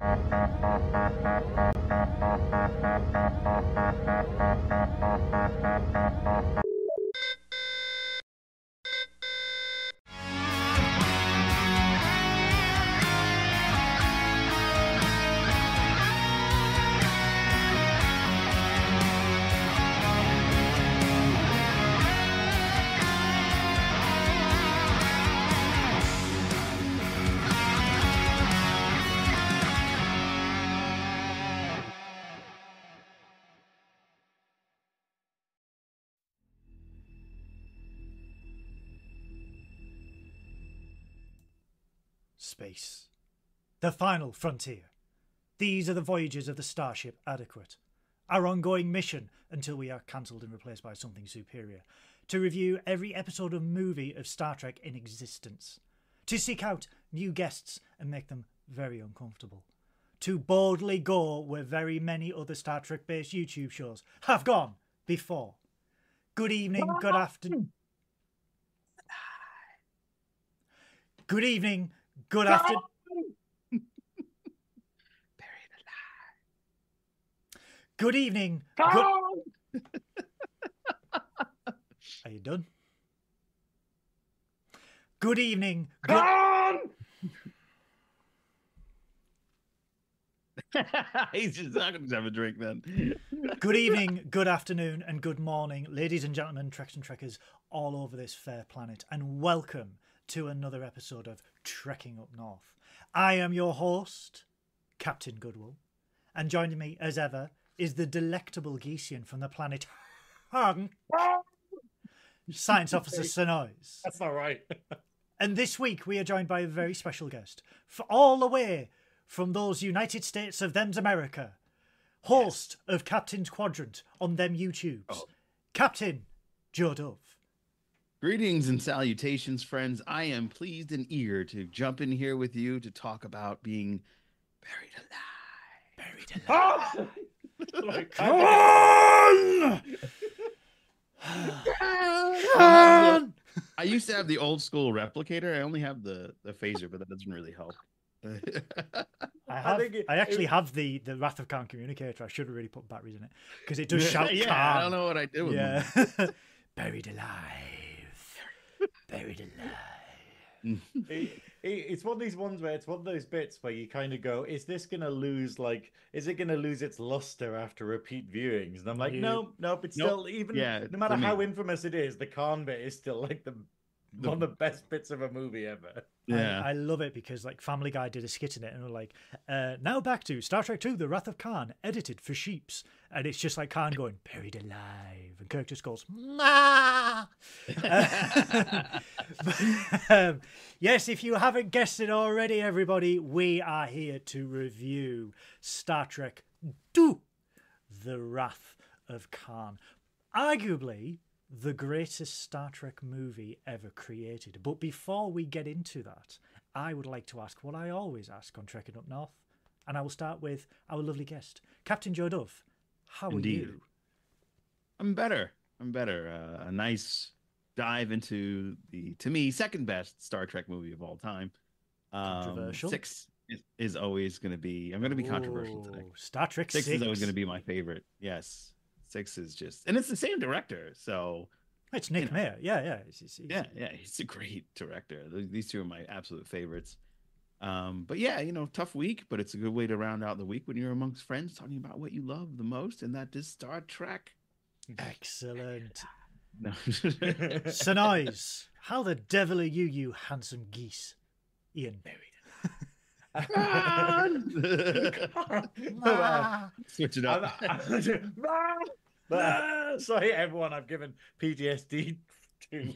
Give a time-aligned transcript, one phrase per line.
[0.00, 0.32] Thank
[1.58, 1.69] you.
[42.70, 43.08] Space.
[43.80, 44.92] The final frontier.
[45.58, 47.76] These are the voyages of the starship Adequate.
[48.28, 51.82] Our ongoing mission until we are cancelled and replaced by something superior.
[52.28, 55.80] To review every episode of movie of Star Trek in existence.
[56.26, 59.64] To seek out new guests and make them very uncomfortable.
[60.20, 64.74] To boldly go where very many other Star Trek based YouTube shows have gone
[65.06, 65.56] before.
[66.36, 67.72] Good evening, good afternoon.
[71.26, 71.90] Good evening,
[72.28, 72.82] good afternoon.
[77.96, 78.62] Good evening.
[78.76, 78.86] Good...
[82.24, 82.66] Are you done?
[85.20, 85.88] Good evening.
[86.06, 86.24] Good...
[91.32, 93.16] He's just not going to have a drink then.
[93.58, 97.38] Good evening, good afternoon, and good morning, ladies and gentlemen, Treks and Trekkers
[97.70, 99.98] all over this fair planet, and welcome
[100.30, 102.72] to another episode of Trekking Up North.
[103.12, 104.44] I am your host,
[105.00, 105.74] Captain Goodwill,
[106.36, 109.86] and joining me as ever is the delectable Geesian from the planet
[110.52, 110.90] Hung,
[112.52, 114.02] Science Officer Synoiz.
[114.04, 114.60] That's not right.
[115.42, 118.90] And this week we are joined by a very special guest, for all the way
[119.26, 121.54] from those United States of them's America,
[122.24, 125.24] host of Captain's Quadrant on them YouTubes, Oh.
[125.72, 126.26] Captain
[126.74, 127.29] Joe Dove.
[128.20, 130.02] Greetings and salutations, friends.
[130.06, 134.02] I am pleased and eager to jump in here with you to talk about being
[134.62, 134.90] buried
[136.46, 136.46] alive.
[136.46, 137.08] Buried alive.
[137.84, 139.82] Like, Khan!
[143.76, 145.54] I used to have the old school replicator.
[145.56, 147.74] I only have the the phaser, but that doesn't really help.
[148.24, 148.28] I
[149.48, 149.48] have.
[149.48, 152.24] I, think it- actually it- have the the Wrath of Khan communicator.
[152.24, 153.30] I should have really put batteries in it
[153.62, 154.34] because it does shout.
[154.34, 154.56] yeah, Khan.
[154.56, 155.44] I don't know what I do.
[155.46, 155.84] with Yeah.
[156.16, 156.30] them.
[156.76, 157.79] Buried alive.
[159.10, 160.80] Buried alive.
[161.08, 163.86] it- it- it's one of these ones where it's one of those bits where you
[163.88, 165.58] kind of go, "Is this gonna lose?
[165.58, 169.20] Like, is it gonna lose its luster after repeat viewings?" And I'm like, Yeah.
[169.20, 169.84] "No, nope.
[169.84, 170.08] It's Nope.
[170.08, 170.56] still even.
[170.56, 173.54] Yeah, no matter how infamous it is, the Khan bit is still like the,
[174.18, 176.62] The- one of the best bits of a movie ever." Yeah.
[176.64, 178.90] I, I love it because like Family Guy did a skit in it and we're
[178.90, 179.14] like,
[179.48, 183.26] uh, now back to Star Trek Two: The Wrath of Khan, edited for sheeps, and
[183.26, 187.24] it's just like Khan going buried alive, and Kirk just goes, "Ma."
[190.08, 190.40] um,
[190.78, 196.42] yes, if you haven't guessed it already, everybody, we are here to review Star Trek
[196.96, 197.18] II:
[198.04, 198.76] The Wrath
[199.08, 199.78] of Khan,
[200.36, 201.18] arguably
[201.50, 204.60] the greatest Star Trek movie ever created.
[204.62, 206.38] But before we get into that,
[206.74, 209.36] I would like to ask what I always ask on Trekking Up North,
[209.86, 212.64] and I will start with our lovely guest, Captain Joe Dove.
[213.06, 213.62] How Indeed.
[213.62, 213.80] are you?
[215.00, 215.52] I'm better.
[215.80, 216.28] I'm better.
[216.28, 217.32] Uh, a nice
[217.76, 221.50] dive into the, to me, second best Star Trek movie of all time.
[222.12, 222.90] Um, Controversial.
[222.90, 224.92] Six is, is always going to be.
[224.92, 226.04] I'm going to be controversial today.
[226.14, 228.04] Star Trek Six, Six, is always going to be my favorite.
[228.20, 228.72] Yes,
[229.10, 230.90] six is just, and it's the same director.
[230.94, 231.48] So
[231.92, 232.36] It's Nick you know.
[232.36, 232.56] Meyer.
[232.60, 232.98] Yeah, yeah.
[233.08, 235.26] It's, it's- yeah, yeah, he's a great director.
[235.50, 236.96] These two are my absolute favorites.
[237.60, 240.38] Um, but yeah, you know, tough week, but it's a good way to round out
[240.38, 243.34] the week when you're amongst friends talking about what you love the most, and that
[243.36, 244.30] is Star Trek.
[244.98, 246.02] Excellent.
[246.60, 246.72] No.
[248.82, 251.14] How the devil are you, you handsome geese?
[251.76, 252.18] Ian buried.
[253.34, 254.26] Ah.
[256.86, 257.60] Switch it up.
[260.00, 260.72] Sorry, everyone.
[260.72, 262.16] I've given PTSD
[262.70, 262.92] to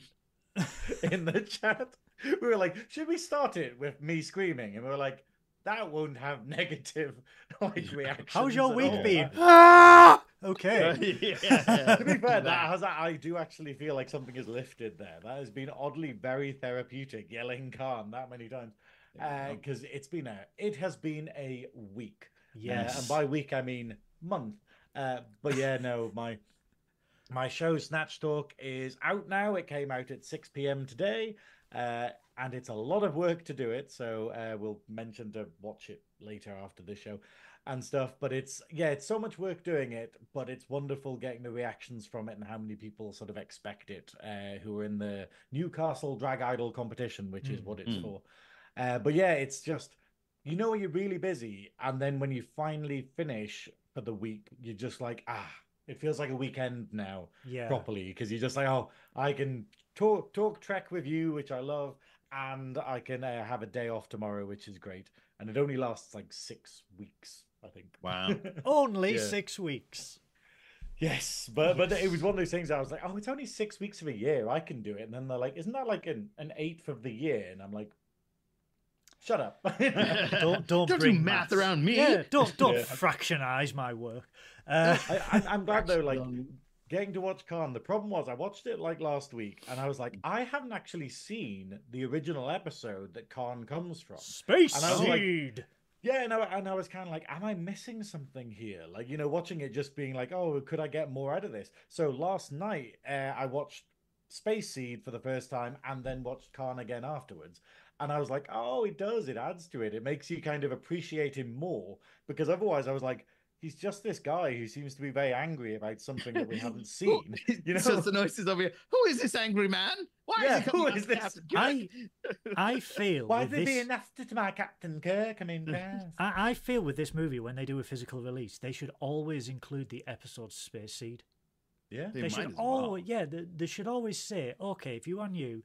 [1.02, 1.96] in the chat.
[2.40, 4.76] We were like, should we start it with me screaming?
[4.76, 5.24] And we were like,
[5.64, 7.14] that won't have negative
[7.60, 8.28] like reactions.
[8.30, 9.02] How's your week all.
[9.02, 9.30] been?
[9.36, 10.22] Ah!
[10.44, 11.16] Okay.
[11.42, 11.96] yeah.
[11.96, 15.18] to be fair, that has I do actually feel like something is lifted there.
[15.22, 17.30] That has been oddly very therapeutic.
[17.30, 18.74] Yelling Khan that many times
[19.18, 19.60] There you go.
[19.60, 22.26] because it's been a it has been a week.
[22.54, 22.98] Uh, Yes.
[23.00, 24.56] and by week I mean month.
[24.94, 26.38] Uh, but yeah, no, my
[27.30, 29.54] my show Snatch Talk is out now.
[29.56, 30.86] It came out at 6 p.m.
[30.86, 31.36] today.
[31.74, 33.90] Uh, and it's a lot of work to do it.
[33.90, 37.18] So uh, we'll mention to watch it later after the show
[37.66, 38.14] and stuff.
[38.20, 42.06] But it's yeah, it's so much work doing it, but it's wonderful getting the reactions
[42.06, 45.28] from it and how many people sort of expect it uh, who are in the
[45.52, 47.64] Newcastle Drag Idol competition, which is Mm.
[47.64, 48.02] what it's Mm.
[48.02, 48.22] for.
[48.76, 49.96] Uh, but yeah, it's just
[50.44, 54.74] you know you're really busy, and then when you finally finish for the week, you're
[54.74, 55.50] just like ah.
[55.86, 57.66] It feels like a weekend now Yeah.
[57.68, 61.60] properly because you're just like, oh, I can talk talk Trek with you, which I
[61.60, 61.96] love,
[62.32, 65.10] and I can uh, have a day off tomorrow, which is great.
[65.38, 67.88] And it only lasts like six weeks, I think.
[68.00, 68.34] Wow.
[68.64, 69.20] Only Yeah.
[69.20, 70.20] six weeks.
[70.98, 72.70] yes, but but it was one of those things.
[72.70, 74.48] I was like, oh, it's only six weeks of a year.
[74.48, 75.02] I can do it.
[75.02, 77.48] And then they're like, isn't that like an, an eighth of the year?
[77.52, 77.90] And I'm like,
[79.24, 79.60] shut up.
[79.78, 81.52] Don't don't, Don't do math maths.
[81.52, 81.96] around me.
[81.96, 82.82] Yeah, don't don't Yeah.
[82.82, 84.28] fractionize my work.
[84.68, 86.20] Uh, I, I, I'm glad though, like
[86.88, 87.72] getting to watch Khan.
[87.72, 90.72] The problem was I watched it like last week, and I was like, I haven't
[90.72, 94.18] actually seen the original episode that Khan comes from.
[94.18, 95.64] Space And I was like- seed.
[96.02, 98.82] Yeah, and I, and I was kind of like, am I missing something here?
[98.92, 101.52] Like, you know, watching it just being like, oh, could I get more out of
[101.52, 101.70] this?
[101.88, 103.84] So last night, uh, I watched
[104.28, 107.62] Space Seed for the first time and then watched Khan again afterwards.
[108.00, 109.28] And I was like, oh, it does.
[109.28, 109.94] It adds to it.
[109.94, 111.98] It makes you kind of appreciate him more
[112.28, 113.24] because otherwise I was like,
[113.60, 116.86] he's just this guy who seems to be very angry about something that we haven't
[116.86, 117.34] seen.
[117.64, 117.80] You know?
[117.80, 118.72] so the noises over here.
[118.90, 119.92] Who is this angry man?
[120.26, 121.38] Why Yeah, is he coming who is this?
[121.54, 121.88] I
[122.56, 125.38] I feel Why is he this, being nasty to my Captain Kirk?
[125.40, 125.68] I mean.
[126.18, 129.48] I, I feel with this movie when they do a physical release, they should always
[129.48, 131.22] include the episode Space Seed.
[131.90, 132.08] yeah.
[132.12, 132.66] They They, should as well.
[132.66, 135.62] always yeah, they, they should always say, okay, if you are new,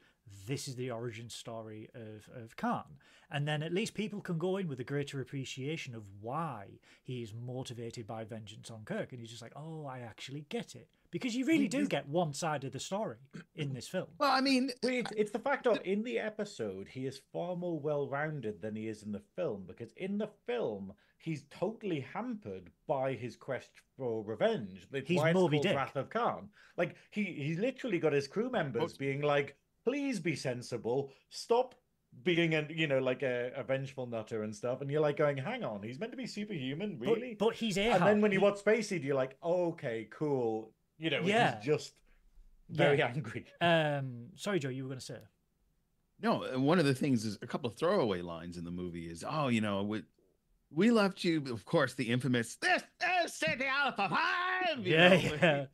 [0.47, 2.85] this is the origin story of of Khan,
[3.31, 7.21] and then at least people can go in with a greater appreciation of why he
[7.21, 10.89] is motivated by vengeance on Kirk, and he's just like, oh, I actually get it,
[11.11, 13.17] because you really do get one side of the story
[13.55, 14.07] in this film.
[14.17, 17.79] Well, I mean, it's, it's the fact of in the episode he is far more
[17.79, 23.13] well-rounded than he is in the film because in the film he's totally hampered by
[23.13, 24.87] his quest for revenge.
[24.93, 25.75] It's He's why it's Moby called Dick.
[25.75, 26.47] Wrath of Khan.
[26.77, 31.11] Like he he's literally got his crew members being like, "Please be sensible.
[31.29, 31.75] Stop."
[32.23, 35.37] Being a you know like a, a vengeful nutter and stuff, and you're like going,
[35.37, 38.43] "Hang on, he's meant to be superhuman, really?" But, he's and then when you He-
[38.43, 41.57] watch spacey Seed, you're like, "Okay, cool." You know, Yeah.
[41.57, 41.93] he's just
[42.69, 43.09] very Yeah.
[43.15, 43.45] angry.
[43.61, 45.19] um, sorry, Joe, you were going to say.
[46.19, 46.43] no.
[46.45, 49.23] uh, One of the things is a couple of throwaway lines in the movie is,
[49.27, 50.01] oh, you know, we,
[50.71, 51.43] we left you.
[51.53, 52.81] Of course, the infamous "This
[53.23, 54.85] is Ceti Alpha Five.
[54.85, 55.65] Yeah, know, yeah.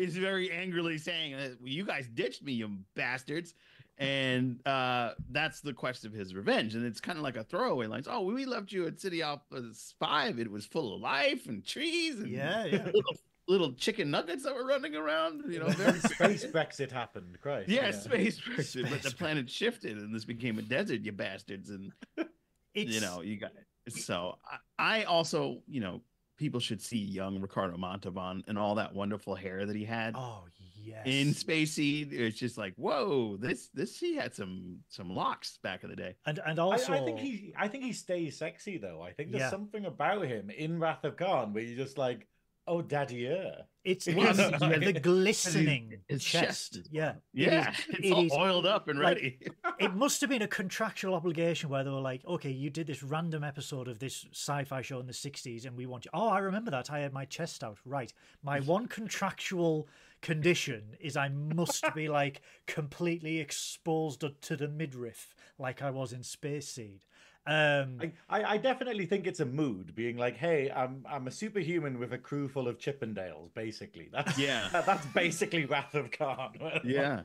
[0.00, 3.54] He's very angrily saying, uh, well, "You guys ditched me, you bastards."
[3.98, 7.86] And uh, that's the quest of his revenge, and it's kind of like a throwaway
[7.86, 8.02] line.
[8.06, 9.62] Oh, we left you at Ceti Alpha
[9.98, 10.38] Five.
[10.38, 12.84] It was full of life and trees and Yeah, yeah.
[12.94, 13.14] little,
[13.46, 15.42] little chicken nuggets that were running around.
[15.52, 17.36] You know, very Space Brexit happened.
[17.42, 17.68] Christ.
[17.68, 21.68] Yeah, space Brexit, but the planet shifted and this became a desert, you bastards.
[21.68, 21.92] And
[22.74, 23.50] It's, you know, you got
[23.86, 23.92] it.
[23.92, 24.38] so
[24.78, 26.00] I, I also, you know,
[26.40, 30.44] people should see young Ricardo Montalban and all that wonderful hair that he had Oh
[30.82, 31.02] yes.
[31.04, 35.90] in Spacey, It's just like, whoa, this this he had some some locks back in
[35.90, 36.16] the day.
[36.24, 39.02] and and I, also I think he I think he stays sexy though.
[39.02, 39.50] I think there's Yeah.
[39.50, 42.26] something about him in Wrath of Khan where you're just like,
[42.70, 43.62] oh daddy yeah.
[43.84, 46.74] it's, Yeah, it's no, the glistening his chest.
[46.74, 47.14] chest Yeah.
[47.32, 49.38] Yeah, is- it's it all is- oiled up and like- ready.
[49.80, 53.02] it must have been a contractual obligation where they were like, okay, you did this
[53.02, 56.10] random episode of this sci-fi show in the '60s, and we want you.
[56.14, 56.90] Oh, I remember that.
[56.90, 57.78] I had my chest out.
[57.84, 58.12] Right.
[58.42, 59.88] My one contractual
[60.22, 66.22] condition is I must be like completely exposed to the midriff, like I was in
[66.22, 67.04] Space Seed.
[67.46, 71.30] Um, I, I, I definitely think it's a mood being like, hey, I'm I'm a
[71.30, 74.08] superhuman with a crew full of Chippendales, basically.
[74.12, 74.68] That's Yeah.
[74.72, 76.52] that- that's basically Wrath of Khan.
[76.84, 77.22] yeah,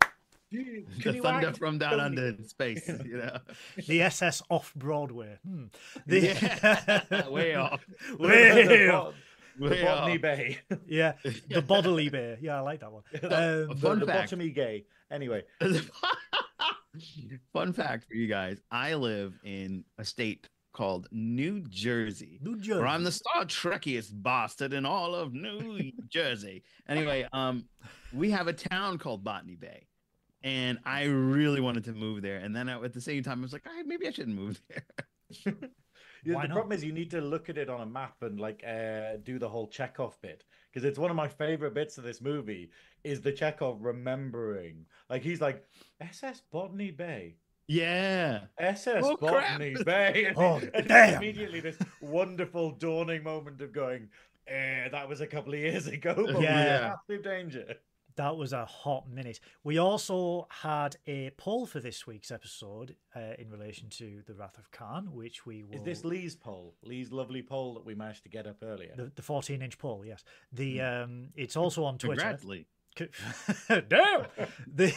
[0.52, 1.58] Can the thunder act?
[1.58, 2.88] from down under in space.
[3.06, 3.38] You know,
[3.88, 5.38] the SS off Broadway.
[5.48, 5.66] Hmm.
[6.08, 7.86] The- yeah, way off.
[8.18, 9.14] Way the, off.
[9.60, 10.22] the Way Botany off.
[10.22, 10.60] Bay.
[10.88, 11.14] Yeah,
[11.50, 12.38] the bodily bear.
[12.42, 13.04] Yeah, I like that one.
[13.12, 14.32] the, Um, Fun the fact.
[14.32, 14.86] bottomy gay.
[15.12, 15.44] Anyway,
[17.54, 22.88] Fun fact for you guys: I live in a state called New Jersey, New where
[22.88, 26.64] I'm the Star Trekkiest bastard in all of New Jersey.
[26.88, 27.66] Anyway, um,
[28.14, 29.88] we have a town called Botany Bay,
[30.44, 32.38] and I really wanted to move there.
[32.38, 34.62] And then I, at the same time, I was like, "Ah, maybe I shouldn't move
[34.70, 35.56] there.
[36.26, 36.54] Yeah, the not?
[36.54, 39.38] problem is you need to look at it on a map and like uh, do
[39.40, 42.72] the whole Chekhov bit because it's one of my favorite bits of this movie
[43.04, 45.64] is the Chekhov remembering like he's like
[46.02, 47.36] SS Botany Bay
[47.68, 49.50] Yeah, SS Oh, crap.
[49.52, 51.14] Botany Bay and, Oh, and damn.
[51.16, 54.10] immediately this wonderful dawning moment of going
[54.48, 56.50] eh, that was a couple of years ago but Yeah.
[56.50, 57.76] yeah massive danger
[58.18, 59.40] That was a hot minute.
[59.64, 64.58] We also had a poll for this week's episode uh, in relation to the Wrath
[64.58, 65.76] of Khan, which we will.
[65.80, 66.76] Is this Lee's poll?
[66.82, 68.94] Lee's lovely poll that we managed to get up earlier.
[68.96, 70.04] the, the 14 inch poll?
[70.06, 70.24] Yes.
[70.54, 72.22] The um, it's also on Twitter.
[72.22, 72.68] Congrats, Lee.
[73.68, 74.26] Damn.
[74.74, 74.94] The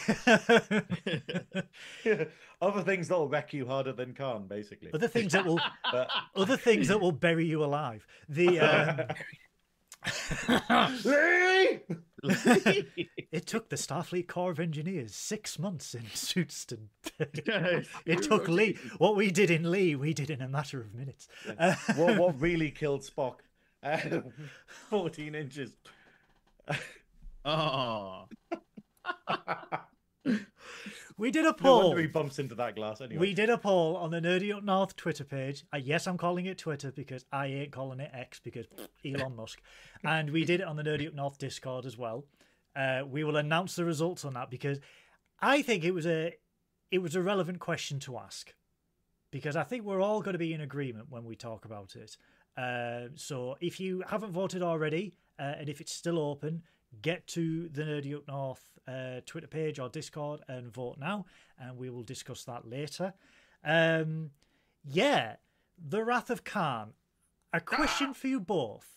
[2.61, 4.91] Other things that'll wreck you harder than Khan, basically.
[4.93, 5.59] other things that will
[5.91, 8.05] But other things that will bury you alive.
[8.27, 8.99] The um,
[11.03, 11.79] Lee!
[13.31, 16.77] it took the Starfleet Corps of Engineers six months in suits to.
[18.05, 18.77] it took Lee.
[18.97, 21.27] What we did in Lee, we did in a matter of minutes.
[21.57, 23.35] Uh, what what really killed Spock?
[23.81, 24.21] Uh,
[24.89, 25.77] Fourteen inches.
[27.45, 28.25] Oh,
[31.19, 31.83] we did a No poll.
[31.89, 33.19] wonder he bumps into that glass anyway.
[33.19, 35.63] We did a poll on the Nerdy Up North Twitter page.
[35.73, 38.65] Uh, yes, I'm calling it Twitter because I ain't calling it X because
[39.05, 39.61] Elon Musk.
[40.03, 42.25] And we did it on the Nerdy Up North Discord as well.
[42.75, 44.79] Uh, we will announce the results on that because
[45.39, 46.35] I think it was a
[46.91, 48.53] it was a relevant question to ask
[49.31, 52.17] because I think we're all going to be in agreement when we talk about it.
[52.57, 56.63] Uh, so if you haven't voted already, uh, and if it's still open,
[57.01, 61.25] get to the Nerdy Up North uh, Twitter page or Discord and vote now,
[61.59, 63.13] and we will discuss that later.
[63.63, 64.31] Um,
[64.83, 65.35] yeah,
[65.77, 66.93] The Wrath of Khan.
[67.53, 68.87] A question for you both.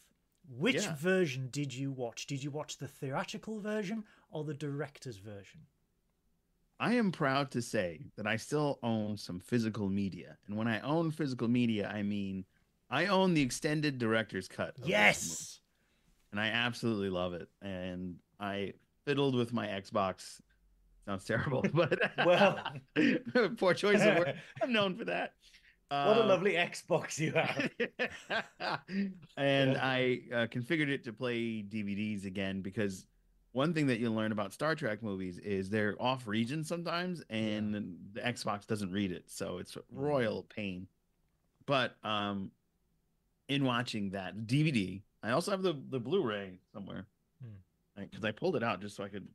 [0.49, 0.95] Which Yeah.
[0.97, 2.27] version did you watch?
[2.27, 5.63] Did you watch the theatrical version or the director's version?
[6.81, 10.81] I am proud to say that I still own some physical media, and when I
[10.81, 12.45] own physical media, I mean
[12.91, 14.71] I own the extended director's cut.
[14.71, 15.61] of this movie, Yes.
[16.33, 17.49] And I absolutely love it.
[17.61, 18.73] And I
[19.05, 20.41] fiddled with my Xbox.
[21.07, 22.59] Sounds terrible, but Well.
[23.59, 24.35] poor choice of word.
[24.63, 25.35] I'm known for that.
[25.89, 27.71] What a Uh, lovely Xbox you have.
[29.37, 29.79] and Yeah.
[29.83, 33.07] I uh, configured it to play DVDs again because
[33.53, 37.75] one thing that you learn about Star Trek movies is they're off region sometimes, and
[38.15, 39.83] the Xbox doesn't read it, so it's Mm.
[39.91, 40.87] royal pain.
[41.67, 42.51] But um,
[43.49, 47.07] in watching that DVD, I also have the the Blu-ray somewhere
[47.43, 48.03] Hmm.
[48.05, 49.27] because I pulled it out just so I could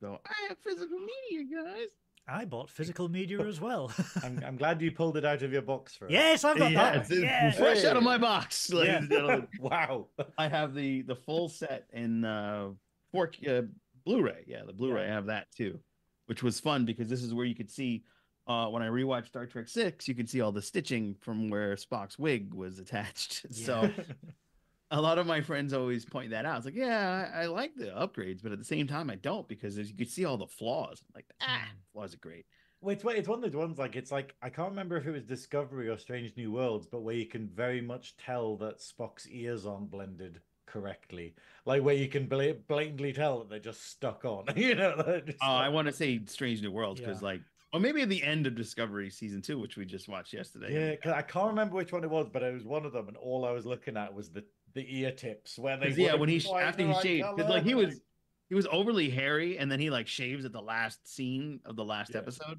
[0.00, 0.20] go.
[0.26, 1.86] I have physical media, guys.
[2.28, 3.90] I bought physical media as well.
[4.22, 6.12] I'm, I'm glad you pulled it out of your box for us.
[6.12, 6.94] yes, I've got Yeah, that.
[6.94, 7.50] it's- it's Yeah.
[7.50, 8.98] fresh out of my box, ladies Yeah.
[8.98, 9.48] and gentlemen.
[9.58, 10.06] wow.
[10.38, 12.70] I have the the full set in uh,
[13.10, 13.62] four uh,
[14.04, 14.44] Blu-ray.
[14.46, 15.02] Yeah, the Blu-ray.
[15.04, 15.10] Yeah.
[15.10, 15.80] I have that too,
[16.26, 18.04] which was fun because this is where you could see.
[18.46, 21.74] Uh, when I rewatched Star Trek Six, you could see all the stitching from where
[21.76, 23.46] Spock's wig was attached.
[23.54, 23.88] So
[24.92, 26.58] a lot of my friends always point that out.
[26.58, 29.48] It's like, yeah, I, I like the upgrades, but at the same time, I don't
[29.48, 31.00] because as you can see all the flaws.
[31.02, 32.46] I'm Like, ah, flaws are great.
[32.80, 35.06] Well, it's, one- it's one of those ones like it's like I can't remember if
[35.06, 38.78] it was Discovery or Strange New Worlds, but where you can very much tell that
[38.80, 41.34] Spock's ears aren't blended correctly,
[41.64, 44.44] like where you can bla- blatantly tell that they're just stuck on.
[44.56, 47.26] you know, they're just Oh, I want to say Strange New Worlds because, Yeah.
[47.28, 47.40] like,
[47.72, 50.90] or maybe at the end of Discovery season two, which we just watched yesterday.
[50.90, 53.08] yeah, 'cause I can't remember which one it was, but it was one of them,
[53.08, 56.28] and all I was looking at was the the ear tips where they yeah, when
[56.28, 57.48] he after he shaved, colour.
[57.48, 58.00] like he was
[58.48, 61.84] he was overly hairy, and then he like shaves at the last scene of the
[61.84, 62.18] last Yeah.
[62.18, 62.58] episode.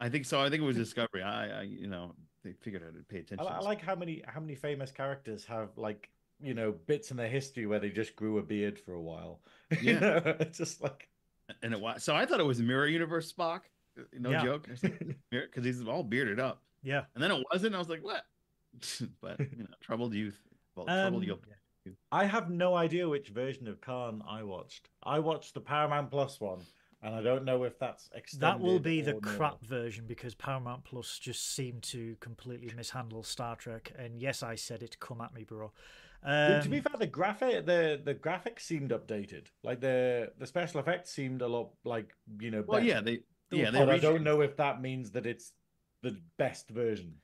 [0.00, 0.40] I think so.
[0.40, 1.22] I think it was Discovery.
[1.22, 2.14] I, I you know,
[2.44, 3.44] they figured out to pay attention.
[3.46, 6.08] li- I like how many how many famous characters have like
[6.40, 9.40] you know bits in their history where they just grew a beard for a while.
[9.82, 9.98] you Yeah.
[10.00, 11.08] know, it's just like
[11.62, 13.62] and it was so I thought it was Mirror Universe Spock.
[13.98, 14.44] Uh, no Yeah.
[14.44, 14.68] joke,
[15.30, 17.04] because he's all bearded up, Yeah.
[17.14, 17.74] and then it wasn't.
[17.74, 18.22] I was like, what?
[19.20, 20.38] but you know, troubled youth.
[20.86, 21.96] Well, troubled Um, youth.
[22.12, 24.90] I have no idea which version of Khan I watched.
[25.02, 26.60] I watched the Paramount Plus one,
[27.02, 28.46] and I don't know if that's extended.
[28.46, 29.36] That will be the or no.
[29.36, 33.92] crap version because Paramount Plus just seemed to completely mishandle Star Trek.
[33.96, 34.98] And yes, I said it.
[35.00, 35.72] Come at me, bro.
[36.22, 39.46] to be Um, fair, the graphic the the graphics seemed updated.
[39.62, 42.64] Like the the special effects seemed a lot like you know.
[42.66, 42.86] Well, better.
[42.92, 43.20] yeah, they
[43.50, 45.52] yeah they I don't know if that means that it's
[46.02, 47.14] the best version.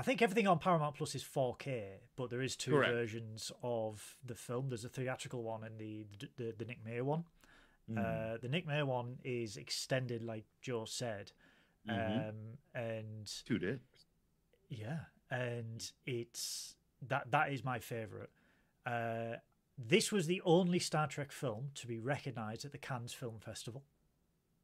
[0.00, 1.82] I think everything on Paramount Plus is 4K,
[2.16, 2.90] but there is two Correct.
[2.92, 4.70] versions of the film.
[4.70, 7.24] There's a theatrical one and the the, the Nick Meyer one.
[7.90, 7.98] Mm.
[7.98, 11.32] Uh, the Nick Meyer one is extended, like Joe said,
[11.86, 12.28] Mhm.
[12.30, 12.34] um,
[12.74, 13.80] and two days.
[14.70, 18.30] yeah, and it's that that is my favorite.
[18.86, 19.36] Uh,
[19.76, 23.82] this was the only Star Trek film to be recognised at the Cannes Film Festival,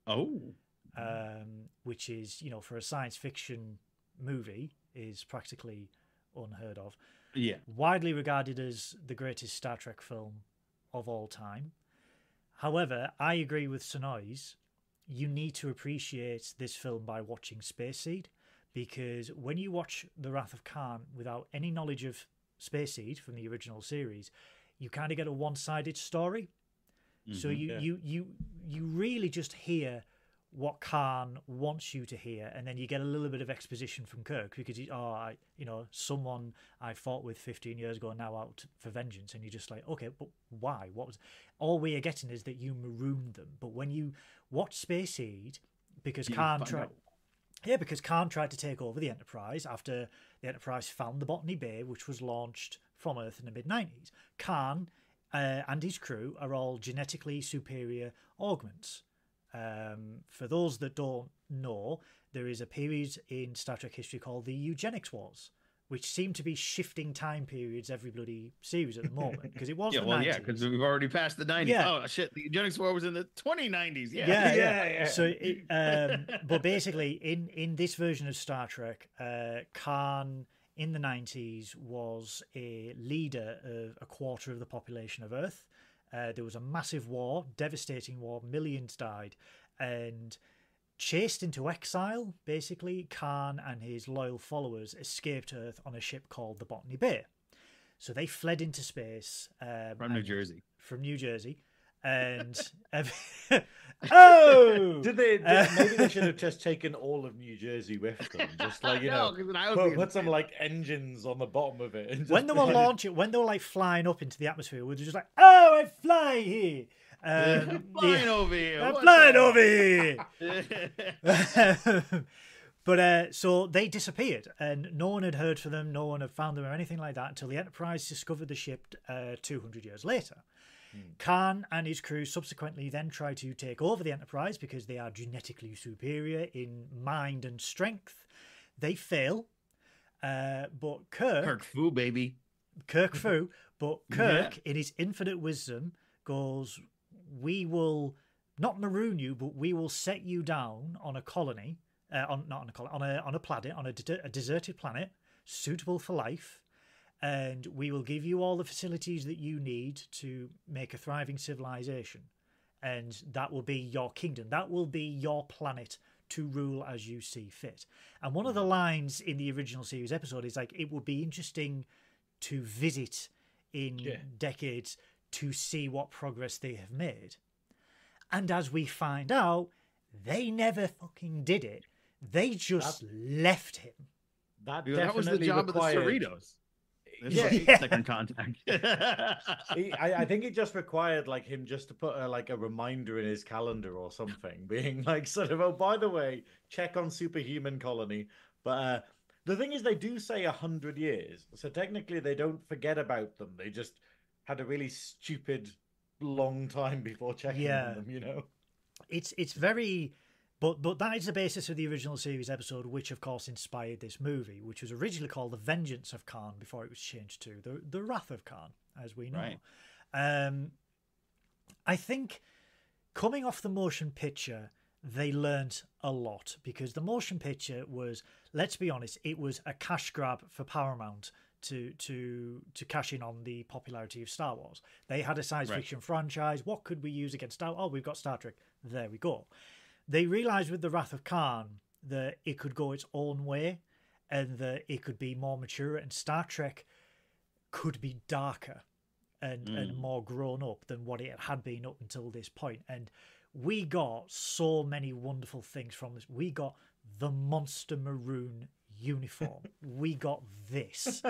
[0.06, 0.54] Oh,
[0.96, 3.78] um, which is you know for a science fiction
[4.18, 5.90] movie is practically
[6.34, 6.96] unheard of.
[7.34, 7.56] yeah.
[7.66, 10.40] Widely regarded as the greatest Star Trek film
[10.94, 11.72] of all time.
[12.54, 14.54] However, I agree with Synoiz.
[15.06, 18.28] You need to appreciate this film by watching Space Seed
[18.72, 22.26] because when you watch The Wrath of Khan without any knowledge of
[22.58, 24.30] Space Seed from the original series,
[24.78, 26.48] you kind of get a one sided story
[27.32, 27.58] So Mhm.
[27.58, 27.78] you Yeah.
[27.80, 28.36] you you
[28.68, 30.04] you really just hear
[30.50, 34.06] what Khan wants you to hear, and then you get a little bit of exposition
[34.06, 38.14] from Kirk because he, oh, I, you know, someone I fought with 15 years ago
[38.16, 40.28] now out for vengeance, and you're just like, okay, but
[40.60, 40.90] why?
[40.94, 41.18] What was?
[41.58, 44.12] All we are getting is that you marooned them, but when you
[44.50, 45.58] watch Space Seed,
[46.02, 46.88] because You Khan tried.
[47.64, 50.08] Yeah, because Khan tried to take over the Enterprise after
[50.40, 54.12] the Enterprise found the Botany Bay, which was launched from Earth in the mid 90s.
[54.38, 54.88] Khan
[55.34, 59.02] uh, and his crew are all genetically superior augments.
[59.56, 62.00] Um, for those that don't know,
[62.32, 65.50] there is a period in Star Trek history called the Eugenics Wars,
[65.88, 69.76] which seem to be shifting time periods every bloody series at the moment because it
[69.76, 70.25] was Yeah, the well, 90s.
[70.26, 71.66] yeah, because we've already passed the 90s.
[71.68, 71.88] Yeah.
[71.88, 74.12] Oh shit, the eugenics war was in the 2090s.
[74.12, 74.26] Yeah.
[74.28, 74.54] yeah, yeah.
[74.54, 75.04] Yeah, yeah.
[75.06, 80.44] So, it, um, but basically, in in this version of Star Trek, uh, Khan
[80.76, 85.64] in the nineties was a leader of a quarter of the population of Earth.
[86.16, 89.37] Uh, there was a massive war, devastating war, millions died,
[89.78, 90.38] and
[90.96, 92.35] chased into exile.
[92.46, 97.25] Basically, Khan and his loyal followers escaped Earth on a ship called the Botany Bay.
[97.99, 100.62] So they fled into space um, From New Jersey.
[100.78, 101.58] from New Jersey,
[102.06, 102.70] and
[104.12, 105.38] oh, Did they?
[105.38, 108.84] Did, Uh, maybe they should have just taken all of New Jersey with them, just
[108.84, 112.10] like you know, 'cause then put, put some like engines on the bottom of it.
[112.10, 114.80] And just when they were launching, when they were like flying up into the atmosphere,
[114.84, 116.84] we were just like, "Oh, I fly here."
[117.25, 118.82] Um, flying yeah, over here.
[118.82, 120.16] I'm flying over here.
[122.84, 125.92] but uh, so they disappeared, and no one had heard from them.
[125.92, 128.95] No one had found them or anything like that until the Enterprise discovered the ship
[129.08, 130.36] uh, 200 years later.
[131.19, 135.11] Khan and his crew subsequently then try to take over the Enterprise because they are
[135.11, 138.25] genetically superior in mind and strength.
[138.78, 139.47] They fail,
[140.23, 142.37] uh, but Kirk Kirk Fu, baby.
[142.87, 144.17] Kirk Fu, but Yeah.
[144.17, 145.93] Kirk, in his infinite wisdom,
[146.25, 146.78] goes,
[147.30, 148.17] "We will
[148.59, 151.78] not maroon you, but we will set you down on a colony,
[152.13, 154.28] uh, on not on a colony, on a on a planet, on a, de- a
[154.28, 155.11] deserted planet,
[155.45, 156.61] suitable for life,
[157.22, 161.38] and we will give you all the facilities that you need to make a thriving
[161.38, 162.22] civilization,
[162.82, 164.48] and that will be your kingdom.
[164.50, 165.98] That will be your planet."
[166.30, 167.86] To rule as you see fit.
[168.20, 171.22] And one of the lines in the original series episode is like, it would be
[171.22, 171.84] interesting
[172.40, 173.28] to visit
[173.72, 174.16] in Yeah.
[174.36, 174.96] decades
[175.30, 177.36] to see what progress they have made.
[178.32, 179.70] And as we find out,
[180.12, 181.86] they never fucking did it.
[182.20, 184.08] They just left him.
[184.64, 185.96] that, that was the job required...
[185.96, 186.54] of the Cerritos.
[187.20, 187.46] This Yeah.
[187.46, 187.78] is Yeah.
[187.78, 188.58] second contact.
[189.74, 192.56] He, I, I think it just required like him just to put a, like a
[192.56, 196.96] reminder in his calendar or something, being like sort of, oh, by the way, check
[196.96, 198.26] on superhuman colony.
[198.64, 199.00] But uh,
[199.44, 203.38] the thing is, they do say a hundred years, so technically they don't forget about
[203.38, 203.50] them.
[203.56, 204.00] They just
[204.44, 205.70] had a really stupid
[206.20, 207.88] long time before checking Yeah.
[207.88, 208.44] on them, you know.
[209.08, 210.14] It's it's very
[210.60, 214.00] but but that is the basis of the original series episode, which of course inspired
[214.00, 217.60] this movie, which was originally called The Vengeance of Khan before it was changed to
[217.62, 218.71] The The Wrath of Khan,
[219.02, 219.38] as we know.
[219.38, 219.58] Right.
[220.14, 220.71] Um
[221.86, 222.42] I think
[223.14, 224.71] coming off the motion picture,
[225.04, 229.73] they learnt a lot because the motion picture was, let's be honest, it was a
[229.75, 231.30] cash grab for Paramount
[231.62, 234.82] to to to cash in on the popularity of Star Wars.
[235.08, 235.76] They had a science Right.
[235.76, 236.64] fiction franchise.
[236.64, 237.75] What could we use against Star?
[237.76, 238.54] Oh, we've got Star Trek.
[238.84, 239.47] There we go.
[240.08, 243.80] They realized with the Wrath of Khan that it could go its own way,
[244.30, 246.86] and that it could be more mature, and Star Trek
[247.71, 248.84] could be darker
[249.42, 249.97] and and Mm.
[249.99, 252.82] more grown up than what it had been up until this point.
[252.88, 253.10] And
[253.52, 256.28] we got so many wonderful things from this.
[256.28, 256.76] We got
[257.19, 259.64] the monster maroon uniform.
[259.82, 261.23] we got this.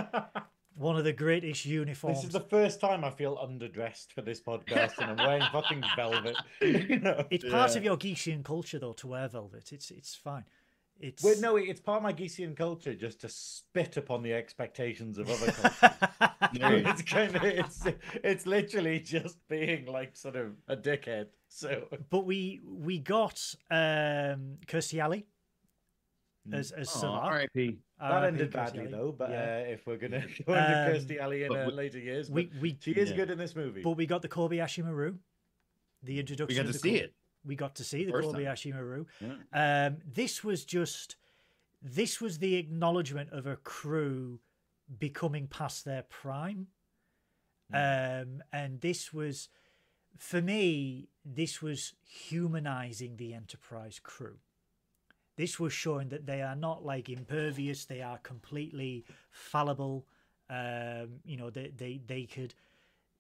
[0.77, 2.19] One of the greatest uniforms.
[2.19, 5.83] This is the first time I feel underdressed for this podcast, and I'm wearing fucking
[5.97, 6.37] velvet.
[6.61, 7.25] You know?
[7.31, 7.79] It's part Yeah.
[7.79, 9.73] of your Geesian culture, though, to wear velvet.
[9.73, 10.45] It's it's fine.
[11.01, 15.17] It's Wait, no, it's part of my Geesian culture just to spit upon the expectations
[15.19, 15.99] of other cultures.
[16.53, 17.85] it's kind of it's
[18.23, 21.29] it's literally just being like sort of a dickhead.
[21.49, 25.27] So but we we got um Kirstie Alley
[26.53, 27.19] as as Aw, Salah.
[27.21, 27.79] R.I.P.
[27.99, 28.27] that R.I.P.
[28.29, 28.91] ended badly Alley.
[28.93, 29.13] though.
[29.13, 29.65] But Yeah.
[29.67, 32.31] uh, if we're gonna go into Um, Kirstie Alley in but uh, we- later years,
[32.31, 33.17] we we she is Yeah.
[33.17, 33.83] good in this movie.
[33.83, 35.17] but we got the Kobayashi Maru.
[36.03, 36.57] The introduction.
[36.57, 37.15] We got to see Ko- it.
[37.45, 38.41] We got to see the First time.
[38.41, 39.07] Kobayashi Maru.
[39.21, 39.87] Yeah.
[39.87, 41.17] Um, this was just
[41.83, 44.41] this was the acknowledgement of a crew
[44.99, 46.69] becoming past their prime.
[47.73, 49.49] Um, and this was
[50.19, 54.39] for me, this was humanizing the Enterprise crew.
[55.37, 60.07] This was showing that they are not like impervious, they are completely fallible.
[60.49, 62.55] Um, you know, they, they, they could,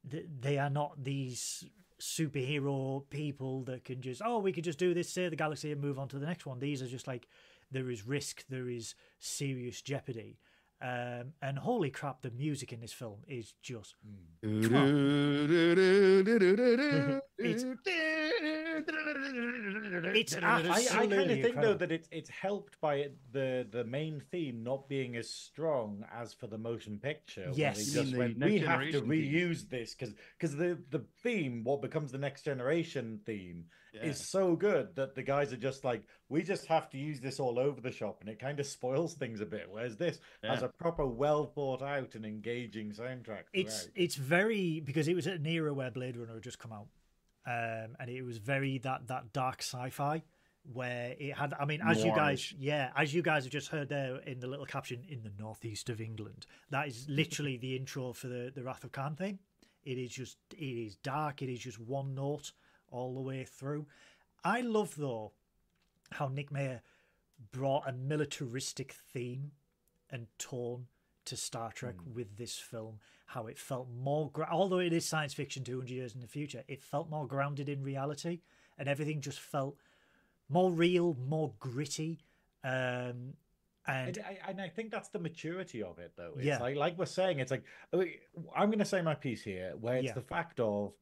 [0.05, 1.65] they, are not these
[2.01, 5.81] superhero people that can just oh we could just do this save the galaxy and
[5.81, 6.59] move on to the next one.
[6.59, 7.27] These are just like
[7.71, 10.39] there is risk there is serious jeopardy
[10.83, 13.95] um, and holy crap the music in this film is just
[17.39, 17.65] It's-
[20.15, 23.85] it's I, I kind of think though that it's it's helped by it, the the
[23.85, 27.43] main theme not being as strong as for the motion picture.
[27.47, 27.93] where they Yes.
[27.93, 31.65] Just went, Next we have to Generation theme." reuse this because because the the theme,
[31.65, 33.65] what becomes the next generation theme,
[33.97, 34.11] Yeah.
[34.11, 37.41] is so good that the guys are just like, we just have to use this
[37.41, 39.67] all over the shop, and it kind of spoils things a bit.
[39.71, 43.45] Whereas this has a proper, well thought out and engaging soundtrack.
[43.53, 43.93] it's throughout.
[43.95, 46.89] it's very because it was at an era where Blade Runner had just come out,
[47.47, 50.23] um, and it was very that that dark sci-fi
[50.73, 51.55] where it had.
[51.59, 54.47] I mean, as you guys, yeah, as you guys have just heard there in the
[54.47, 58.63] little caption in the northeast of England, that is literally the intro for the the
[58.63, 59.39] Wrath of Khan theme.
[59.85, 61.43] It is just it is dark.
[61.43, 62.53] It is just one note
[62.91, 63.87] all the way through.
[64.45, 65.33] I love though
[66.13, 66.83] how Nick Meyer
[67.53, 69.53] brought a militaristic theme
[70.11, 70.87] and tone
[71.25, 73.01] to Star Trek with this film.
[73.27, 76.63] How it felt more, gra- although it is science fiction 200 years in the future,
[76.69, 78.41] it felt more grounded in reality,
[78.79, 79.77] and everything just felt
[80.49, 82.21] more real, more gritty.
[82.63, 83.35] Um,
[83.89, 86.35] and And I, and I think that's the maturity of it, though.
[86.37, 86.59] It's Yeah.
[86.61, 88.13] like, like we're saying, it's like mean,
[88.55, 90.13] I'm going to say my piece here, where it's Yeah.
[90.15, 90.93] the fact of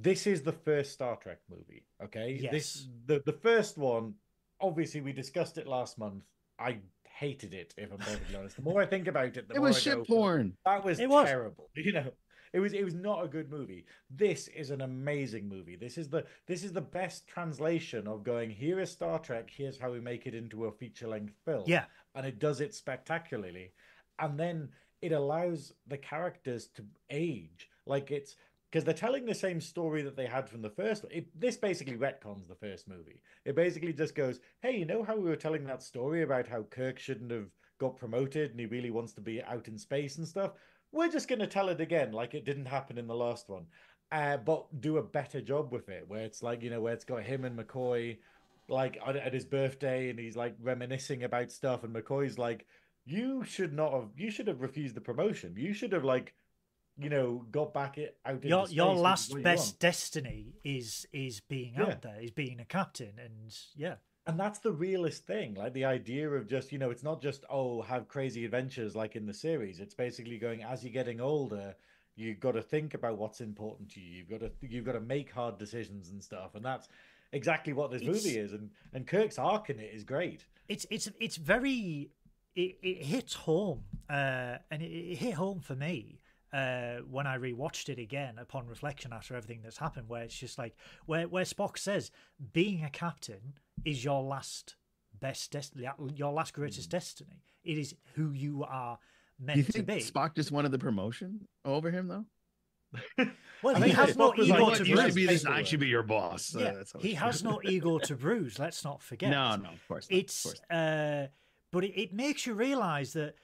[0.00, 1.84] this is the first Star Trek movie.
[2.02, 2.88] Okay, this Yes.
[3.06, 4.14] the the first one.
[4.60, 6.24] Obviously, we discussed it last month.
[6.58, 8.56] I hated it, if I'm perfectly honest.
[8.56, 10.56] The more I think about it, the more It more was I shit go, porn.
[10.66, 11.26] That was It was.
[11.28, 11.70] terrible.
[11.76, 12.12] You know,
[12.52, 13.86] it was it was not a good movie.
[14.10, 15.76] This is an amazing movie.
[15.76, 19.48] This is the this is the best translation of going here is Star Trek.
[19.50, 21.64] Here's how we make it into a feature length film.
[21.66, 21.84] yeah,
[22.14, 23.72] and it does it spectacularly,
[24.18, 24.68] and then
[25.00, 27.68] it allows the characters to age.
[27.86, 28.36] Like it's
[28.70, 31.04] because they're telling the same story that they had from the first.
[31.10, 33.20] It, this basically retcons the first movie.
[33.44, 36.62] It basically just goes, "Hey, you know how we were telling that story about how
[36.62, 40.28] Kirk shouldn't have got promoted and he really wants to be out in space and
[40.28, 40.52] stuff?
[40.92, 43.66] We're just going to tell it again, like it didn't happen in the last one,
[44.12, 46.04] uh, but do a better job with it.
[46.06, 48.18] Where it's like you know where it's got him and McCoy,
[48.68, 52.66] like at, at his birthday, and he's like reminiscing about stuff, and McCoy's like."
[53.06, 54.10] You should not have.
[54.14, 55.54] You should have refused the promotion.
[55.56, 56.34] You should have like
[56.98, 58.44] you know, got back it out.
[58.44, 61.84] your your space, which is last best destiny is is being Yeah.
[61.84, 65.54] out there, is being a captain, and yeah, and that's the realest thing.
[65.54, 69.16] Like the idea of just, you know, it's not just oh, have crazy adventures like
[69.16, 69.80] in the series.
[69.80, 71.74] It's basically going as you're getting older,
[72.16, 74.18] you've got to think about what's important to you.
[74.18, 76.54] You've got to you've got to make hard decisions and stuff.
[76.54, 76.88] And that's
[77.32, 78.52] exactly what this It's- movie is.
[78.52, 80.44] And and Kirk's arc in it is great.
[80.68, 82.10] it's it's it's very
[82.56, 86.18] it, it hits home uh and it, it hit home for me
[86.52, 90.58] uh when i rewatched it again upon reflection after everything that's happened where it's just
[90.58, 90.74] like
[91.06, 92.10] where where spock says
[92.52, 94.76] being a captain is your last
[95.20, 98.98] best destiny your last greatest destiny it is who you are
[99.38, 102.24] meant you to think be Spock just wanted the promotion over him though?
[103.62, 105.46] well he has no ego like, to "You you should should bruise this.
[105.46, 106.56] I should be your boss.
[106.56, 109.86] Uh, yeah, that's he has no ego to bruise let's not forget No, no, of
[109.86, 110.10] course.
[110.10, 111.28] Not, of it's course uh
[111.70, 113.36] but it, it makes you realize that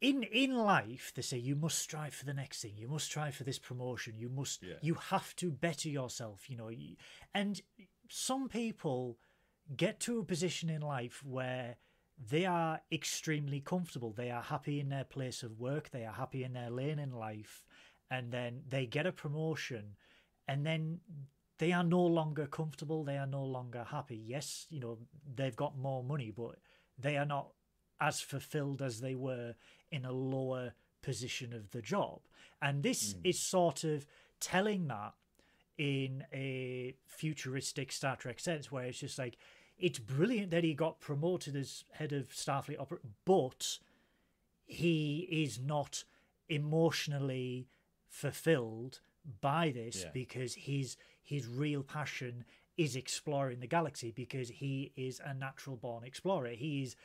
[0.00, 2.76] in in life they say you must strive for the next thing.
[2.76, 4.14] You must strive for this promotion.
[4.16, 4.74] You must Yeah.
[4.82, 6.70] you have to better yourself you know.
[7.34, 7.60] And
[8.08, 9.18] some people
[9.76, 11.76] get to a position in life where
[12.16, 14.12] they are extremely comfortable.
[14.12, 15.90] They are happy in their place of work.
[15.90, 17.64] They are happy in their lane in life.
[18.10, 19.96] And then they get a promotion
[20.46, 21.00] and then
[21.58, 23.04] they are no longer comfortable.
[23.04, 24.16] They are no longer happy.
[24.16, 24.98] Yes you know
[25.34, 26.56] they've got more money but
[26.98, 27.52] they are not
[28.00, 29.54] as fulfilled as they were
[29.90, 32.20] in a lower position of the job
[32.60, 33.20] and this hmm.
[33.24, 34.06] is sort of
[34.40, 35.14] telling that
[35.76, 39.36] in a futuristic Star Trek sense, where it's just like
[39.78, 43.78] it's brilliant that he got promoted as head of Starfleet, oper- but
[44.64, 46.04] he is not
[46.48, 47.68] emotionally
[48.08, 49.00] fulfilled
[49.40, 50.10] by this Yeah.
[50.12, 52.44] because his his real passion
[52.76, 56.50] is exploring the galaxy because he is a natural born explorer.
[56.50, 56.96] He is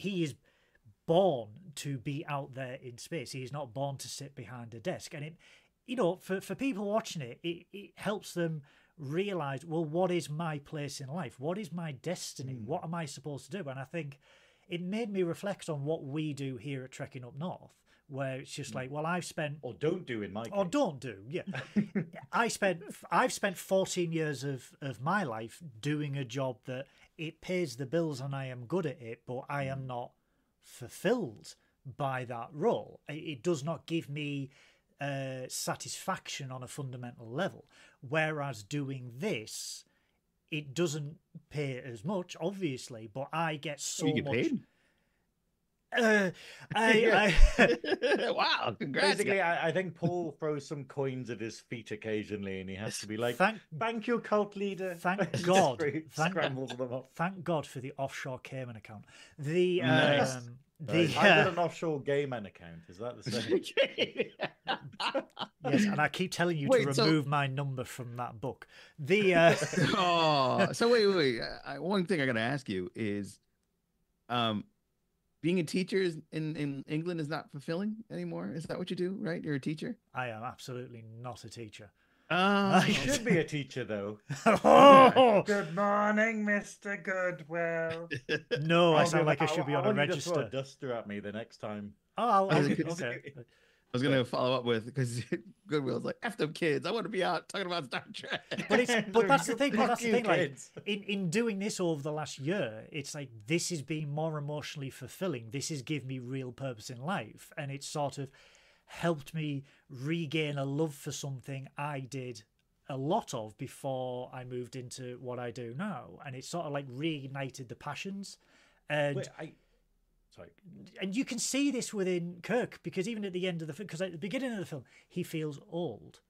[0.00, 0.34] he is
[1.06, 3.32] born to be out there in space.
[3.32, 5.14] He is not born to sit behind a desk.
[5.14, 5.36] And it,
[5.86, 8.62] you know, for, for people watching it, it, it helps them
[8.96, 11.38] realize, well, what is my place in life?
[11.38, 12.54] What is my destiny?
[12.54, 12.66] Hmm.
[12.66, 13.68] What am I supposed to do?
[13.68, 14.18] And I think
[14.68, 17.72] it made me reflect on what we do here at Trekking Up North,
[18.08, 18.78] where it's just hmm.
[18.78, 20.52] like, well, I've spent Or don't do in my case.
[20.54, 21.42] or don't do yeah
[22.32, 26.86] i spent i've spent 14 years of of my life doing a job that
[27.20, 30.12] it pays the bills and i am good at it but i am not
[30.60, 31.54] fulfilled
[31.96, 34.50] by that role it, it does not give me
[35.00, 37.64] uh, satisfaction on a fundamental level.
[38.06, 39.84] Whereas doing this,
[40.50, 41.16] it doesn't
[41.48, 44.24] pay as much, obviously, but I get so much.
[44.24, 44.66] paid?
[45.96, 46.30] Uh,
[46.74, 49.08] I, I, wow, congrats.
[49.16, 49.40] Basically.
[49.40, 53.06] I, I think Paul throws some coins at his feet occasionally, and he has to
[53.08, 55.80] be like, thank "Thank you, cult leader." Thank God.
[55.80, 57.10] Thank- scrambles them up.
[57.14, 59.04] thank God for the offshore Cayman account.
[59.38, 60.36] The Nice.
[60.36, 61.08] um, the Right.
[61.08, 62.82] I've got uh, an offshore gay man account.
[62.88, 63.60] Is that the same?
[65.64, 68.66] yes, and I keep telling you Wait, to so- remove my number from that book.
[68.98, 69.54] The uh,
[69.96, 71.40] oh, so wait, wait, wait.
[71.66, 73.38] I, one thing I gotta ask you is,
[74.28, 74.64] um,
[75.42, 78.50] being a teacher is, in in England is not fulfilling anymore.
[78.54, 79.16] Is that what you do?
[79.20, 79.96] Right, you're a teacher.
[80.14, 81.90] I am absolutely not a teacher.
[82.32, 84.18] Oh, You should be a teacher, though.
[84.46, 88.08] oh Good morning, Mister Goodwill.
[88.60, 90.36] no, I sound like I I- should be I on a want you to throw
[90.36, 90.56] register.
[90.56, 91.94] duster at me the next time.
[92.16, 93.32] Oh, I'll, I I'll- okay.
[93.92, 95.22] I was gonna follow up with because
[95.66, 98.78] Goodwill's like, "F them kids, I want to be out talking about Star Trek." But
[98.78, 99.74] it's but that's the thing.
[99.74, 100.24] But that's the thing.
[100.24, 104.38] Like in in doing this over the last year, it's like this has been more
[104.38, 105.50] emotionally fulfilling.
[105.50, 108.30] This has given me real purpose in life, and it's sort of
[108.86, 112.42] helped me regain a love for something I did
[112.88, 116.72] a lot of before I moved into what I do now, and it's sort of
[116.72, 118.38] like reignited the passions.
[118.88, 119.52] And Wait, I.
[120.34, 120.50] Sorry.
[121.00, 123.86] and you can see this within Kirk because even at the end of the film,
[123.86, 126.20] because at the beginning of the film, he feels old.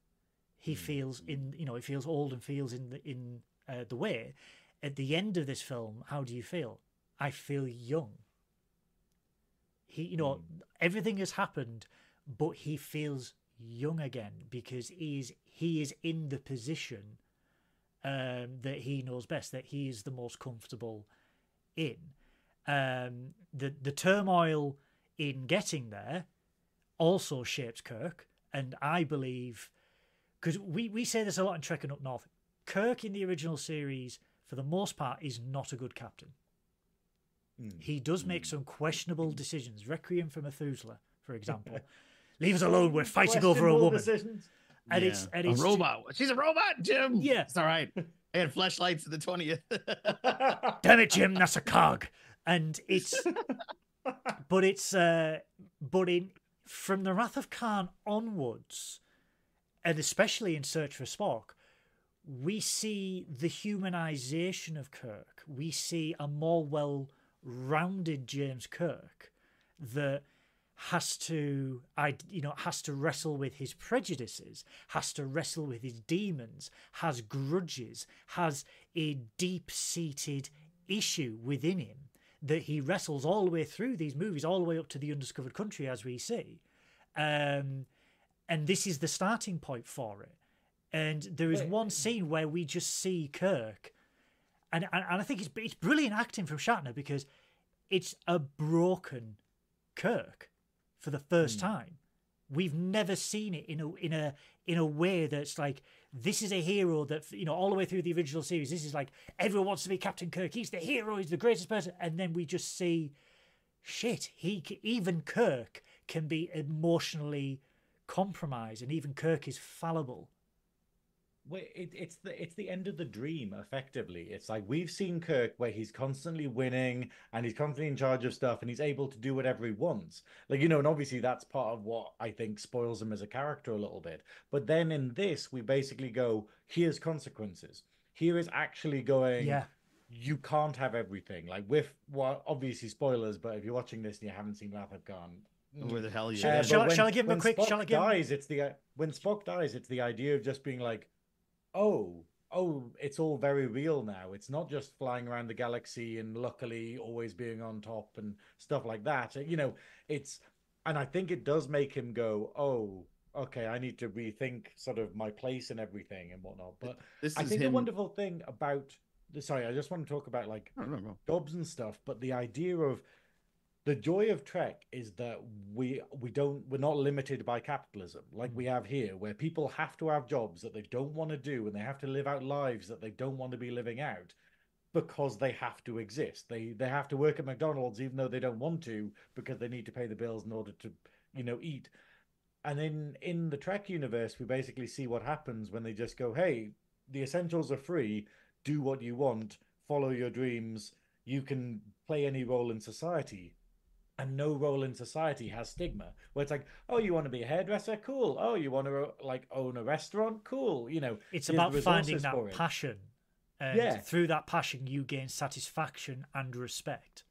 [0.59, 3.97] He feels in you know he feels old and feels in the in uh, the
[3.97, 4.35] way.
[4.83, 6.81] At the end of this film, how do you feel?
[7.19, 8.13] I feel young.
[9.87, 10.43] He you know
[10.81, 11.87] everything has happened,
[12.27, 17.19] but he feels young again because he is he is in the position
[18.03, 21.07] um, that he knows best, that he is the most comfortable
[21.77, 21.97] in
[22.71, 24.77] um, the the turmoil
[25.19, 26.25] in getting there
[26.99, 29.71] also shapes Kirk, and I believe
[30.41, 32.29] because we we say this a lot in Trekking Up North.
[32.67, 36.29] Kirk in the original series, for the most part, is not a good captain.
[37.61, 37.71] Hmm.
[37.81, 39.89] He does make some questionable decisions.
[39.89, 41.79] Requiem for Methuselah, for example.
[42.41, 42.93] Leave us alone.
[42.93, 43.99] We're fighting over a woman.
[43.99, 44.49] Decisions.
[44.91, 46.05] And it's and a it's robot.
[46.15, 47.17] She's a robot, Jim.
[47.17, 47.43] Yeah.
[47.43, 47.91] it's all right.
[48.35, 49.61] I had flashlights at the twentieth.
[50.83, 52.07] damn it jim that's a cog
[52.47, 53.15] and it's
[54.49, 55.39] but it's uh
[55.81, 56.31] but in
[56.67, 59.01] from the wrath of khan onwards
[59.85, 61.55] and especially in search for spock
[62.27, 65.43] we see the humanization of kirk.
[65.49, 67.09] We see a more well
[67.43, 69.33] rounded james kirk
[69.95, 70.23] that
[70.77, 75.81] has to i you know has to wrestle with his prejudices has to wrestle with
[75.83, 80.51] his demons has grudges has a deep seated
[80.87, 81.97] issue within him
[82.43, 85.13] that he wrestles all the way through these movies all the way up to the
[85.13, 86.61] undiscovered country as we see.
[87.17, 87.87] Um
[88.49, 90.35] and this is the starting point for it.
[90.93, 93.93] And there is one scene where we just see kirk.
[94.73, 97.27] And and, and i think it's it's brilliant acting from shatner because
[97.91, 99.37] it's a broken
[99.97, 100.51] kirk
[101.01, 101.97] for the first time.
[102.53, 104.35] We've never seen it in a in a
[104.67, 105.83] in a way that's like
[106.13, 108.71] this is a hero that you know all the way through the original series.
[108.71, 109.09] This is like
[109.39, 110.53] everyone wants to be Captain Kirk.
[110.53, 111.17] He's the hero.
[111.17, 111.93] He's the greatest person.
[112.01, 113.13] And then we just see,
[113.83, 114.31] shit.
[114.35, 117.61] He even Kirk can be emotionally
[118.07, 120.29] compromised, and even Kirk is fallible.
[121.51, 123.53] Wait, it, it's the it's the end of the dream.
[123.59, 128.25] Effectively, it's like we've seen Kirk where he's constantly winning and he's constantly in charge
[128.25, 130.23] of stuff and he's able to do whatever he wants.
[130.49, 133.27] Like you know, and obviously that's part of what I think spoils him as a
[133.27, 134.23] character a little bit.
[134.53, 137.83] But then in this, we basically go, here's consequences.
[138.13, 139.47] Here is actually going.
[139.47, 139.65] Yeah.
[140.13, 141.47] You can't have everything.
[141.47, 144.93] Like with well, obviously spoilers, but if you're watching this and you haven't seen Wrath
[144.93, 145.31] of Khan,
[145.89, 146.39] Where the hell are you?
[146.39, 147.99] Shall- uh, shall- but shall I give him a when quick- Spock shall I give
[147.99, 151.09] him- dies, it's the when Spock dies, it's the idea of just being like,
[151.75, 154.33] oh, oh, it's all very real now.
[154.33, 158.85] It's not just flying around the galaxy and luckily always being on top and stuff
[158.85, 159.37] like that.
[159.37, 159.75] You know,
[160.09, 160.41] it's
[160.87, 163.05] and I think it does make him go, oh,
[163.37, 166.75] okay, I need to rethink sort of my place and everything and whatnot.
[166.81, 167.71] But This I think him.
[167.71, 168.97] the wonderful thing about
[169.39, 171.17] sorry, I just want to talk about like I don't know.
[171.29, 173.01] jobs and stuff, but the idea of
[173.91, 175.41] the joy of Trek is that
[175.75, 178.73] we we don't we're not limited by capitalism like we mm.
[178.73, 181.75] have here, where people have to have jobs that they don't want to do and
[181.75, 184.33] they have to live out lives that they don't want to be living out
[184.95, 186.49] because they have to exist.
[186.49, 189.67] They they have to work at McDonald's even though they don't want to because they
[189.67, 190.93] need to pay the bills in order to
[191.35, 191.91] you know eat.
[192.65, 196.33] And in in the Trek universe, we basically see what happens when they just go,
[196.33, 196.75] "Hey,
[197.09, 198.29] the essentials are free.
[198.63, 199.59] Do what you want.
[199.89, 200.93] Follow your dreams.
[201.25, 203.57] You can play any role in society."
[204.21, 207.43] And no role in society has stigma where it's like oh you want to be
[207.43, 211.49] a hairdresser cool oh you want to like own a restaurant cool you know It's
[211.49, 212.97] about finding that passion.
[213.63, 213.99] And Yeah.
[214.01, 217.25] through that passion, you gain satisfaction and respect.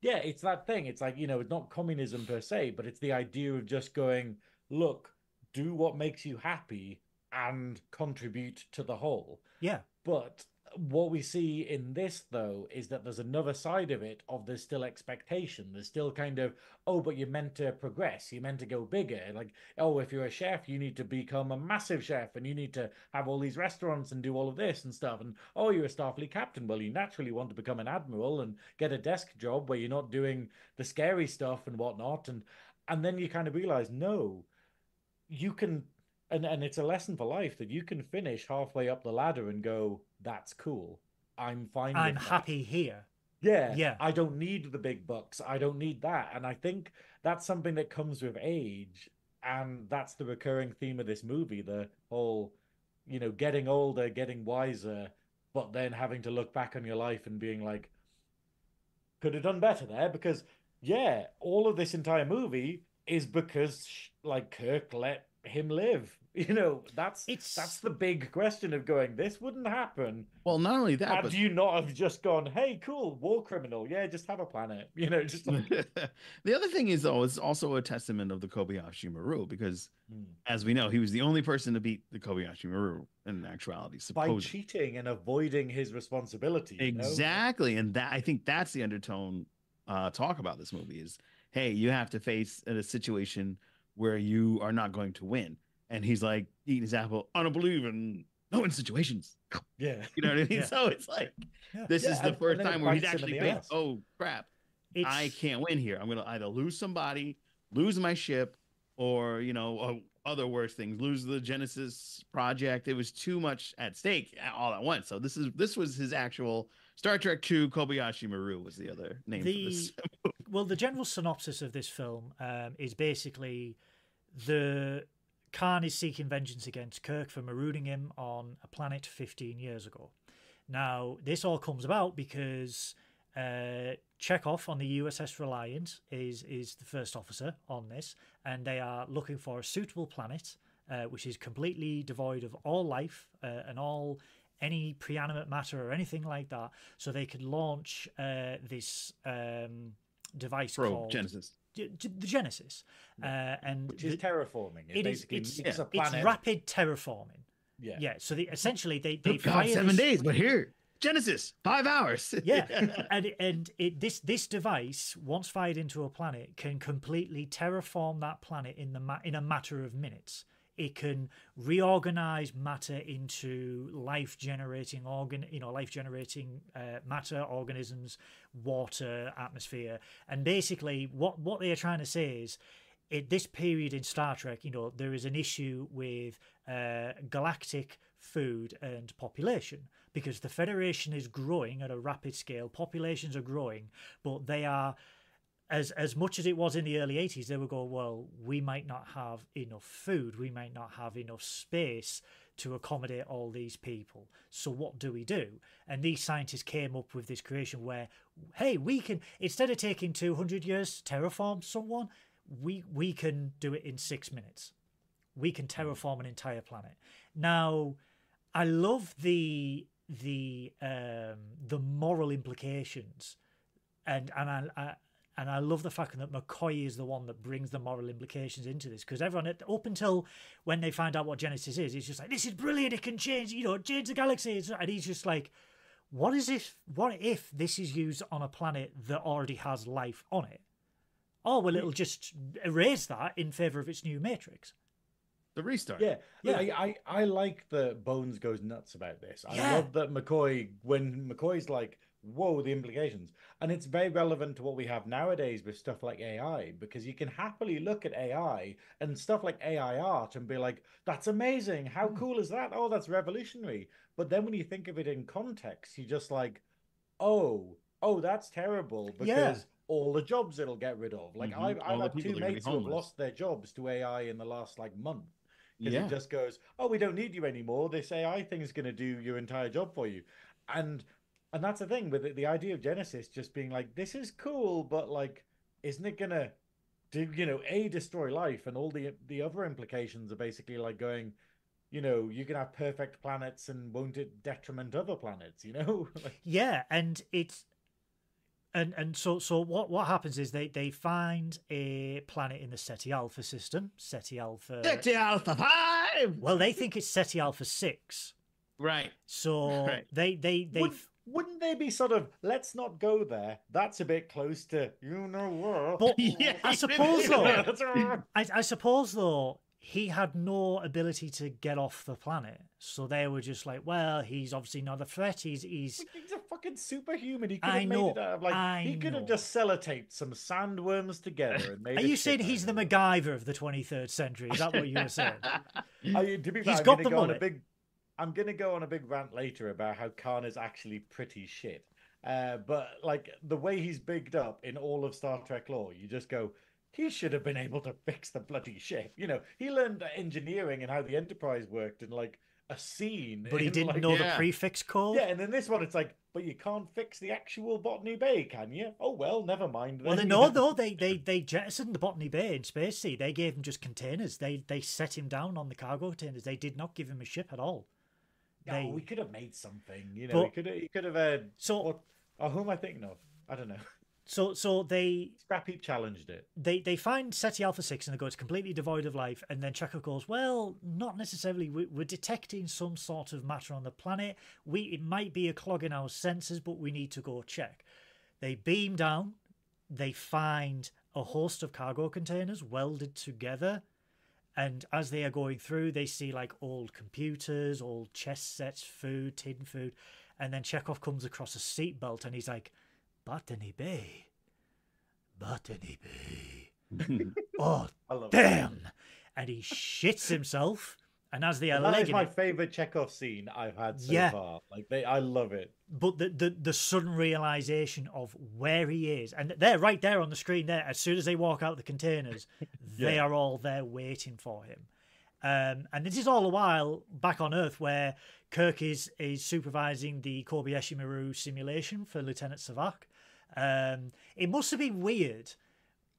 [0.00, 2.98] yeah it's that thing it's like you know it's not communism per se but it's
[2.98, 4.36] the idea of just going
[4.70, 5.14] look
[5.52, 7.00] do what makes you happy
[7.32, 9.80] and contribute to the whole Yeah.
[10.04, 10.44] But
[10.76, 14.62] what we see in this, though, is that there's another side of it of there's
[14.62, 15.68] still expectation.
[15.72, 16.54] There's still kind of,
[16.86, 18.32] oh, but you're meant to progress.
[18.32, 19.20] You're meant to go bigger.
[19.34, 22.54] Like, oh, if you're a chef, you need to become a massive chef and you
[22.54, 25.20] need to have all these restaurants and do all of this and stuff.
[25.20, 26.66] And oh, you're a Starfleet captain.
[26.66, 29.88] Well, you naturally want to become an admiral and get a desk job where you're
[29.88, 32.28] not doing the scary stuff and whatnot.
[32.28, 32.42] And
[32.88, 34.44] and then you kind of realize, no,
[35.28, 35.84] you can
[36.32, 39.48] and and it's a lesson for life that you can finish halfway up the ladder
[39.50, 41.00] and go that's cool
[41.38, 43.04] i'm fine I'm with that." happy here.
[43.40, 43.96] yeah Yeah.
[44.00, 46.92] i don't need the big bucks i don't need that and i think
[47.22, 49.10] that's something that comes with age
[49.44, 52.52] and that's the recurring theme of this movie the whole
[53.06, 55.08] you know getting older getting wiser
[55.54, 57.90] but then having to look back on your life and being like
[59.20, 60.44] could have done better there because
[60.80, 63.88] yeah all of this entire movie is because
[64.22, 69.16] like kirk let him live you know that's It's- that's the big question of going
[69.16, 72.80] this wouldn't happen Well, not only that, had but you not have just gone hey
[72.82, 75.68] cool war criminal yeah just have a planet you know just like,
[76.44, 80.24] the other thing is though, it's also a testament of the Kobayashi Maru because, Hmm.
[80.46, 83.98] as we know, he was the only person to beat the Kobayashi Maru in actuality.
[84.14, 87.06] by cheating and avoiding his responsibility you know?
[87.06, 89.46] Exactly, and that I think that's the undertone
[89.86, 91.18] uh, talk about this movie is,
[91.50, 93.56] hey, you have to face a situation
[93.96, 95.56] where you are not going to win,
[95.92, 97.28] and he's like eating his apple.
[97.34, 99.36] I don't believe in no in situations.
[99.78, 100.58] yeah You know what I mean?
[100.60, 100.64] Yeah.
[100.64, 101.32] So it's like
[101.74, 101.86] Yeah.
[101.88, 104.46] this Yeah, is the first time where he's bites him in actually the oh crap,
[104.94, 105.98] It's, I can't win here.
[106.00, 107.36] I'm gonna either lose somebody,
[107.72, 108.56] lose my ship,
[108.96, 112.88] or you know, other worse things, lose the Genesis project.
[112.88, 115.08] It was too much at stake all at once.
[115.08, 119.20] So this is this was his actual Star Trek Two Kobayashi Maru was the other
[119.26, 119.92] name The- for this.
[120.50, 123.76] well, the general synopsis of this film um, is basically
[124.46, 125.04] the
[125.52, 130.10] Khan is seeking vengeance against Kirk for marooning him on a planet 15 years ago.
[130.68, 132.94] Now, this all comes about because
[133.36, 138.80] uh, Chekhov on the USS Reliant is is the first officer on this, and they
[138.80, 140.56] are looking for a suitable planet
[140.90, 144.20] uh, which is completely devoid of all life uh, and all
[144.60, 149.92] any preanimate matter or anything like that, so they could launch uh, this um,
[150.36, 151.52] device Pro called Genesis.
[151.74, 152.84] G- G- the Genesis,
[153.22, 153.26] uh,
[153.62, 154.88] and which is the- terraforming.
[154.90, 157.40] It, it is basically it's, makes a it's rapid terraforming.
[157.80, 157.96] yeah.
[157.98, 161.54] Yeah, so they essentially they they Took God fire seven this- days, but here Genesis
[161.64, 162.32] five hours.
[162.44, 162.66] yeah
[163.10, 168.40] and and it, this this device once fired into a planet can completely terraform that
[168.40, 170.44] planet in the ma- in a matter of minutes
[170.76, 178.18] it can reorganize matter into life generating organ you know life generating uh, matter organisms
[178.64, 182.58] water atmosphere and basically what what they are trying to say is
[183.12, 187.98] at this period in Star Trek, you know, there is an issue with uh, galactic
[188.18, 189.80] food and population
[190.12, 192.68] because the Federation is growing at a rapid scale.
[192.68, 193.90] Populations are growing,
[194.22, 194.94] but they are
[195.72, 198.60] as as much as it was in the early 80s they would go well we
[198.60, 200.38] might not have enough food.
[200.38, 202.20] We might not have enough space
[202.58, 204.28] to accommodate all these people.
[204.50, 205.46] So what do we do?
[205.88, 208.08] And these scientists came up with this creation where
[208.56, 212.08] hey we can instead of taking 200 years to terraform someone
[212.60, 214.74] we we can do it in 6 minutes.
[215.34, 216.92] We can terraform an entire planet.
[217.34, 217.96] Now
[218.54, 223.36] i love the the um the moral implications.
[224.04, 224.94] And and I, I
[225.38, 228.66] and I love the fact that McCoy is the one that brings the moral implications
[228.66, 230.26] into this because everyone up until
[230.64, 232.92] when they find out what Genesis is, he's just like this is brilliant.
[232.92, 234.62] It can change, you know, change the galaxy.
[234.78, 235.50] And he's just like,
[236.10, 236.76] what is if?
[236.94, 240.60] What if this is used on a planet that already has life on it?
[241.44, 242.32] Oh well, it'll just
[242.64, 244.74] erase that in favor of its new matrix.
[245.54, 246.00] the restart.
[246.00, 246.60] Yeah, Yeah.
[246.60, 246.74] yeah.
[246.78, 249.44] I, I, I like that Bones goes nuts about this.
[249.48, 249.72] I Yeah.
[249.74, 254.76] love that McCoy when McCoy's like, "Whoa, the implications," and it's very relevant to what
[254.76, 259.18] we have nowadays with stuff like AI because you can happily look at AI and
[259.18, 261.86] stuff like AI art and be like, "That's amazing!
[261.86, 262.14] How Hmm.
[262.14, 262.72] cool is that?
[262.72, 266.62] Oh, that's revolutionary!" But then when you think of it in context, you're just like,
[267.18, 269.64] "Oh, oh, that's terrible," because Yeah.
[269.88, 271.34] all the jobs it'll get rid of.
[271.34, 271.60] Like Mhm.
[271.60, 274.22] I've, I've had two are gonna be mates who have lost their jobs to AI
[274.22, 275.26] in the last like month
[275.78, 276.06] because yeah.
[276.06, 277.88] it just goes, "Oh, we don't need you anymore.
[277.88, 280.22] This AI thing is going to do your entire job for you,"
[280.68, 281.04] and
[281.52, 284.30] and that's the thing with it, the idea of Genesis just being like, "This is
[284.30, 285.44] cool, but like,
[285.82, 286.52] isn't it gonna
[287.10, 290.96] do you know a destroy life and all the the other implications are basically like
[290.98, 291.32] going
[291.90, 296.08] you know you can have perfect planets and won't it detriment other planets you know
[296.24, 297.66] Like, Yeah, and it's
[298.72, 302.78] and and so so what what happens is they they find a planet in the
[302.78, 304.80] Ceti Alpha system, Ceti Alpha.
[304.82, 306.38] Sexy Alpha Five.
[306.38, 308.32] Well, they think it's Ceti Alpha six.
[308.78, 309.12] Right.
[309.26, 310.06] So Right.
[310.10, 310.94] they they they would,
[311.26, 315.28] wouldn't they be sort of let's not go there that's a bit close to you
[315.28, 317.44] know where But Yeah, I suppose though,
[318.34, 323.26] I, I suppose though he had no ability to get off the planet, so they
[323.26, 325.40] were just like, well, he's obviously not a threat.
[325.40, 327.50] He's he's He's a fucking superhuman.
[327.50, 329.28] He could have made it out of like I he could have know.
[329.28, 331.98] just sellotaped some sandworms together and made.
[331.98, 332.72] Are you saying he's the.
[332.72, 334.50] MacGyver of the 23rd century?
[334.52, 335.34] Is that what you were saying?
[336.14, 337.62] I, to be fair, He's I'm got the go on a big.
[338.22, 341.84] I'm gonna go on a big rant later about how Khan is actually pretty shit.
[342.24, 346.06] Uh, but like the way he's bigged up in all of Star Trek lore, you
[346.06, 346.52] just go,
[346.92, 349.12] he should have been able to fix the bloody ship.
[349.16, 352.38] You know, he learned engineering and how the Enterprise worked in like
[352.70, 353.48] a scene.
[353.50, 354.30] But he didn't like, know Yeah.
[354.30, 355.16] the prefix code.
[355.16, 358.44] Yeah, and then this one, it's like, but you can't fix the actual Botany Bay,
[358.44, 358.92] can you?
[359.00, 360.00] Oh well, never mind.
[360.00, 360.52] Well, they no, know.
[360.52, 363.18] no, they they they jettisoned the Botany Bay in Space Seed.
[363.18, 364.38] They gave him just containers.
[364.38, 366.44] They they set him down on the cargo containers.
[366.44, 367.88] They did not give him a ship at all.
[368.66, 370.10] No, They we could have made something.
[370.14, 370.74] You know, But- we could have.
[370.76, 371.16] He could have.
[371.16, 372.00] Uh, so what,
[372.38, 373.16] oh, who am I thinking of?
[373.48, 373.76] I don't know.
[374.24, 376.46] so so they Scrap Heap challenged it.
[376.56, 379.42] they they find Ceti Alpha Six and they go it's completely devoid of life.
[379.50, 381.68] And then Chekhov goes, well, not necessarily.
[381.70, 384.36] We, we're detecting some sort of matter on the planet.
[384.64, 387.84] We it might be a clog in our sensors, but we need to go check.
[388.40, 389.34] They beam down.
[389.90, 393.82] They find a host of cargo containers welded together.
[394.56, 399.36] And as they are going through, they see like old computers, old chess sets, food,
[399.36, 399.92] tin food.
[400.38, 402.72] And then Chekhov comes across a seatbelt and he's like,
[403.24, 404.26] Botany Bay.
[405.38, 406.70] Botany Bay.
[407.58, 408.36] oh, I love it.
[408.36, 408.80] damn.
[409.36, 410.96] And he shits himself.
[411.34, 414.30] And as they are that is my it, favorite Chekhov scene I've had so Yeah.
[414.30, 414.60] far.
[414.70, 415.72] Like they, I love it.
[415.90, 420.28] but the, the the sudden realization of where he is, and they're right there on
[420.28, 420.66] the screen.
[420.66, 422.46] There, as soon as they walk out the containers,
[422.98, 424.80] they are all there waiting for him.
[425.44, 428.14] Um, and this is all the while back on Earth, where
[428.50, 433.04] Kirk is is supervising the Kobayashi Maru simulation for Lieutenant Saavik.
[433.56, 435.52] Um, it must have been weird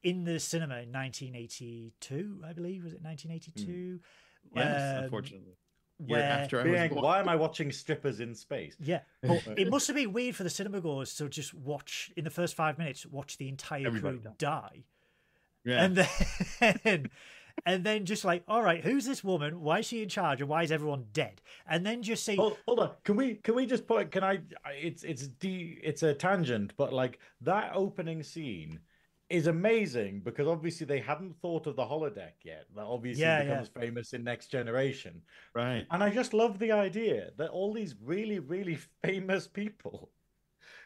[0.02, 2.84] in the cinema in 1982, I believe.
[2.84, 4.00] Was it 1982?
[4.54, 5.56] Yes, Um, unfortunately.
[5.98, 7.04] Where- after I was Being, born.
[7.04, 8.76] why am I watching strippers in space?
[8.80, 12.24] Yeah, but it must have been weird for the cinema goers to just watch in
[12.24, 14.84] the first five minutes, watch the entire Everybody crew die.
[15.64, 15.84] Yeah.
[15.84, 15.96] and
[16.82, 17.10] then
[17.64, 19.60] and then just like, all right, who's this woman?
[19.60, 21.40] Why is she in charge, and why is everyone dead?
[21.66, 22.90] And then just say, Hold, hold on.
[23.04, 24.10] Can we can we just put?
[24.10, 24.40] Can I?
[24.64, 28.80] I- It's it's de, It's a tangent, but like that opening scene
[29.34, 32.66] is amazing because obviously they hadn't thought of the holodeck yet.
[32.74, 33.44] That obviously Yeah, yeah.
[33.44, 35.22] becomes famous in Next Generation.
[35.54, 35.86] right.
[35.90, 40.12] And I just love the idea that all these really, really famous people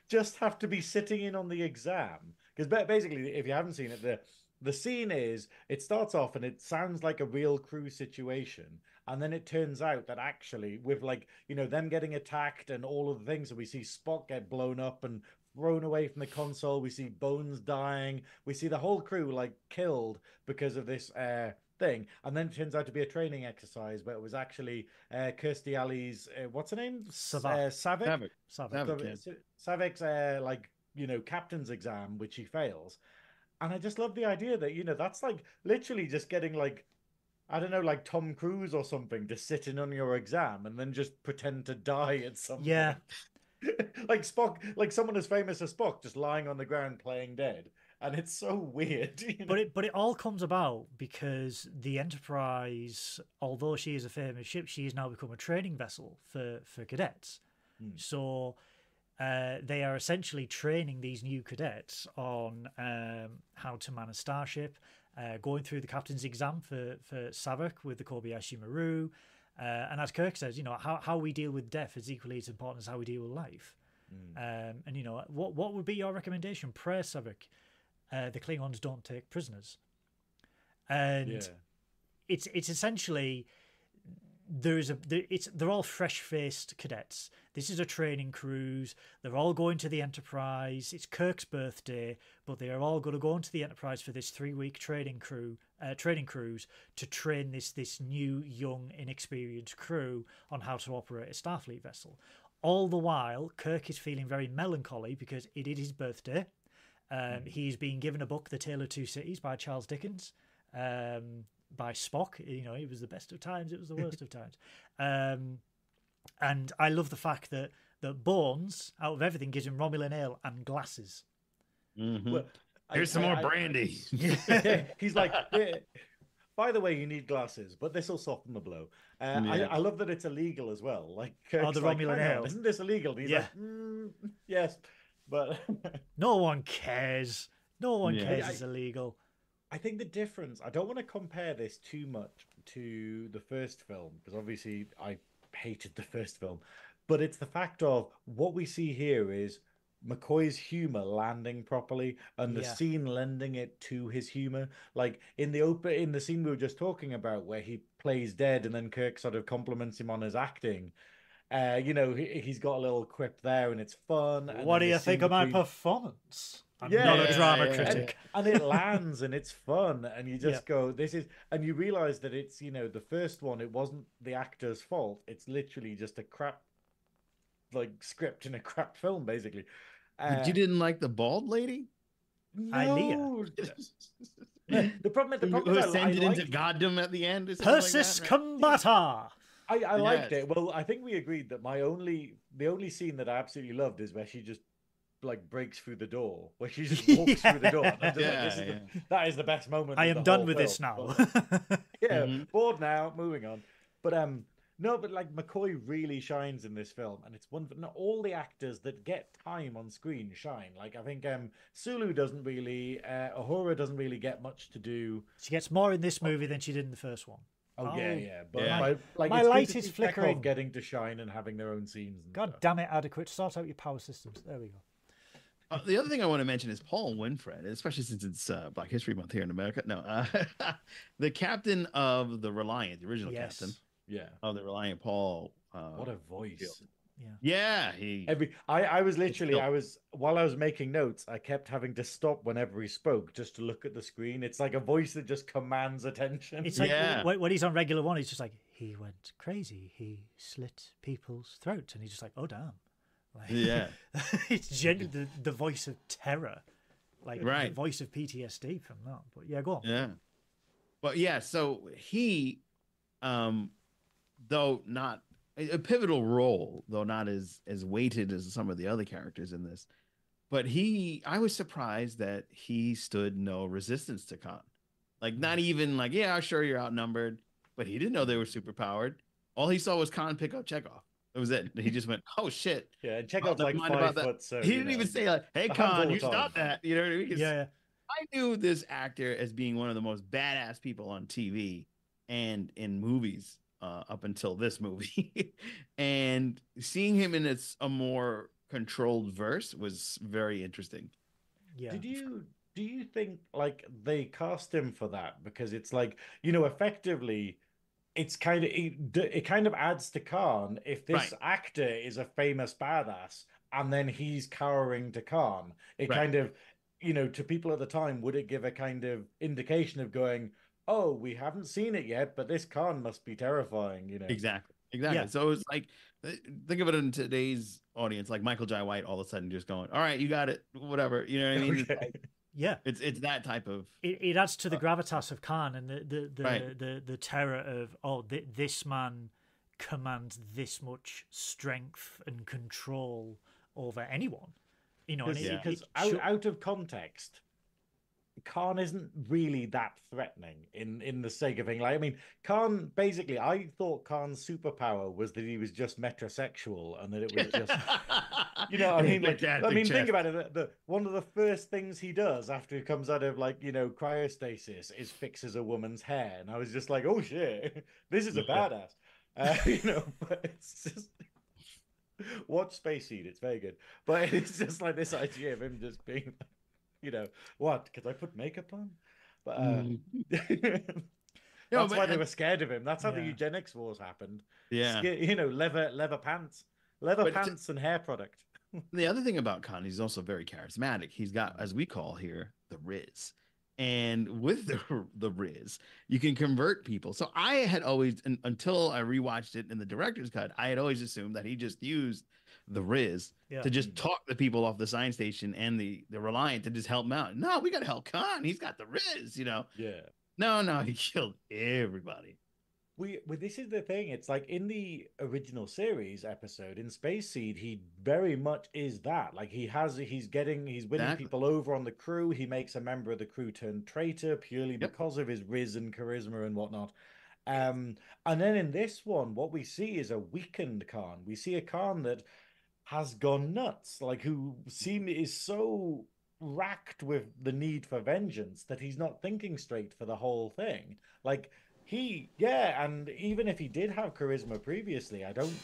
[0.09, 2.35] just have to be sitting in on the exam.
[2.57, 4.21] Because basically, if you haven't seen it, the
[4.61, 9.23] the scene is it starts off and it sounds like a real crew situation, and
[9.23, 13.11] then it turns out that actually, with like you know them getting attacked and all
[13.11, 15.23] of the things, and we see Spock get blown up and
[15.59, 16.81] thrown away from the console.
[16.81, 18.23] We see Bones dying.
[18.45, 21.51] We see the whole crew like killed because of this uh,
[21.81, 24.87] thing, and then it turns out to be a training exercise, but it was actually
[25.13, 27.05] uh, Kirstie Alley's uh, what's her name?
[27.09, 27.45] S- Saavik.
[27.45, 28.07] Uh, Saavik.
[28.07, 28.31] Havoc.
[28.51, 28.87] Saavik.
[28.87, 29.05] Saavik.
[29.05, 29.87] Yeah.
[29.87, 32.99] it's- uh, like you know captain's exam, which he fails,
[33.61, 36.85] and I just love the idea that you know that's like literally just getting like.
[37.51, 40.79] I don't know, like Tom Cruise or something, to sit in on your exam and
[40.79, 42.97] then just pretend to die at some Yeah.
[44.09, 47.71] like Spock, like someone as famous as Spock, just lying on the ground playing dead,
[48.01, 49.21] and it's so weird.
[49.21, 49.47] You know?
[49.47, 54.47] But it but it all comes about because the Enterprise, although she is a famous
[54.47, 57.41] ship, she has now become a training vessel for for cadets.
[57.81, 57.91] Hmm.
[57.97, 58.57] So
[59.21, 64.79] uh, they are essentially training these new cadets on um, how to man a starship,
[65.17, 69.11] uh, going through the captain's exam for for Saavik with the Kobayashi Maru.
[69.61, 72.39] Uh, and as Kirk says, you know, how, how we deal with death is equally
[72.39, 73.75] as important as how we deal with life.
[74.15, 74.71] Mm.
[74.71, 76.73] Um, and you know, what what would be your recommendation?
[76.73, 77.49] Prayer Saavik.
[78.11, 79.77] Uh, the Klingons don't take prisoners,
[80.89, 81.41] and yeah.
[82.29, 83.47] it's it's essentially
[84.49, 87.31] there's a there, it's they're all fresh faced cadets.
[87.55, 88.95] This is a training cruise.
[89.23, 90.93] They're all going to the Enterprise.
[90.93, 94.31] It's Kirk's birthday, but they are all going to go into the Enterprise for this
[94.31, 100.25] three week training crew uh, training cruise to train this this new young inexperienced crew
[100.51, 102.19] on how to operate a Starfleet vessel.
[102.63, 106.47] All the while, Kirk is feeling very melancholy because it is his birthday
[107.11, 110.33] Um, he's been given a book, The Tale of Two Cities by Charles Dickens,
[110.75, 111.45] um,
[111.77, 112.35] by Spock.
[112.47, 114.55] You know, it was the best of times, it was the worst of times.
[115.01, 115.59] Um,
[116.41, 120.41] and I love the fact that that Bones, out of everything, gives him Romulan ale
[120.45, 121.23] and glasses.
[121.97, 122.33] Mhm.
[122.33, 122.45] Well,
[122.91, 123.87] I- Here's some I- more I- brandy.
[124.99, 125.75] He's like, "Yeah,
[126.57, 128.89] by the way, you need glasses, but this will soften the blow.
[129.21, 129.53] Uh, Yeah.
[129.53, 131.15] I, I love that it's illegal as well.
[131.17, 133.13] Like, Oh, the like, Romulan ale." isn't this illegal?
[133.13, 133.39] And he's Yeah.
[133.39, 134.11] like, "Mm,
[134.49, 134.79] yes,
[135.29, 135.59] but
[136.17, 137.49] No one cares.
[137.81, 138.25] No one Yeah.
[138.25, 139.17] cares I- it's illegal.
[139.71, 140.61] I think the difference.
[140.65, 145.19] I don't want to compare this too much to the first film because obviously I
[145.55, 146.61] hated the first film,
[147.07, 149.61] but it's the fact of what we see here is
[150.07, 152.75] McCoy's humor landing properly and the Yeah.
[152.75, 154.69] scene lending it to his humor.
[154.95, 158.33] Like in the open, in the scene we were just talking about, where he plays
[158.33, 160.93] dead and then Kirk sort of compliments him on his acting.
[161.51, 164.51] Uh, you know, he, he's got a little quip there and it's fun.
[164.51, 166.63] and what do you think of my performance?
[166.81, 167.77] I'm Yeah, not a drama yeah, yeah.
[167.77, 168.17] critic.
[168.35, 170.75] and it lands and it's fun and you just Yeah.
[170.77, 174.05] go this is and you realize that it's you know the first one it wasn't
[174.21, 176.61] the actor's fault it's literally just a crap
[177.73, 179.65] like script in a crap film basically
[180.19, 181.89] But you uh, didn't like the bald lady?
[182.59, 183.17] Ilia.
[184.69, 184.91] no.
[185.03, 187.49] the problem the Who problem is I, I, ascended into goddom at the end?
[187.49, 188.41] Or something like Persis that, right?
[188.41, 189.29] Khambatta.
[189.71, 193.17] I, I liked it well i think we agreed that my only the only scene
[193.19, 194.61] that i absolutely loved is where she just
[195.23, 198.17] like breaks through the door where she just walks through the door and I'm just
[198.17, 200.79] like, Yeah, is the, that is the best moment I am done whole with this
[200.81, 201.15] now.
[201.17, 202.51] But- yeah, Mhm.
[202.51, 203.63] bored now, moving on.
[204.03, 204.45] But um,
[204.79, 207.69] no, but like McCoy really shines in this film, and it's one.
[207.77, 210.71] Not all the actors that get time on screen shine.
[210.79, 215.25] Like I think um, Sulu doesn't really, uh, Uhura doesn't really get much to do.
[215.41, 217.41] she gets more in this movie than she did in the first one.
[217.81, 218.43] Oh, yeah, Oh, yeah.
[218.53, 218.81] But yeah.
[218.81, 220.41] my, like My it's light is flickering.
[220.41, 222.25] getting to shine and having their own scenes.
[222.25, 222.61] And God stuff.
[222.61, 223.29] damn it, adequate.
[223.29, 224.43] Sort out your power systems.
[224.47, 224.79] There we go.
[225.71, 228.71] Uh, the other thing I want to mention is Paul Winfield, especially since it's uh,
[228.75, 229.83] Black History Month here in America.
[229.85, 230.25] No, uh,
[231.19, 233.59] the captain of the Reliant, the original Yes.
[233.59, 233.75] captain
[234.07, 234.29] Yeah.
[234.43, 235.53] of the Reliant, Paul.
[235.75, 236.83] Uh, What a voice.
[237.21, 237.93] yeah, yeah.
[237.93, 238.25] he.
[238.29, 239.61] Every I, I was literally.
[239.61, 243.35] I was while I was making notes, I kept having to stop whenever he spoke
[243.35, 244.43] just to look at the screen.
[244.43, 246.65] It's like a voice that just commands attention.
[246.65, 247.23] It's like Yeah.
[247.25, 249.93] when, when he's on Regula One, he's just like, he went crazy.
[249.95, 251.93] He slit people's throats.
[251.93, 252.73] And he's just like, oh, damn.
[253.39, 253.89] Like, Yeah.
[254.51, 256.61] it's genuinely the, the voice of terror.
[257.25, 257.69] Like Right.
[257.69, 259.21] the voice of PTSD from that.
[259.35, 259.83] But yeah, go on.
[259.85, 260.09] Yeah.
[261.01, 262.61] But yeah, so he
[263.23, 263.71] um
[264.49, 265.23] though not
[265.57, 269.63] a pivotal role, though not as as weighted as some of the other characters in
[269.65, 269.87] this.
[270.51, 274.61] But he I was surprised that he stood no resistance to Khan.
[275.21, 277.39] Like not even like, yeah, sure you're outnumbered,
[277.77, 279.17] but he didn't know they were superpowered.
[279.57, 281.03] All he saw was Khan pick up Chekhov.
[281.39, 281.71] That was it.
[281.77, 284.25] He just went, "Oh shit!" Yeah, and Chekhov's never like five about that.
[284.25, 284.43] foot.
[284.43, 284.93] So he didn't know.
[284.95, 286.31] even say like, "Hey, The hands all Khan, the you time.
[286.33, 287.29] stop that." You know what I mean?
[287.31, 287.65] Yeah, yeah.
[288.11, 291.87] I knew this actor as being one of the most badass people on TV
[292.29, 295.55] and in movies uh, up until this movie,
[295.99, 301.09] and seeing him in its a more controlled verse was very interesting.
[301.77, 301.93] Yeah.
[301.93, 306.51] Did you do you think like they cast him for that because it's like you
[306.51, 307.59] know effectively
[308.19, 311.33] it's kind of it, it kind of adds to Khan if this Right.
[311.41, 316.17] actor is a famous badass and then he's cowering to Khan it Right.
[316.17, 316.53] kind of
[317.01, 320.11] you know to people at the time would it give a kind of indication of
[320.11, 320.51] going
[320.89, 324.75] oh we haven't seen it yet but this Khan must be terrifying you know Exactly.
[324.91, 325.19] Exactly.
[325.19, 325.27] Yeah.
[325.27, 325.87] So it's like
[326.67, 329.67] think of it in today's audience, like Michael Jai White all of a sudden just
[329.69, 331.87] going, "All right, you got it, whatever." You know what I mean?
[331.91, 332.13] Okay.
[332.55, 332.77] Like- Yeah.
[332.85, 335.89] it's it's that type of It, it adds to the uh, gravitas of Khan and
[335.89, 336.79] the the the, Right.
[336.79, 339.31] the, the terror of oh th- this man
[339.79, 343.39] commands this much strength and control
[343.77, 344.53] over anyone,
[345.07, 345.27] you know.
[345.27, 345.61] Because Yeah.
[345.65, 347.41] it, it out, out of context,
[348.49, 351.81] Khan isn't really that threatening in in the sake of thing.
[351.81, 357.03] Like, I mean, Khan basically, I thought Khan's superpower was that he was just metrosexual
[357.03, 357.73] and that it was just.
[358.71, 360.53] You know, I mean, like, I mean, think about it.
[360.53, 363.63] The, the one of the first things he does after he comes out of like
[363.63, 367.87] you know cryostasis is fixes a woman's hair, and I was just like, oh shit,
[368.11, 368.97] this is a badass.
[369.37, 371.09] Uh, you know, but it's just
[372.49, 373.27] watch Space Seed.
[373.27, 373.77] It's very good,
[374.07, 376.33] but it's just like this idea of him just being,
[377.03, 377.27] you know,
[377.59, 377.85] what?
[377.87, 378.91] Because I put makeup on,
[379.45, 379.99] but uh, Mm.
[381.71, 382.83] No, that's but why they were scared of him.
[382.83, 384.43] That's how the eugenics wars happened.
[384.71, 385.03] yeah.
[385.03, 386.65] You know, leather leather pants,
[387.03, 388.45] leather But pants, and hair product.
[388.93, 391.11] The other thing about Khan, he's also very charismatic.
[391.11, 393.33] He's got, as we call here, the Riz.
[393.79, 394.79] And with the
[395.19, 395.79] the Riz,
[396.09, 397.13] you can convert people.
[397.15, 400.79] So I had always, un- until I rewatched it in the director's cut, I had
[400.79, 402.25] always assumed that he just used
[402.71, 403.63] the Riz Yeah.
[403.63, 406.89] to just talk the people off the science station and the the Reliant to just
[406.89, 407.37] help him out.
[407.37, 408.45] No, we got to help Khan.
[408.45, 409.67] He's got the Riz, you know.
[409.77, 410.01] Yeah.
[410.37, 412.39] No, no, he killed everybody.
[412.97, 414.09] We, well, this is the thing.
[414.09, 419.35] It's like in the original series episode in Space Seed, he very much is that.
[419.35, 421.25] Like he has, he's getting, he's winning Exactly.
[421.27, 422.31] people over on the crew.
[422.31, 424.81] He makes a member of the crew turn traitor purely Yep.
[424.81, 426.93] because of his riz and charisma and whatnot.
[427.47, 427.95] Um,
[428.27, 431.21] and then in this one, what we see is a weakened Khan.
[431.25, 432.25] We see a Khan that
[432.91, 436.05] has gone nuts, like who seem is so
[436.41, 440.97] racked with the need for vengeance that he's not thinking straight for the whole thing.
[441.25, 441.51] Like
[441.85, 445.59] he, yeah, and even if he did have charisma previously, I don't,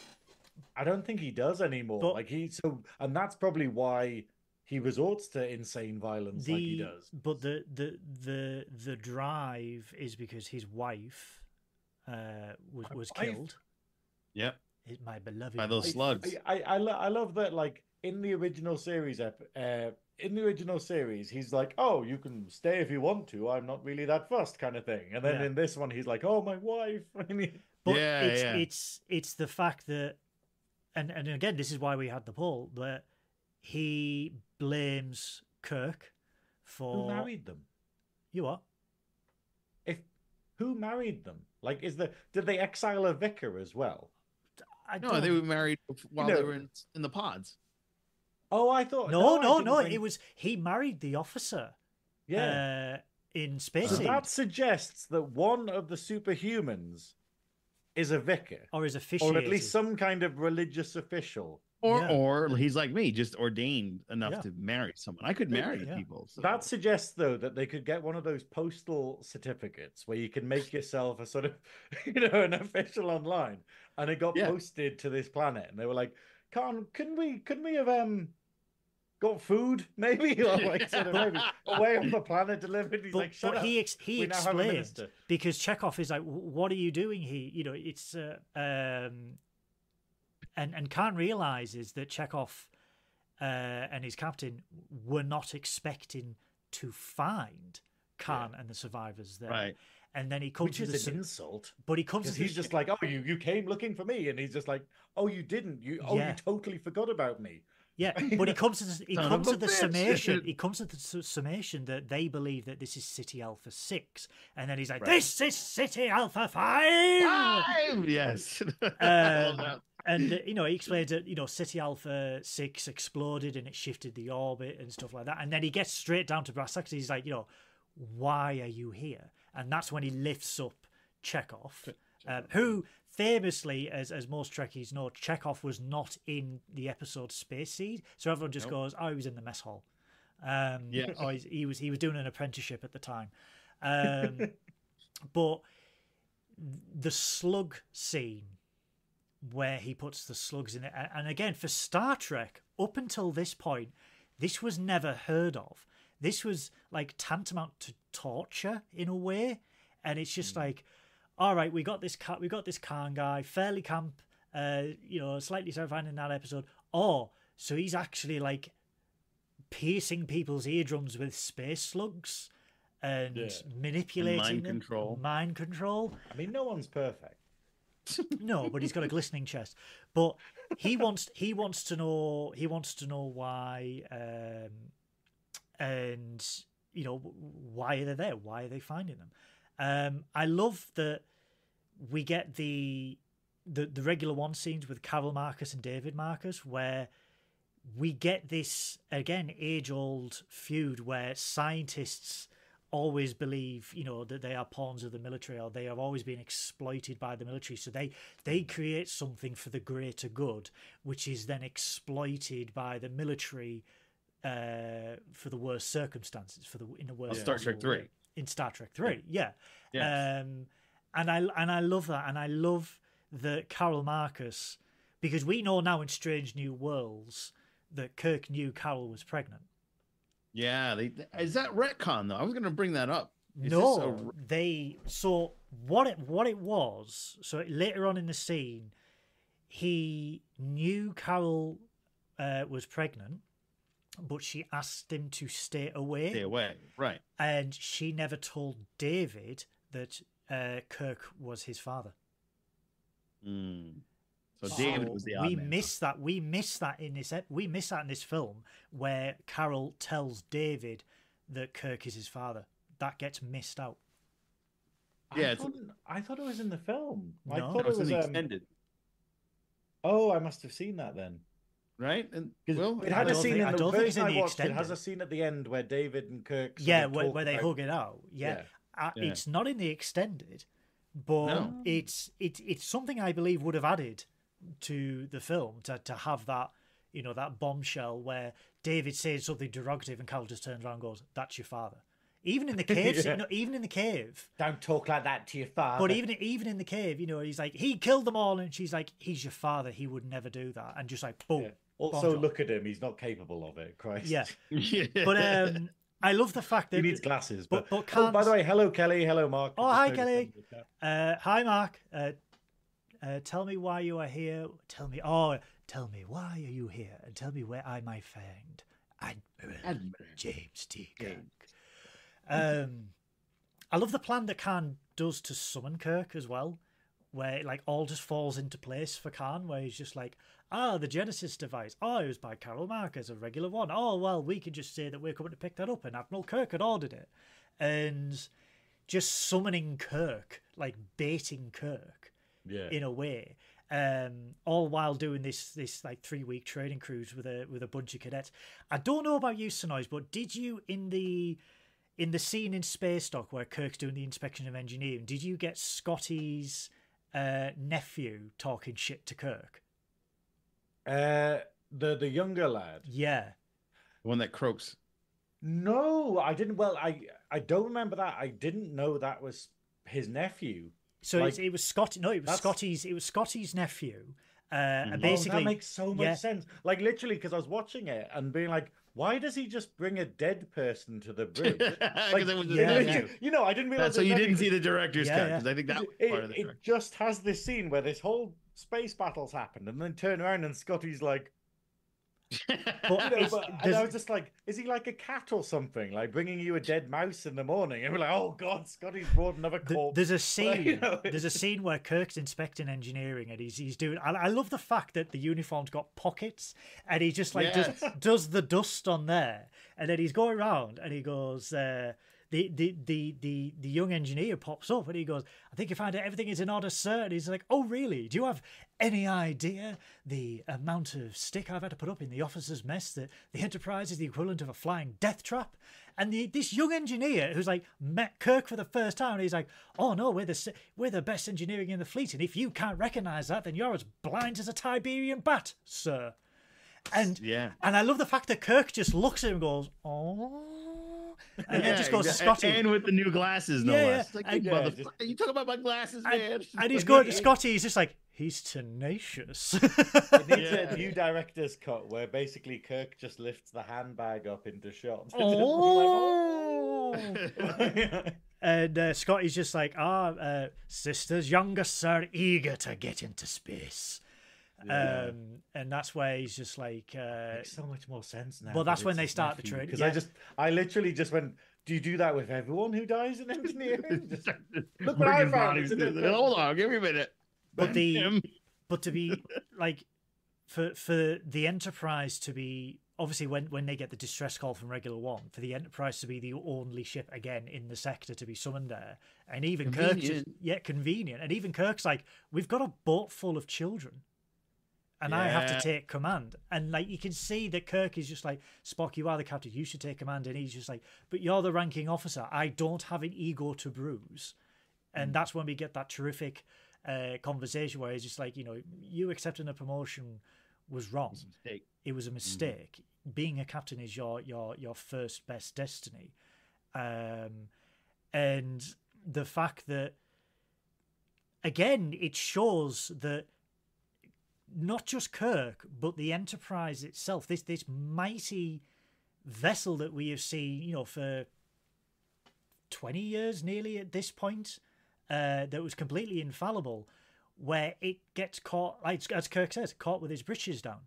[0.77, 2.01] I don't think he does anymore.
[2.01, 4.25] But- like he so, and that's probably why
[4.65, 7.09] he resorts to insane violence the like he does.
[7.23, 11.39] but the the the the drive is because his wife
[12.07, 13.27] uh was My was wife?
[13.29, 13.55] killed
[14.33, 14.57] Yep.
[14.87, 15.93] It- my beloved By those wife.
[15.93, 16.35] slugs.
[16.45, 20.33] I I, I, lo- I love that like in the original series ep- uh in
[20.35, 23.83] the original series he's like oh you can stay if you want to I'm not
[23.83, 25.45] really that fussed kind of thing and then Yeah.
[25.47, 28.55] in this one he's like oh my wife I mean But Yeah, it's yeah.
[28.55, 30.17] it's it's the fact that
[30.95, 33.05] and and again this is why we had the poll that
[33.61, 36.13] he blames Kirk
[36.63, 37.61] for who married them
[38.31, 38.61] you what?
[39.85, 39.97] if
[40.59, 44.11] who married them like is the did they exile a vicar as well
[44.87, 45.79] I No, they don't- were married
[46.09, 47.57] while know- they were in, in the pods.
[48.51, 49.77] oh I thought No, I no, no.
[49.81, 51.73] think- It was he married the officer.
[52.27, 53.01] yeah Uh,
[53.33, 57.13] in Space so that suggests that one of the superhumans
[57.95, 59.35] is a vicar or is a fishing.
[59.35, 62.09] or at least some kind of religious official Or Yeah.
[62.17, 64.41] or he's like me, just ordained enough Yeah.
[64.41, 65.23] to marry someone.
[65.25, 65.95] I could marry Yeah.
[65.95, 66.27] people.
[66.27, 66.41] So.
[66.41, 70.47] That suggests, though, that they could get one of those postal certificates where you can
[70.47, 71.53] make yourself a sort of,
[72.05, 73.59] you know, an official online,
[73.97, 76.13] and it got posted to this planet, and they were like,
[76.51, 78.29] "Can couldn't we couldn't we have um
[79.21, 83.19] got food maybe or like sort of maybe away on the planet delivered?" He's but,
[83.19, 86.09] like, "Shut but up." he ex- he we now have a explained because Chekhov is
[86.09, 89.37] like, "What are you doing here?" You know, it's uh, um,
[90.57, 92.67] and and Khan realizes that Chekhov
[93.41, 94.61] uh, and his captain
[95.05, 96.35] were not expecting
[96.73, 97.79] to find
[98.17, 99.75] Khan and the survivors there, right.
[100.13, 102.31] and then he comes Which to the is su- an insult but he comes to
[102.31, 104.83] the he's just like, "Oh, you you came looking for me," and he's just like,
[105.17, 105.81] "Oh, you didn't.
[105.81, 106.29] You oh, Yeah.
[106.29, 107.61] you totally forgot about me."
[107.97, 109.69] Yeah, but he comes to the, he Son comes to the bitch.
[109.69, 110.41] summation.
[110.45, 114.27] He comes to the su- summation that they believe that this is Ceti Alpha Six,
[114.57, 115.11] and then he's like, Right.
[115.15, 117.23] "This is Ceti Alpha Five.
[117.23, 118.07] Five!
[118.09, 118.61] Yes.
[119.01, 119.81] Um.
[120.05, 123.75] And uh, you know, he explains that you know Ceti Alpha Six exploded and it
[123.75, 125.37] shifted the orbit and stuff like that.
[125.41, 126.91] And then he gets straight down to brass tacks.
[126.91, 127.47] He's like, you know,
[128.15, 129.31] why are you here?
[129.55, 130.75] And that's when he lifts up
[131.23, 131.89] Chekhov,
[132.27, 137.71] um, who famously, as as most Trekkies know, Chekhov was not in the episode Space
[137.71, 138.71] Seed, so everyone just Nope.
[138.71, 139.83] goes, "Oh, he was in the mess hall."
[140.43, 141.07] Um, Yeah.
[141.19, 143.29] or he was he was doing an apprenticeship at the time.
[143.81, 144.51] Um,
[145.33, 145.61] but
[146.93, 148.43] the slug scene
[149.51, 153.53] where he puts the slugs in it, and again for Star Trek, up until this
[153.53, 153.89] point,
[154.39, 155.85] this was never heard of.
[156.19, 159.59] This was like tantamount to torture in a way,
[160.03, 160.83] and it's just like,
[161.37, 164.21] all right, we got this cat, we got this Khan guy, fairly camp,
[164.53, 166.65] uh, you know, slightly terrifying in that episode.
[166.93, 168.69] Oh, so he's actually like
[169.69, 172.49] piercing people's eardrums with space slugs
[173.01, 173.49] and Yeah.
[173.75, 175.19] manipulating mind them, control.
[175.21, 176.13] mind control.
[176.31, 177.35] I mean, no one's perfect.
[178.39, 179.75] No, but he's got a glistening chest.
[180.13, 180.35] But
[180.77, 184.69] he wants he wants to know he wants to know why um
[185.79, 186.45] and
[186.93, 188.35] you know why are they there?
[188.35, 189.31] Why are they finding them?
[189.79, 191.21] Um I love that
[192.09, 193.17] we get the
[193.65, 197.07] the the Regula One scenes with Carol Marcus and David Marcus where
[197.95, 202.47] we get this again age old feud where scientists
[202.91, 206.23] always believe you know that they are pawns of the military or they have always
[206.23, 208.11] been exploited by the military so they
[208.45, 210.69] they create something for the greater good
[211.03, 213.83] which is then exploited by the military
[214.43, 218.03] uh for the worst circumstances for the in the worst Star Trek 3.
[218.35, 219.51] in Star Trek 3 yeah
[219.91, 220.43] Yes.
[220.43, 220.67] um
[221.13, 222.99] and I and I love that and I love
[223.31, 224.77] that Carol Marcus
[225.21, 227.51] because we know now in Strange New Worlds
[227.91, 229.63] that Kirk knew Carol was pregnant
[230.55, 230.95] yeah.
[230.95, 232.35] They, is that retcon though?
[232.35, 233.31] I was going to bring that up.
[233.61, 235.53] Is no, they so
[235.87, 237.37] what it what it was.
[237.41, 238.91] So later on in the scene,
[239.67, 241.77] he knew Carol
[242.39, 243.39] uh, was pregnant,
[244.19, 246.73] but she asked him to stay away, Stay away.
[246.97, 247.19] Right.
[247.39, 252.11] and she never told David that uh, Kirk was his father.
[253.47, 253.99] Mm.
[254.69, 255.69] So David was the odd we man.
[255.69, 256.19] miss that.
[256.19, 257.33] We miss that in this.
[257.49, 261.03] We miss that in this film where Carol tells David
[261.49, 262.65] that Kirk is his father.
[262.99, 263.97] That gets missed out.
[265.35, 265.73] Yeah, I thought,
[266.07, 267.33] I thought it was in the film.
[267.51, 267.73] I No.
[267.73, 268.09] thought That was it in was.
[268.09, 268.21] the Um...
[268.21, 268.61] extended,
[270.03, 271.39] Oh, I must have seen that then.
[271.97, 272.29] right?
[272.31, 274.59] And 'Cause well, it had a scene think- in the don't version I the watched.
[274.59, 276.77] It has a scene at the end where David and Kirk.
[276.79, 278.21] yeah, where, where they about- hug it out.
[278.31, 278.63] Yeah,
[278.97, 279.23] Uh, Yeah.
[279.31, 280.63] it's not in the extended,
[281.13, 281.81] but No.
[281.85, 284.25] it's it's it's something I believe would have added
[284.81, 286.71] to the film to to have that
[287.11, 288.53] you know that bombshell where
[288.83, 291.97] David says something derogative and Carol just turns around and goes, "That's your father."
[292.47, 293.35] Even in the cave, Yeah.
[293.37, 295.99] no, even in the cave, Don't talk like that to your father.
[295.99, 298.71] But even even in the cave, you know, he's like, he killed them all, and
[298.73, 299.89] she's like, he's your father.
[299.89, 301.63] He would never do that, and just like, boom.
[301.63, 301.69] Yeah.
[301.97, 302.41] also, bombshell.
[302.41, 302.85] look at him.
[302.85, 303.97] He's not capable of it.
[303.97, 304.27] Christ.
[304.27, 305.05] Yeah, yeah.
[305.25, 305.89] but um,
[306.21, 307.65] I love the fact that he needs glasses.
[307.65, 309.25] but- But, but oh, by the way, hello Kelly.
[309.25, 309.73] Hello Mark.
[309.77, 310.33] Oh, Just hi, Kelly.
[310.33, 310.85] them in the chat.
[311.01, 311.99] Uh, hi, Mark.
[312.13, 312.31] Uh,
[313.25, 314.67] uh, tell me why you are here.
[314.87, 315.19] Tell me.
[315.23, 315.57] Oh,
[315.87, 318.83] tell me why are you here, and tell me where I might find
[319.21, 321.09] Admiral Admiral James T.
[321.19, 321.37] Kirk.
[322.49, 323.09] Um,
[323.91, 326.79] I love the plan that Khan does to summon Kirk as well,
[327.31, 330.37] where it, like all just falls into place for Khan, where he's just like,
[330.71, 331.95] ah, the Genesis device.
[332.01, 333.89] Oh, it was by Carol Marcus, a Regula One.
[333.91, 336.43] Oh, well, we can just say that we're coming to pick that up, and Admiral
[336.43, 337.29] Kirk had ordered it,
[337.79, 338.47] and
[339.07, 342.24] just summoning Kirk, like baiting Kirk
[342.67, 342.89] Yeah.
[342.91, 343.57] in a way.
[343.91, 347.87] Um, all while doing this this like three week training cruise with a with a
[347.87, 348.51] bunch of cadets.
[348.89, 351.57] I don't know about you, Synoiz, but did you in the
[352.17, 355.55] in the scene in Space Dock where Kirk's doing the inspection of engineering, did you
[355.57, 356.89] get Scotty's
[357.33, 359.83] uh, nephew talking shit to Kirk?
[361.05, 361.59] Uh,
[361.91, 363.01] the the younger lad.
[363.05, 363.49] Yeah.
[364.23, 364.95] the one that croaks.
[365.61, 366.77] No, I didn't.
[366.77, 368.35] Well, I I don't remember that.
[368.39, 369.69] I didn't know that was
[370.05, 370.89] his nephew.
[371.25, 372.19] So Like- it's, it was Scotty.
[372.19, 373.03] No, it was Scotty's.
[373.03, 374.25] It was Scotty's nephew.
[374.71, 375.17] Uh, and Mhm.
[375.17, 376.35] Oh, basically, that makes so much yeah.
[376.35, 376.65] sense.
[376.83, 380.19] Like literally, because I was watching it and being like, why does he just bring
[380.19, 381.77] a dead person to the bridge?
[381.79, 383.21] Because Like, it was yeah, yeah, yeah.
[383.39, 384.13] You know, I didn't realize.
[384.13, 385.57] so it you didn't see the director's Yeah, cut yeah.
[385.57, 386.79] because I think that was it, part of the it director.
[386.83, 390.75] just has this scene where this whole space battle's happened, and then turn around and
[390.77, 391.51] Scotty's like,
[393.07, 395.63] But you know, but, and I was just like, is he like a cat or
[395.63, 398.03] something, like bringing you a dead mouse in the morning?
[398.03, 400.15] And we're like, oh god, Scotty's brought another Th- corpse.
[400.15, 400.83] There's a scene.
[400.83, 404.17] you know, there's a scene where Kirk's inspecting engineering, and he's he's doing.
[404.23, 406.73] I, I love the fact that the uniform's got pockets,
[407.07, 407.99] and he just like Yes.
[407.99, 409.67] does does the dust on there,
[409.97, 411.73] and then he's going around, and he goes.
[411.73, 412.13] Uh,
[412.51, 415.95] the, the the the the young engineer pops up and he goes, "I think you
[415.95, 418.27] find out everything is in order, sir." And he's like, "Oh, really?
[418.27, 418.61] Do you have
[418.99, 423.11] any idea the amount of stick I've had to put up in the officers' mess?
[423.13, 425.75] That the Enterprise is the equivalent of a flying death trap."
[426.17, 429.53] And the, this young engineer who's like met Kirk for the first time, and he's
[429.53, 429.67] like,
[429.97, 432.99] "Oh no, we're the we're the best engineering in the fleet, and if you can't
[432.99, 436.33] recognise that, then you're as blind as a Tiberian bat, sir."
[437.13, 437.71] And yeah.
[437.81, 440.74] and I love the fact that Kirk just looks at him and goes, "Oh,"
[441.69, 442.67] and then just goes to exa- Scotty.
[442.67, 444.07] And with the new glasses, no Yeah, yeah.
[444.17, 444.35] less.
[444.35, 446.33] Like, And- you Yeah, motherfucker, you talk about my glasses, man.
[446.39, 447.71] and, and he's But going he- to Scotty.
[447.71, 449.73] He's just like, he's tenacious.
[449.83, 450.93] It needs Yeah.
[450.93, 455.27] a new director's cut where basically Kirk just lifts the handbag up into shot.
[455.33, 457.15] oh.
[457.15, 458.21] oh.
[458.61, 464.21] And uh, Scotty's just like, ah, uh, sisters, youngest are eager to get into space.
[464.85, 465.27] Yeah.
[465.29, 468.73] Um, and that's where he's just like, uh, Makes so much more sense now.
[468.73, 470.07] Well, that's when they his start the nephew, trade, Because yeah.
[470.07, 471.53] I just, I literally just went,
[471.85, 474.31] "Do you do that with everyone who dies in engineering?"
[474.99, 477.01] Look what I found, bodies it's a to the- different- Hold on, give me a
[477.01, 477.33] minute.
[477.75, 478.41] but the
[478.87, 479.43] but to be
[479.79, 480.03] like
[480.65, 484.89] for for the enterprise to be obviously when when they get the distress call from
[484.89, 488.45] Regula One for the enterprise to be the only ship again in the sector to
[488.45, 489.17] be summoned there
[489.47, 490.47] and even kirk just Convenient.
[490.61, 494.21] yeah convenient and even kirk's like we've got a boat full of children
[495.21, 496.55] and I have to take command.
[496.71, 499.71] And like you can see that Kirk is just like Spock, you are the captain,
[499.73, 500.47] you should take command.
[500.47, 502.47] And he's just like, but you're the ranking officer.
[502.51, 504.53] I don't have an ego to bruise.
[505.13, 506.65] And that's when we get that terrific
[507.07, 510.41] uh, conversation where he's just like, you know, you accepting a promotion
[510.89, 511.31] was wrong.
[511.31, 511.85] Mistake.
[512.03, 513.03] It was a mistake.
[513.33, 516.33] Being a captain is your your your first best destiny.
[516.93, 517.69] Um,
[518.33, 518.83] and
[519.25, 520.13] the fact that
[521.63, 523.45] again it shows that
[524.73, 528.81] not just Kirk, but the Enterprise itself, this this mighty
[529.45, 531.45] vessel that we have seen, you know, for
[532.89, 534.79] twenty years nearly at this point,
[535.29, 537.07] uh, that was completely infallible,
[537.57, 541.01] where it gets caught, like as Kirk says, caught with his britches down.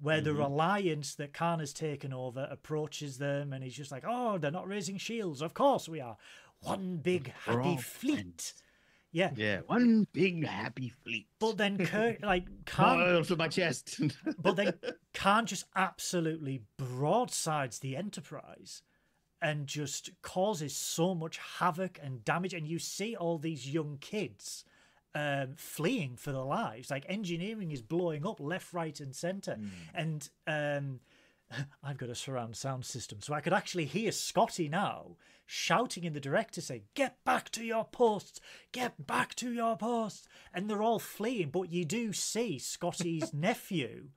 [0.00, 0.38] Where the Mhm.
[0.38, 4.68] reliance that Khan has taken over approaches them, and he's just like, "Oh, they're not
[4.68, 5.42] raising shields.
[5.42, 6.16] Of course we are.
[6.60, 8.54] One big happy fleet."
[9.10, 9.30] Yeah.
[9.34, 11.26] Yeah, one big happy fleet.
[11.38, 14.00] But then Kirk, like, Khan, Oil to my chest.
[14.38, 14.74] but then
[15.14, 18.82] Khan just absolutely broadsides the Enterprise
[19.40, 22.54] and just causes so much havoc and damage.
[22.54, 24.64] And you see all these young kids
[25.14, 26.90] um, fleeing for their lives.
[26.90, 29.58] Like engineering is blowing up left, right, and center.
[29.94, 31.00] And um,
[31.82, 36.12] I've got a surround sound system, so I could actually hear Scotty now shouting in
[36.12, 38.40] the director saying, Get back to your posts!
[38.72, 40.28] Get back to your posts!
[40.52, 44.08] And they're all fleeing, but you do see Scotty's nephew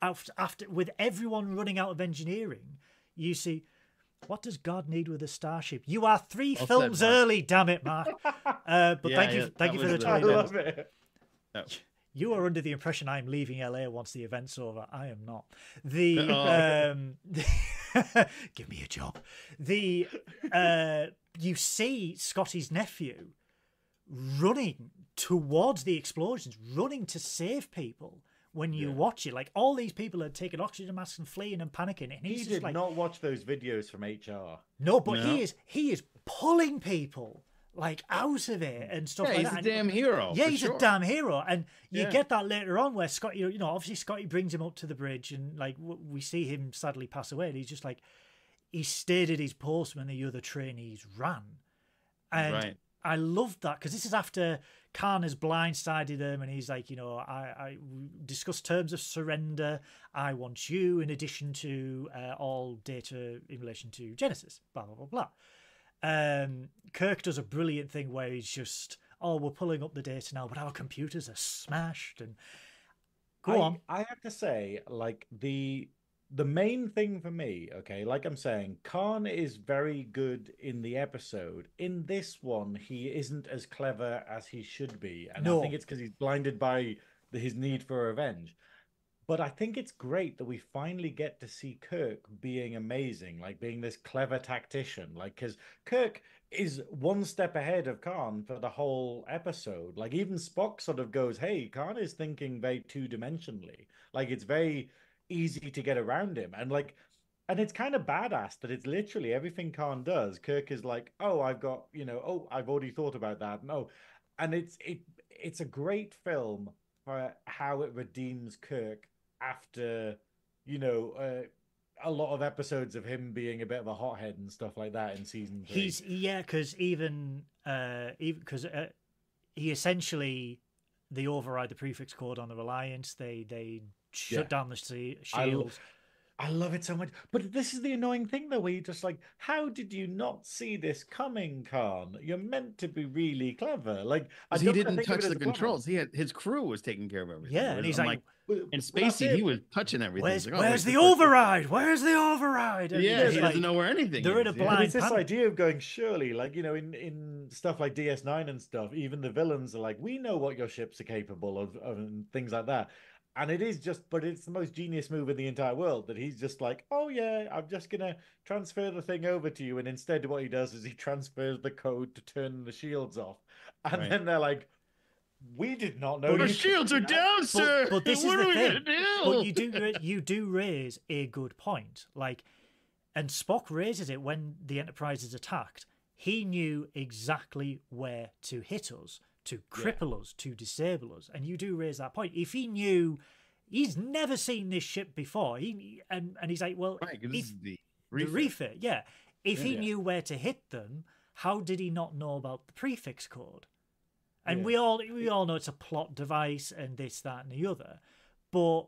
[0.00, 2.78] after, after with everyone running out of engineering,
[3.16, 3.64] you see
[4.26, 5.82] what does God need with a starship?
[5.86, 7.12] You are three Well films Mark.
[7.12, 8.08] early, damn it, Mark.
[8.66, 10.22] Uh, but Yeah, thank you, yeah, thank you for the was I time.
[10.22, 10.92] love it.
[12.16, 14.86] You are under the impression I'm leaving LA once the event's over.
[14.92, 15.44] I am not.
[15.84, 16.90] The Oh.
[16.92, 17.14] um,
[18.54, 19.18] give me a job.
[19.58, 20.08] The
[20.52, 21.06] uh,
[21.38, 23.26] you see Scotty's nephew
[24.08, 28.20] running towards the explosions, running to save people.
[28.52, 28.94] When you Yeah.
[28.94, 32.24] watch it, like all these people are taking oxygen masks and fleeing and panicking, and
[32.24, 34.60] He he's just did like, not watch those videos from HR.
[34.78, 35.22] no, but No.
[35.24, 37.42] he is he is pulling people
[37.76, 39.58] like out of it and stuff yeah, like he's that.
[39.66, 40.32] a damn hero.
[40.34, 40.76] yeah, he's sure.
[40.76, 42.10] a damn hero, and you Yeah.
[42.10, 44.94] get that later on where Scotty, you know, obviously Scotty brings him up to the
[44.94, 47.98] bridge, and like we see him sadly pass away, and he's just like
[48.70, 51.42] he stayed at his post when the other trainees ran,
[52.32, 52.76] and Right.
[53.06, 54.60] I loved that because this is after
[54.94, 59.00] Khan has blindsided him, and he's like, you know, I, I we discussed terms of
[59.00, 59.80] surrender.
[60.14, 64.60] I want you in addition to uh, all data in relation to Genesis.
[64.72, 65.28] Blah blah blah blah.
[66.04, 70.34] Um, Kirk does a brilliant thing where he's just, oh, we're pulling up the data
[70.34, 72.20] now, but our computers are smashed.
[72.20, 72.34] And
[73.42, 75.88] go I, on, I have to say, like the
[76.30, 80.96] the main thing for me, okay, like I'm saying, Khan is very good in the
[80.96, 81.68] episode.
[81.78, 85.58] In this one, he isn't as clever as he should be, and No.
[85.58, 86.96] I think it's because he's blinded by
[87.32, 88.56] his need for revenge.
[89.26, 93.58] But I think it's great that we finally get to see Kirk being amazing, like
[93.58, 95.14] being this clever tactician.
[95.14, 95.56] Like, because
[95.86, 99.96] Kirk is one step ahead of Khan for the whole episode.
[99.96, 103.86] Like, even Spock sort of goes, Hey, Khan is thinking very two dimensionally.
[104.12, 104.90] Like, it's very
[105.30, 106.52] easy to get around him.
[106.56, 106.94] And, like,
[107.48, 110.38] and it's kind of badass that it's literally everything Khan does.
[110.38, 113.64] Kirk is like, Oh, I've got, you know, oh, I've already thought about that.
[113.64, 113.74] No.
[113.74, 113.90] Oh,
[114.38, 115.00] and it's, it,
[115.30, 116.70] it's a great film
[117.04, 119.06] for how it redeems Kirk
[119.48, 120.16] after
[120.64, 121.46] you know uh,
[122.04, 124.92] a lot of episodes of him being a bit of a hothead and stuff like
[124.92, 125.82] that in season three.
[125.82, 128.88] he's yeah, because even uh, even because uh,
[129.54, 130.60] he essentially
[131.10, 133.14] they override the prefix code on the Reliance.
[133.14, 133.82] They they
[134.12, 134.48] shut Yeah.
[134.48, 135.78] down the sea, I shields.
[136.38, 137.10] I love it so much.
[137.30, 140.46] But this is the annoying thing, though, where you're just like, how did you not
[140.46, 142.16] see this coming, Khan?
[142.20, 144.02] You're meant to be really clever.
[144.02, 145.40] Like, I 'Cause he didn't think touch the a plan.
[145.52, 145.86] controls.
[145.86, 147.54] He had his crew was taking care of everything.
[147.54, 150.24] yeah, and he's I'm like, But- and Spacey, he was touching everything.
[150.24, 151.66] "Where's like, oh, where's wait, the this override?
[151.70, 154.40] Where's the override?" And Yeah, he's he like- doesn't know where anything they're is.
[154.40, 154.62] in a yeah.
[154.64, 158.50] Blind it's this idea of going surely, like you know, in in stuff like DS9
[158.50, 161.74] and stuff, even the villains are like, we know what your ships are capable of,
[161.76, 162.90] of and things like that.
[163.36, 166.16] And it is just, but it's the most genius move in the entire world that
[166.16, 169.88] he's just like, oh yeah, I'm just gonna transfer the thing over to you, and
[169.88, 173.38] instead what he does is he transfers the code to turn the shields off,
[173.84, 174.10] and Right.
[174.10, 174.68] then they're like,
[175.56, 176.28] we did not know.
[176.30, 177.86] Our you could shields are that." down, sir.
[177.90, 178.84] but this is what the we thing.
[179.24, 182.44] but you do you do raise a good point like
[183.16, 185.84] and spock raises it when the enterprise is attacked
[186.16, 191.30] he knew exactly where to hit us to cripple us to disable us.
[191.34, 192.32] And you do raise that point.
[192.34, 193.18] If he knew
[193.66, 195.58] he's never seen this ship before.
[195.58, 197.78] He and and he's like well Right, if, the the
[198.10, 198.32] refit.
[198.32, 199.02] refit yeah.
[199.42, 199.80] If he Yeah.
[199.80, 201.04] knew where to hit them
[201.38, 203.66] how did he not know about the prefix code?
[204.46, 204.64] And Yeah.
[204.66, 208.00] we all we all know it's a plot device and this that and the other.
[208.52, 208.86] But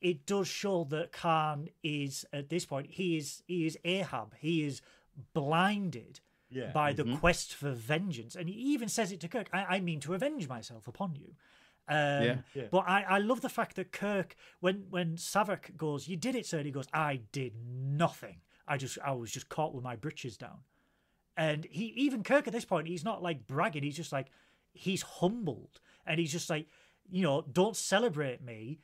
[0.00, 4.34] it does show that Khan is at this point he is he is Ahab.
[4.38, 4.80] He is
[5.34, 6.20] blinded
[6.52, 6.70] Yeah.
[6.72, 7.18] by the Mhm.
[7.20, 10.48] quest for vengeance and he even says it to Kirk I, I mean to avenge
[10.48, 11.34] myself upon you
[11.88, 12.38] um, Yeah.
[12.54, 12.68] Yeah.
[12.70, 16.46] but I, I love the fact that Kirk when when Saavik goes you did it
[16.46, 19.96] sir and he goes I did nothing I just I was just caught with my
[19.96, 20.58] britches down
[21.36, 24.28] and he even Kirk at this point he's not like bragging he's just like
[24.74, 26.66] he's humbled and he's just like
[27.10, 28.78] you know don't celebrate me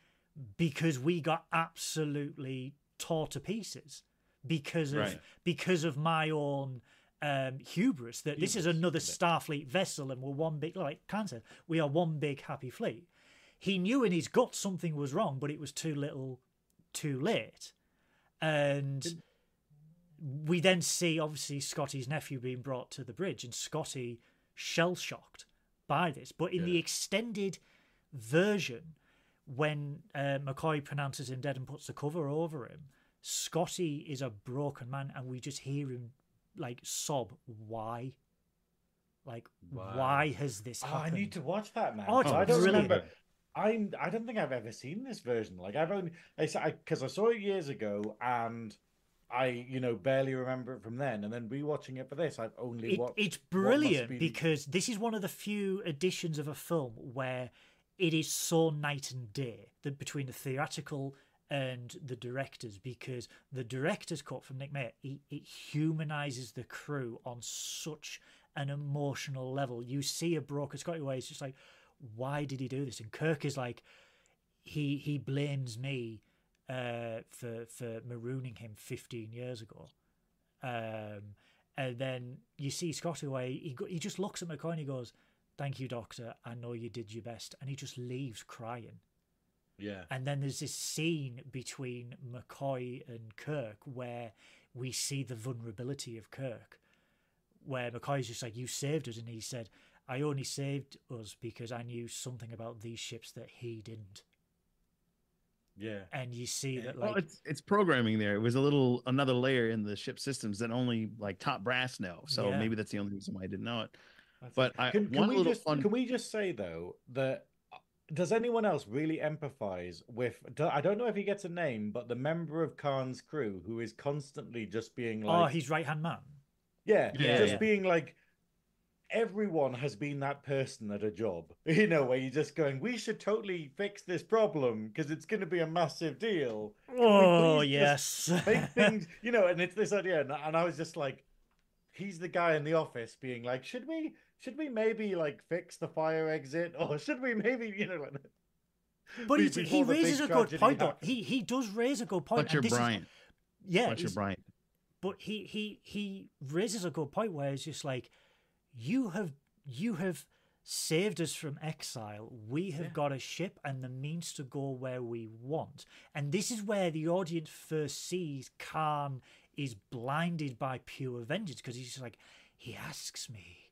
[0.57, 4.03] because we got absolutely tore to pieces
[4.47, 5.21] because of Right.
[5.45, 6.81] because of my own
[7.21, 11.81] um hubris that this is another starfleet vessel and we're one big like said we
[11.81, 13.09] are one big happy fleet.
[13.59, 16.41] He knew in his gut something was wrong but it was too little
[16.93, 17.73] too late.
[18.41, 19.05] And
[20.47, 24.21] we then see obviously Scotty's nephew being brought to the bridge and Scotty
[24.55, 25.47] shell shocked
[25.87, 26.33] by this.
[26.33, 27.59] But in the extended
[28.12, 28.95] version,
[29.47, 32.81] when uh, McCoy pronounces him dead and puts the cover over him,
[33.21, 36.11] Scotty is a broken man, and we just hear him
[36.59, 37.33] like sob.
[37.67, 38.13] Why?
[39.25, 39.93] Like, Wow.
[39.97, 42.07] why has this Oh, I need to watch that, man.
[42.09, 42.91] Oh, it's I don't brilliant.
[42.91, 43.05] remember.
[43.55, 45.57] I I don't think I've ever seen this version.
[45.59, 48.75] Like I've only I because I, saw it years ago and
[49.31, 51.25] I you know barely remember it from then.
[51.25, 53.19] And then rewatching it for this, I've only It, watched.
[53.19, 57.51] it's brilliant be- because this is one of the few editions of a film where
[57.99, 61.15] it is so night and day that between the theatrical
[61.51, 67.20] and the directors because the director's cut from Nick Meyer it, it humanizes the crew
[67.24, 68.20] on such
[68.57, 69.82] an emotional level.
[69.82, 71.55] You see a broker Scotty where it's just like,
[72.16, 73.01] why did he do this?
[73.01, 73.82] And Kirk is like,
[74.62, 76.20] he he blames me
[76.68, 79.88] uh, for for marooning him 15 years ago.
[80.62, 81.34] Um,
[81.76, 83.53] and then you see Scotty away.
[83.53, 85.12] He he just looks at McCoy and he goes,
[85.57, 86.34] "Thank you, Doctor.
[86.44, 89.01] I know you did your best." And he just leaves crying.
[89.79, 90.05] Yeah.
[90.11, 94.33] And then there's this scene between McCoy and Kirk where
[94.74, 96.79] we see the vulnerability of Kirk,
[97.64, 99.70] where McCoy's just like, "You saved us," and he said,
[100.09, 104.22] "I only saved us because I knew something about these ships that he didn't."
[105.76, 106.01] Yeah.
[106.12, 108.35] And you see that, well, like, it's it's programming there.
[108.35, 112.01] It was a little another layer in the ship systems that only like top brass
[112.01, 112.24] know.
[112.26, 112.59] So Yeah.
[112.59, 113.97] maybe that's the only reason why I didn't know it.
[114.43, 114.72] That's But.
[114.79, 117.47] I- can, can one we little just fun- can we just say though that
[118.13, 120.37] does anyone else really empathize with?
[120.59, 123.81] I don't know if he gets a name, but the member of Khan's crew who
[123.81, 126.19] is constantly just being oh, like oh, he's right hand man.
[126.85, 127.59] yeah, Yeah, just yeah.
[127.59, 128.15] being like.
[129.11, 132.99] Everyone has been that person at a job, you know, where you're just going, we
[132.99, 136.75] should totally fix this problem because it's going to be a massive deal.
[136.95, 138.31] Oh yes.
[138.47, 140.21] Make things, you know, and it's this idea.
[140.21, 141.25] And, and I was just like,
[141.91, 145.76] he's the guy in the office being like, should we, should we maybe like fix
[145.76, 148.12] the fire exit or should we maybe, you know, like,
[149.26, 150.95] But be- he, he before the big raises a good tragedy point, though.
[151.01, 152.41] He he does raise a good point.
[152.43, 153.07] and Fletcher this is- Bryant.
[153.66, 154.41] yeah, Fletcher he's- Bryant.
[155.01, 158.11] but he he he raises a good point where it's just like,
[158.74, 159.32] you have
[159.64, 160.26] you have
[160.62, 162.30] saved us from exile.
[162.47, 162.93] We have Yeah.
[162.93, 165.86] got a ship and the means to go where we want.
[166.14, 169.22] And this is where the audience first sees Khan
[169.57, 172.18] is blinded by pure vengeance because he's just like,
[172.55, 173.68] he asks me.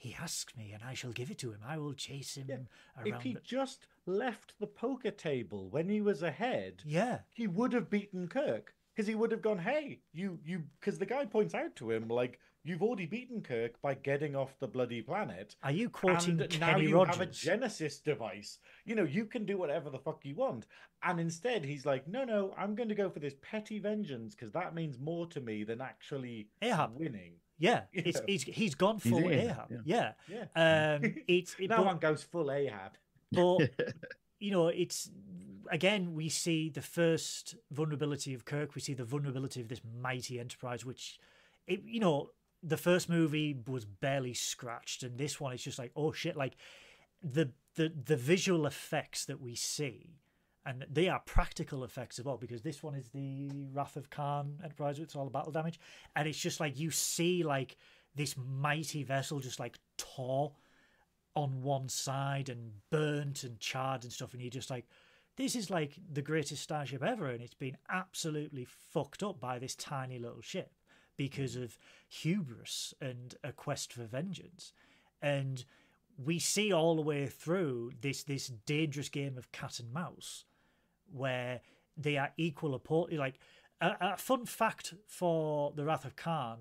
[0.00, 1.60] He asks me, and I shall give it to him.
[1.62, 2.56] I will chase him Yeah,
[2.96, 3.06] around.
[3.06, 7.90] if he just left the poker table when he was ahead, Yeah, he would have
[7.90, 11.76] beaten Kirk because he would have gone, "Hey, you, you," because the guy points out
[11.76, 15.90] to him like, "You've already beaten Kirk by getting off the bloody planet." are you
[15.90, 17.16] quoting and now you Rogers?
[17.16, 18.58] have a Genesis device.
[18.86, 20.66] You know, you can do whatever the fuck you want.
[21.02, 24.52] And instead, he's like, "No, no, I'm going to go for this petty vengeance because
[24.52, 26.94] that means more to me than actually Ahab.
[26.96, 29.82] winning." Yeah, it's, he's he's gone He's full Ahab, Ahab.
[29.84, 30.94] Yeah, Yeah.
[30.96, 32.92] um, it's it, no but, one goes full Ahab.
[33.30, 33.70] but
[34.40, 35.10] you know, it's
[35.70, 38.74] again we see the first vulnerability of Kirk.
[38.74, 41.18] We see the vulnerability of this mighty Enterprise, which,
[41.66, 42.30] it, you know,
[42.62, 46.36] the first movie was barely scratched, and this one is just like, oh shit!
[46.36, 46.56] Like
[47.22, 50.19] the the the visual effects that we see.
[50.66, 54.58] And they are practical effects as well, because this one is the Wrath of Khan
[54.62, 54.98] Enterprise.
[54.98, 55.80] It's all the battle damage,
[56.16, 57.76] and it's just like you see like
[58.14, 60.52] this mighty vessel just like tore
[61.34, 64.32] on one side and burnt and charred and stuff.
[64.32, 64.86] And you're just like
[65.36, 67.28] this is like the greatest starship ever.
[67.28, 70.72] And it's been absolutely fucked up by this tiny little ship
[71.16, 74.72] because of hubris and a quest for vengeance.
[75.22, 75.64] And
[76.22, 80.44] we see all the way through this this dangerous game of cat and mouse
[81.12, 81.60] where
[81.96, 83.38] they are equal oppo- like
[83.80, 86.58] a, a fun fact for the wrath of khan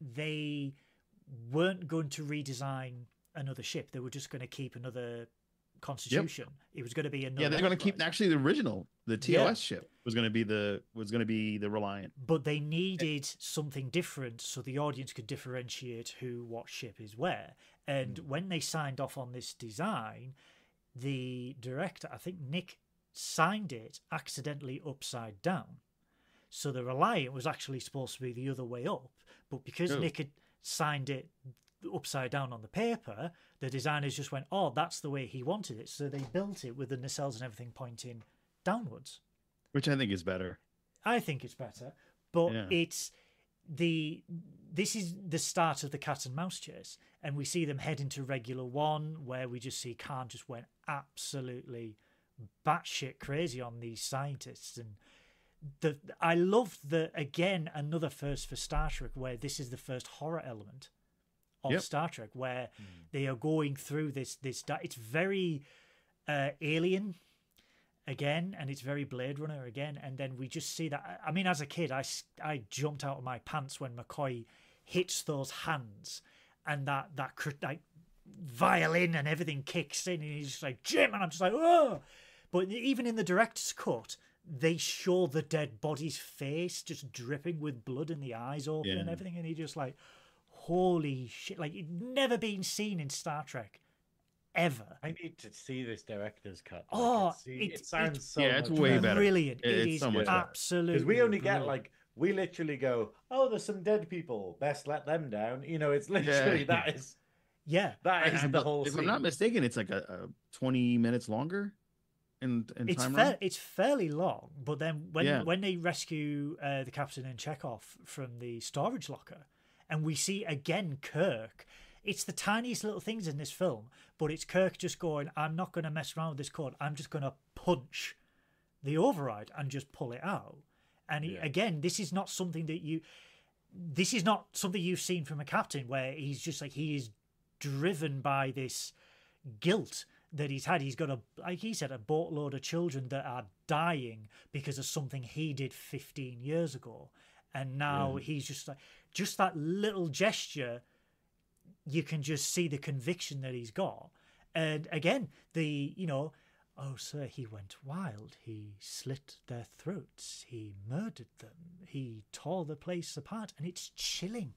[0.00, 0.74] they
[1.50, 3.04] weren't going to redesign
[3.34, 3.90] another ship.
[3.92, 5.28] They were just going to keep another
[5.80, 6.46] Constitution.
[6.74, 7.42] It was going to be another.
[7.42, 9.54] yeah, they're going to keep actually the original, the TOS Yeah.
[9.54, 12.12] ship was going to be the was going to be the Reliant.
[12.26, 17.54] But they needed something different so the audience could differentiate who what ship is where.
[17.86, 18.28] And hmm.
[18.28, 20.34] when they signed off on this design,
[20.96, 22.78] the director, I think Nick,
[23.18, 25.80] signed it accidentally upside down.
[26.50, 29.10] So the Reliant was actually supposed to be the other way up,
[29.50, 29.98] but because Oh.
[29.98, 30.30] Nick had
[30.62, 31.28] signed it
[31.92, 35.78] upside down on the paper, the designers just went, "Oh, that's the way he wanted
[35.78, 38.22] it." So they built it with the nacelles and everything pointing
[38.64, 39.20] downwards.
[39.72, 40.58] which I think is better.
[41.04, 41.92] I think it's better,
[42.32, 42.68] but Yeah.
[42.70, 43.12] it's
[43.68, 44.24] the
[44.70, 48.00] this is the start of the cat and mouse chase, and we see them head
[48.00, 51.96] into Regula One, where we just see Khan just went absolutely
[52.66, 54.94] batshit crazy on these scientists, and
[55.80, 60.06] the I love the again another first for Star Trek where this is the first
[60.06, 60.90] horror element
[61.64, 61.82] of Yep.
[61.82, 62.68] Star Trek, where
[63.12, 64.62] they are going through this this.
[64.82, 65.62] It's very
[66.26, 67.16] uh, alien
[68.06, 71.20] again, and it's very Blade Runner again, and then we just see that.
[71.26, 72.04] I mean, as a kid, I
[72.42, 74.44] I jumped out of my pants when McCoy
[74.84, 76.22] hits those hands,
[76.66, 77.32] and that that
[77.62, 77.80] like
[78.40, 82.00] violin and everything kicks in, and he's just like Jim, and I'm just like oh.
[82.50, 84.16] But even in the director's cut,
[84.50, 89.10] they show the dead body's face just dripping with blood and the eyes open and
[89.10, 89.96] everything, and he just like,
[90.48, 91.58] holy shit!
[91.58, 93.80] Like it'd never been seen in Star Trek,
[94.54, 94.98] ever.
[95.02, 96.84] I need to see this director's cut.
[96.92, 99.00] Oh, it's, see, it- it, sounds it- so Yeah, it's much way better.
[99.02, 99.20] better.
[99.20, 99.60] Brilliant!
[99.64, 100.38] It- It it's so much better.
[100.38, 104.56] absolutely because we only get like we literally go, oh, there's some dead people.
[104.60, 105.62] Best let them down.
[105.64, 106.66] You know, it's literally Yeah.
[106.68, 107.16] that is
[107.66, 107.92] yeah.
[108.02, 108.84] that is I- the whole.
[108.84, 109.00] If scene.
[109.00, 111.74] I'm not mistaken, it's like a, a 20 minutes longer
[112.40, 115.42] in in it's time fair, it's fairly long, but then when Yeah.
[115.42, 119.46] when they rescue uh, the captain and Chekov from the storage locker,
[119.90, 121.66] and we see again Kirk,
[122.04, 125.72] it's the tiniest little things in this film, but it's Kirk just going, "I'm not
[125.72, 126.74] going to mess around with this code.
[126.80, 128.16] I'm just going to punch
[128.82, 130.58] the override and just pull it out."
[131.08, 133.00] And he, again, this is not something that you.
[133.74, 137.10] This is not something you've seen from a captain where he's just like he is
[137.58, 138.92] driven by this
[139.60, 140.82] guilt that he's had.
[140.82, 144.84] He's got a, like he said, a boatload of children that are dying because of
[144.84, 147.10] something he did 15 years ago.
[147.54, 148.76] And now he's just like,
[149.12, 150.82] just that little gesture,
[151.84, 154.10] you can just see the conviction that he's got.
[154.54, 156.32] And again, the, you know,
[156.76, 158.36] oh, sir, he went wild.
[158.44, 160.44] He slit their throats.
[160.46, 161.50] He murdered them.
[161.86, 163.52] He tore the place apart.
[163.58, 164.54] And it's chilling.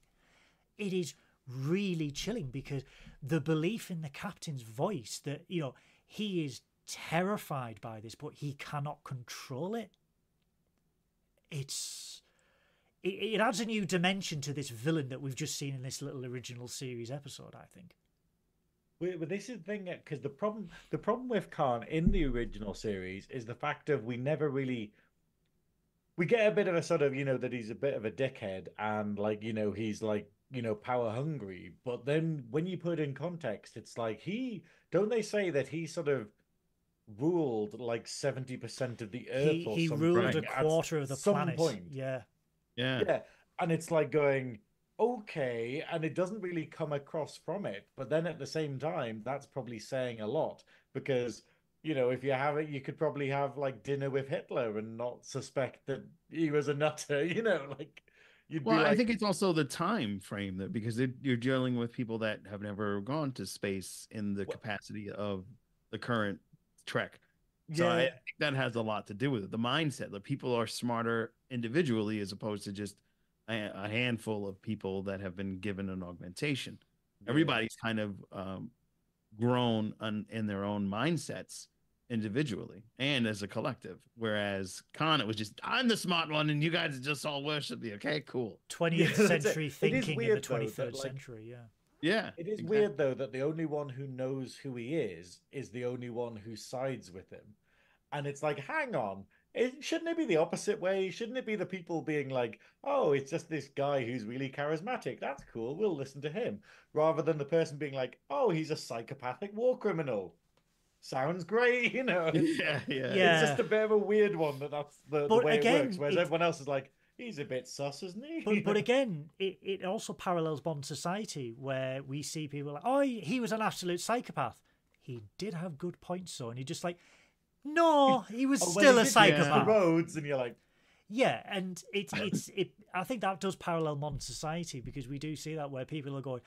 [0.78, 1.13] It is
[1.54, 2.84] really chilling because
[3.22, 5.74] the belief in the captain's voice that you know
[6.06, 9.91] he is terrified by this but he cannot control it.
[11.49, 12.22] It's
[13.04, 16.02] it, it adds a new dimension to this villain that we've just seen in this
[16.02, 17.95] little original series episode i think.
[18.99, 22.76] But this is the thing because the problem the problem with Khan in the original
[22.76, 24.93] series is the fact of we never really
[26.18, 28.06] we get a bit of a sort of you know that he's a bit of
[28.06, 32.66] a dickhead and like you know he's like you know power hungry but then when
[32.66, 36.28] you put it in context it's like he don't they say that he sort of
[37.20, 41.16] ruled like 70% of the earth he, or he something ruled a quarter of the
[41.16, 41.84] some planet point.
[41.89, 42.22] yeah
[42.76, 43.02] yeah.
[43.06, 43.20] yeah
[43.60, 44.60] and it's like going
[44.99, 49.22] okay and it doesn't really come across from it but then at the same time
[49.26, 51.43] that's probably saying a lot because
[51.84, 54.97] you know if you have it you could probably have like dinner with hitler and
[54.97, 58.04] not suspect that he was a nutter you know like
[58.52, 61.78] you'd Well, like I think it's also the time frame that because it, you're dealing
[61.78, 65.45] with people that have never gone to space in the Well- capacity of
[65.91, 66.39] the current
[66.86, 67.20] Trek.
[67.74, 69.52] So I think that has a lot to do with it.
[69.52, 72.97] The mindset that people are smarter individually as opposed to just
[73.47, 76.78] a, a handful of people that have been given an augmentation.
[77.30, 78.72] Everybody's kind of um,
[79.40, 81.68] grown on, in their own mindsets
[82.11, 83.97] individually and as a collective.
[84.17, 87.81] Whereas Khan, it was just I'm the smart one, and you guys just all worship
[87.81, 87.93] me.
[87.93, 88.59] Okay, cool.
[88.69, 89.41] 20th Yeah, that's it.
[89.43, 91.55] century It is thinking in weird, the though, 23rd that, like- century yeah
[92.01, 92.77] Yeah, It is exactly.
[92.79, 96.35] weird though that the only one who knows who he is is the only one
[96.35, 97.55] who sides with him.
[98.11, 99.23] And it's like, hang on,
[99.53, 101.09] it, shouldn't it be the opposite way?
[101.09, 105.19] Shouldn't it be the people being like, oh, it's just this guy who's really charismatic.
[105.21, 105.77] That's cool.
[105.77, 106.59] We'll listen to him.
[106.93, 110.35] Rather than the person being like, oh, he's a psychopathic war criminal.
[111.02, 112.30] Sounds great, you know.
[112.34, 113.40] Yeah, yeah, Yeah.
[113.41, 115.86] it's just a bit of a weird one that that's the, the way again, it
[115.86, 115.98] works.
[115.98, 118.41] Whereas it- everyone else is like, he's a bit sus, isn't he?
[118.45, 123.02] but, but again, it, it also parallels Bond society where we see people like, oh,
[123.02, 124.57] he was an absolute psychopath.
[125.02, 126.49] He did have good points, though.
[126.49, 126.98] And you're just like,
[127.65, 129.65] no, he was Oh, still he a did use psychopath.
[129.65, 130.56] The roads, and you're like,
[131.10, 132.72] Yeah, and it's it's it.
[132.94, 136.22] I think that does parallel modern society because we do see that where people are
[136.22, 136.41] going,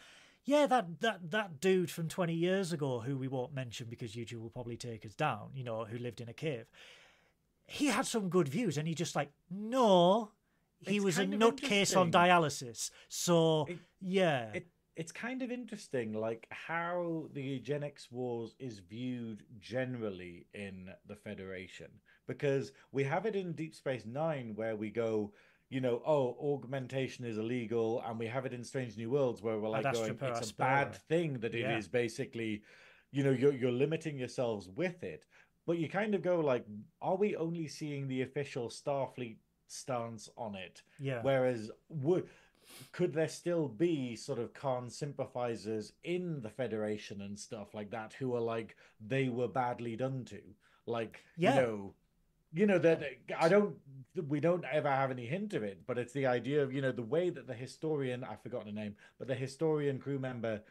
[0.44, 4.40] yeah, that that that dude from twenty years ago who we won't mention because YouTube
[4.40, 5.50] will probably take us down.
[5.54, 6.66] You know, who lived in a cave.
[7.66, 10.30] He had some good views, and he just like no,
[10.80, 12.90] he It's was a nutcase on dialysis.
[13.08, 14.66] So It- yeah, it
[14.96, 21.90] it's kind of interesting like how the eugenics wars is viewed generally in the federation
[22.28, 25.32] because we have it in deep space 9 where we go
[25.74, 29.58] you know oh augmentation is illegal and we have it in strange new worlds where
[29.58, 31.90] we're like going it's a bad thing that it is Yeah.
[32.02, 32.62] basically
[33.10, 35.24] you know you're, you're limiting yourselves with it
[35.66, 36.64] but you kind of go like
[37.02, 41.20] are we only seeing the official starfleet stance on it yeah.
[41.22, 42.28] Whereas, would
[42.92, 48.12] could there still be sort of Khan sympathizers in the Federation and stuff like that
[48.14, 50.40] who are like they were badly done to,
[50.86, 51.54] like Yeah.
[51.54, 51.94] you know,
[52.54, 53.02] you know that
[53.38, 53.76] I don't
[54.28, 56.92] we don't ever have any hint of it, but it's the idea of you know
[56.92, 60.62] the way that the historian I've forgotten the name, but the historian crew member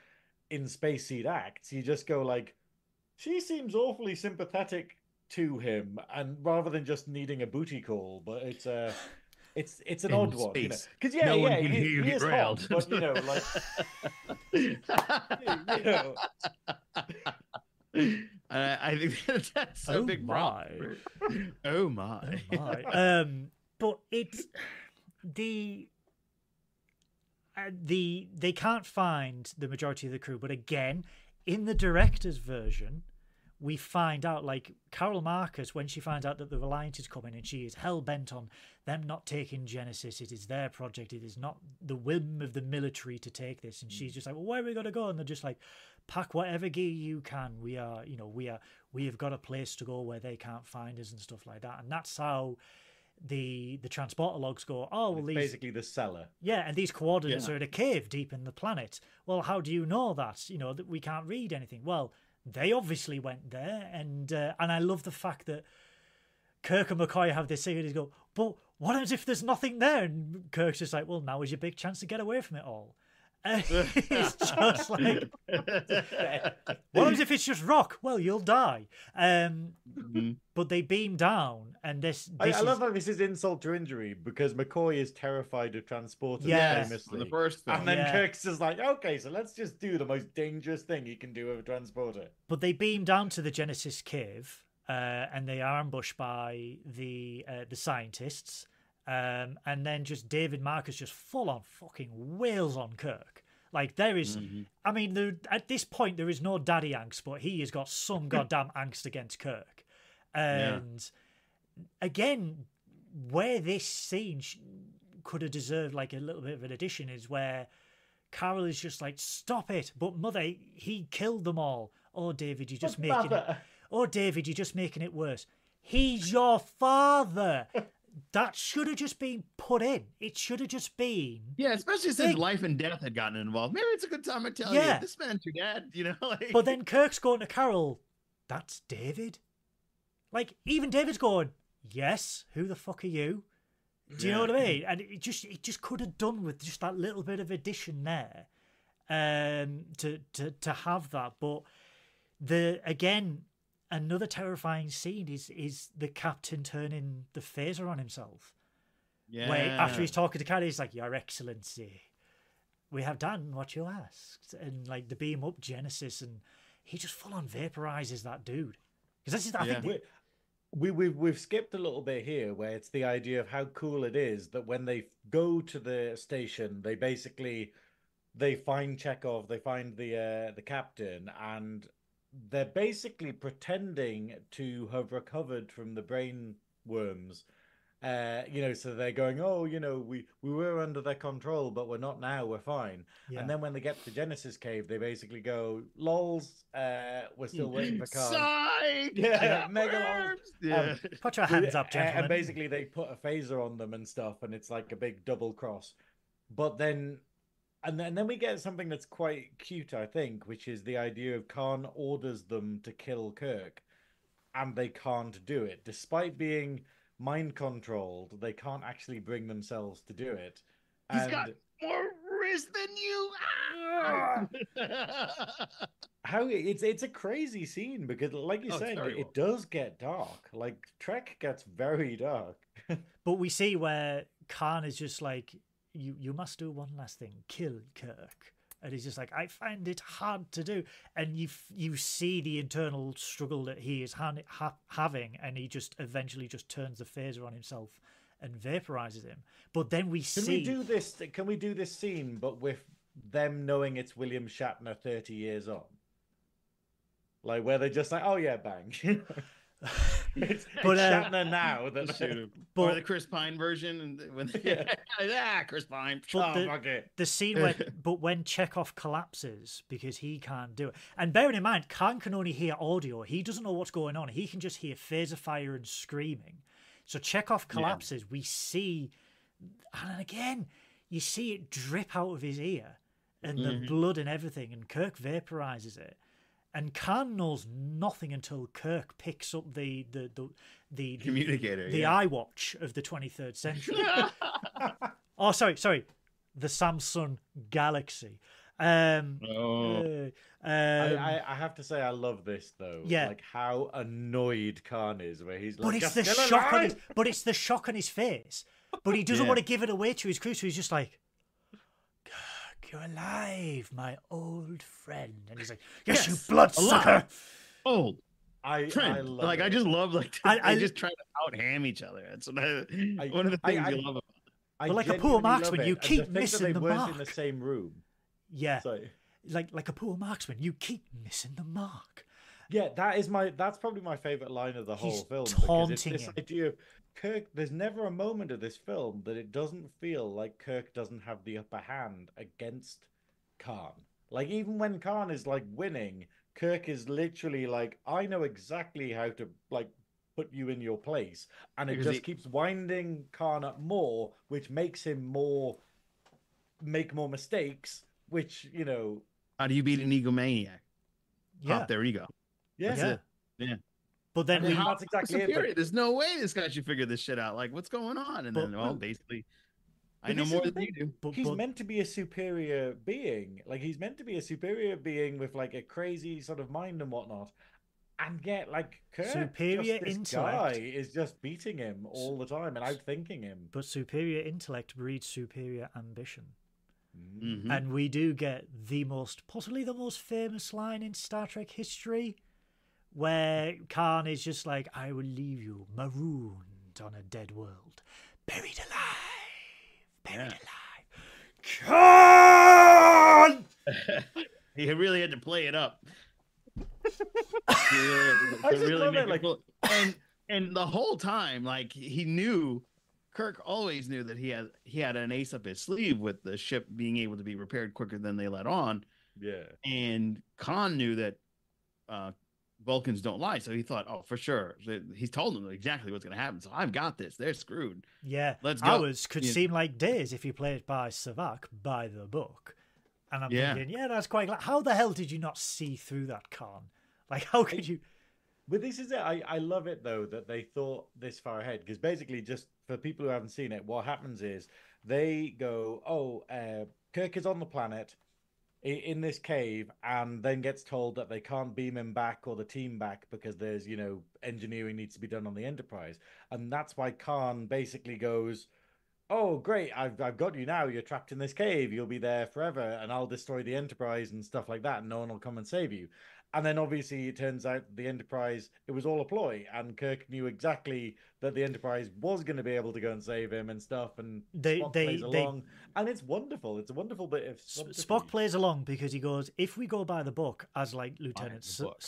[0.49, 2.55] in Space Seed acts, you just go like,
[3.17, 4.97] she seems awfully sympathetic
[5.31, 8.93] to him, and rather than just needing a booty call, but it's uh
[9.55, 10.89] it's it's an In odd one, you know, space.
[10.99, 13.19] because yeah, no one yeah, can he, hear you he get hot, but you know,
[13.19, 13.47] like
[15.67, 16.15] you know,
[18.53, 20.97] I, I think that that's a Oh big problem.
[21.65, 22.41] Oh my!
[22.51, 22.83] my.
[22.93, 23.47] um,
[23.79, 24.43] but it's
[25.23, 25.87] the
[27.57, 30.37] uh, the they can't find the majority of the crew.
[30.37, 31.05] But again,
[31.45, 33.03] in the director's version,
[33.59, 37.33] we find out like Carol Marcus when she finds out that the Reliant is coming
[37.33, 38.49] and she is hell bent on
[38.85, 40.19] them not taking Genesis.
[40.19, 41.13] It is their project.
[41.13, 43.81] It is not the whim of the military to take this.
[43.81, 45.07] And she's just like, well, where are we going to go?
[45.07, 45.57] And they're just like,
[46.07, 47.59] pack whatever gear you can.
[47.61, 48.59] We are, you know, we are,
[48.91, 51.61] we have got a place to go where they can't find us and stuff like
[51.61, 51.79] that.
[51.81, 52.57] And that's how
[53.25, 54.89] the the transporter logs go.
[54.91, 56.27] Oh well, these basically the seller.
[56.41, 57.53] yeah, and these coordinates Yeah.
[57.53, 58.99] are in a cave deep in the planet.
[59.25, 60.49] Well, how do you know that?
[60.49, 61.81] You know that we can't read anything.
[61.83, 62.11] Well,
[62.45, 65.63] they obviously went there, and uh, and I love the fact that
[66.63, 70.79] Kirk and McCoy have this they go, "But what if there's nothing there?" And Kirk's
[70.79, 72.95] just like, "Well, now is your big chance to get away from it all."
[73.45, 77.97] And it's just like, what happens if it's just rock?
[78.01, 78.87] Well, you'll die.
[79.15, 80.37] Um, Mhm.
[80.55, 82.29] but they beam down, and this.
[82.39, 85.75] I, this I is- love how this is insult to injury because McCoy is terrified
[85.75, 86.87] of transporters Yes.
[86.87, 87.19] famously.
[87.19, 87.77] the first film.
[87.79, 88.11] And then Yeah.
[88.11, 91.47] Kirk's just like, okay, so let's just do the most dangerous thing you can do
[91.47, 92.27] with a transporter.
[92.47, 94.91] But they beam down to the Genesis cave, uh,
[95.33, 98.67] and they are ambushed by the uh, the scientists.
[99.05, 103.32] Um, and then just David Marcus just full on fucking wails on Kirk.
[103.73, 104.65] Like there is, Mhm.
[104.85, 107.89] I mean, there, at this point there is no daddy angst, but he has got
[107.89, 109.83] some goddamn angst against Kirk.
[110.33, 111.09] And
[112.01, 112.65] again,
[113.29, 114.57] where this scene sh-
[115.23, 117.67] could have deserved like a little bit of an addition is where
[118.31, 120.41] Carol is just like, "Stop it!" But mother,
[120.73, 121.91] he killed them all.
[122.15, 123.57] Oh, David, you're just But making it.
[123.91, 125.45] Oh, David, you're just making it worse.
[125.81, 127.67] He's your father.
[128.31, 130.03] that should have just been put in.
[130.19, 131.41] It should have just been.
[131.57, 132.37] Yeah, especially since Thing.
[132.37, 133.73] life and death had gotten involved.
[133.73, 134.95] Maybe it's a good time to tell Yeah.
[134.95, 135.85] you this man's your dad.
[135.93, 136.51] You know, like.
[136.51, 138.01] But then Kirk's going to Carol.
[138.47, 139.39] That's David.
[140.31, 141.49] Like even David's going,
[141.89, 142.45] yes.
[142.53, 143.43] Who the fuck are you?
[144.17, 144.83] Do you know what I mean?
[144.87, 148.03] And it just it just could have done with just that little bit of addition
[148.03, 148.45] there,
[149.09, 151.33] um, to to to have that.
[151.39, 151.61] But
[152.41, 153.43] the again,
[153.93, 158.53] another terrifying scene is is the captain turning the phaser on himself.
[159.29, 159.49] yeah.
[159.49, 162.01] Where after he's talking to Carrie, he's like, "Your Excellency,
[162.91, 166.41] we have done what you asked," and like the beam up Genesis, and
[166.83, 168.77] he just full on vaporizes that dude.
[169.23, 169.73] Because this is, I Yeah.
[169.81, 170.01] think, the-
[170.73, 173.65] we, we we've we've skipped a little bit here where it's the idea of how
[173.65, 177.71] cool it is that when they go to the station they basically
[178.35, 181.87] they find Chekov they find the uh, the captain and
[182.49, 186.55] they're basically pretending to have recovered from the brain
[186.85, 187.45] worms
[188.03, 191.71] uh you know so they're going oh you know we we were under their control
[191.71, 193.39] but we're not now we're fine yeah.
[193.39, 197.69] and then when they get to Genesis cave they basically go lols uh we're still
[197.69, 198.33] waiting for Khan
[198.93, 199.11] Psych!
[199.15, 200.53] Yeah, mega worms!
[200.61, 200.95] Yeah.
[201.21, 202.19] put your hands up, a- gentlemen.
[202.19, 205.25] And basically, they put a phaser on them and stuff, and it's like a big
[205.25, 205.93] double cross.
[206.55, 207.17] But then,
[207.83, 210.97] and then, and then we get something that's quite cute, I think, which is the
[210.97, 213.81] idea of Khan orders them to kill Kirk,
[214.55, 216.81] and they can't do it, despite being
[217.19, 218.39] mind controlled.
[218.39, 220.61] They can't actually bring themselves to do it.
[221.11, 221.49] He's And got
[221.81, 222.09] more
[222.41, 223.29] wrist than you.
[223.75, 224.47] Ah!
[226.25, 229.65] how it's it's a crazy scene because, like you're Oh, it's saying, it, it does
[229.65, 230.49] get dark.
[230.53, 232.57] Like Trek gets very dark.
[233.25, 235.55] But we see where Khan is just like,
[235.93, 238.53] you you must do one last thing, kill Kirk.
[238.81, 240.83] And he's just like, I find it hard to do.
[241.15, 245.67] And you you see the internal struggle that he is ha- ha- having, and he
[245.67, 247.89] just eventually just turns the phaser on himself
[248.41, 249.37] and vaporizes him.
[249.71, 251.15] But then we Can see we do this?
[251.31, 252.83] Can we do this scene, but with
[253.31, 255.83] them knowing it's William Shatner thirty years on?
[257.41, 258.93] Like where they're just like, oh yeah, bang.
[260.35, 261.89] it's, But, it's uh, Shatner now.
[261.89, 262.51] That Shoot him.
[262.75, 264.83] But- or the Chris Pine version, and when Yeah.
[265.21, 266.21] ah, Chris Pine.
[266.31, 270.95] But oh the- the scene where but when Chekov collapses because he can't do it.
[271.17, 273.21] And bearing in mind, Khan can only hear audio.
[273.21, 274.27] He doesn't know what's going on.
[274.29, 276.57] He can just hear phaser fire and screaming.
[277.05, 278.29] So Chekov collapses.
[278.29, 279.11] We see
[279.93, 280.65] and again,
[281.09, 282.97] you see it drip out of his ear
[283.43, 283.87] and the Mhm.
[283.87, 286.17] blood and everything, and Kirk vaporizes it.
[286.73, 290.49] And Khan knows nothing until Kirk picks up the the the
[290.91, 291.89] the, the, Communicator.
[291.89, 292.25] the yeah.
[292.25, 293.95] iWatch of the 23rd century.
[295.37, 296.05] oh, sorry, sorry,
[296.55, 297.37] the Samsung
[297.69, 298.39] Galaxy.
[298.79, 299.95] Um, oh.
[300.65, 303.03] uh, I, um, I, I have to say I love this though.
[303.05, 303.27] Yeah.
[303.27, 307.27] Like how annoyed Khan is where he's like, but it's the shock on his, but
[307.27, 308.65] it's the shock on his face.
[309.03, 309.49] But he doesn't Yeah.
[309.49, 311.19] want to give it away to his crew, so he's just like, "Kirk,
[312.93, 317.49] you're alive, my old friend." And he's like, "Yes, you Yes, bloodsucker." alive.
[317.85, 318.15] Oh,
[318.63, 319.17] I, Trent.
[319.17, 321.15] I love like I just love like I- they I- just try to
[321.45, 322.23] out ham each other.
[322.29, 322.85] That's what I,
[323.19, 324.23] I- one of the things I- you love about.
[324.79, 327.23] I But like a poor marksman, you keep to missing they the weren't in the
[327.25, 327.29] mark.
[327.29, 328.03] same room.
[328.51, 328.99] Yeah, So
[329.49, 332.25] like like a poor marksman, you keep missing the mark.
[332.69, 335.43] yeah, that is my that's probably my favorite line of the whole He's film.
[335.45, 336.33] because it's taunting this him.
[336.37, 336.75] idea of
[337.15, 337.45] Kirk.
[337.53, 341.43] There's never a moment of this film that it doesn't feel like Kirk doesn't have
[341.43, 343.05] the upper hand against
[343.59, 343.91] Khan.
[344.31, 346.25] Like even when Khan is like winning,
[346.55, 349.89] Kirk is literally like, I know exactly how to like
[350.35, 354.69] put you in your place, and it Because just keeps winding Khan up more, which
[354.69, 355.77] makes him more
[356.81, 358.03] make more mistakes.
[358.29, 359.21] Which you know,
[359.59, 360.69] How do you beat an egomaniac?
[360.69, 360.79] Ah,
[361.61, 362.27] yeah, Pop their ego.
[362.77, 363.17] yeah, yeah.
[363.59, 363.75] Yeah.
[364.33, 365.73] But then And we, how- that's exactly it, but- Superior.
[365.75, 367.55] There's no way this guy should figure this shit out.
[367.55, 368.45] Like, what's going on?
[368.45, 369.45] And But- then, well, basically,
[370.23, 371.13] I know more is the than you do.
[371.21, 373.61] but, he's but- meant to be a superior being.
[373.65, 377.01] Like he's meant to be a superior being with like a crazy sort of mind
[377.01, 377.51] and whatnot.
[378.19, 380.57] And yet, like Kirk, Superior just, this intellect.
[380.75, 383.67] guy is just beating him all the time and outthinking him.
[383.71, 386.43] but superior intellect breeds superior ambition.
[387.17, 387.63] Mm.
[387.65, 387.75] Mhm.
[387.77, 392.37] And we do get the most, possibly the most famous line in Star Trek history,
[393.13, 398.01] where Khan is just like, I will leave you marooned on a dead world,
[398.45, 400.57] buried alive, buried Yeah.
[401.87, 402.23] alive.
[403.55, 403.65] Khan!
[404.75, 406.03] He really had to play it up.
[406.75, 409.59] He really to- I to just really love make it, it like- cool.
[409.91, 410.15] and
[410.49, 412.83] and the whole time, like he knew,
[413.35, 416.57] Kirk always knew that he had he had an ace up his sleeve with the
[416.57, 419.05] ship being able to be repaired quicker than they let on.
[419.39, 419.63] Yeah.
[419.85, 421.35] and Khan knew that
[422.09, 422.31] uh,
[422.85, 426.23] Vulcans don't lie, so he thought, "Oh, for sure." that- He's told them exactly what's
[426.23, 427.35] going to happen, so I've got this.
[427.37, 428.05] They're screwed.
[428.23, 428.87] Yeah, Let's go.
[428.89, 429.51] hours could Yeah.
[429.51, 432.75] seem like days if you play it by Saavik, by the book.
[433.31, 433.73] And I'm Yeah.
[433.73, 434.49] thinking, yeah, that's quite.
[434.49, 436.89] How the hell did you not see through that, Khan?
[437.29, 437.99] Like, how could you?
[438.67, 439.17] But this is it.
[439.17, 442.95] I, I love it though that they thought this far ahead because basically, just for
[442.95, 444.67] people who haven't seen it, what happens is
[445.03, 448.32] they go, "Oh, uh, Kirk is on the planet i-
[448.83, 452.65] in this cave," and then gets told that they can't beam him back or the
[452.65, 456.19] team back because there's you know engineering needs to be done on the Enterprise,
[456.51, 458.67] and that's why Khan basically goes.
[459.29, 459.91] Oh, great!
[459.95, 460.85] I've I've got you now.
[460.85, 461.93] You're trapped in this cave.
[461.93, 464.99] You'll be there forever, and I'll destroy the Enterprise and stuff like that.
[464.99, 466.09] And no one will come and save you.
[466.55, 470.29] And then obviously it turns out the Enterprise it was all a ploy, and Kirk
[470.29, 473.69] knew exactly that the Enterprise was going to be able to go and save him
[473.69, 474.19] and stuff.
[474.19, 475.63] And They- Spock they- plays they- along,
[475.95, 476.77] and it's wonderful.
[476.79, 480.05] It's a wonderful bit of S- Spock plays along because he goes, if we go
[480.05, 482.01] by the book as like Lieutenant the S- book.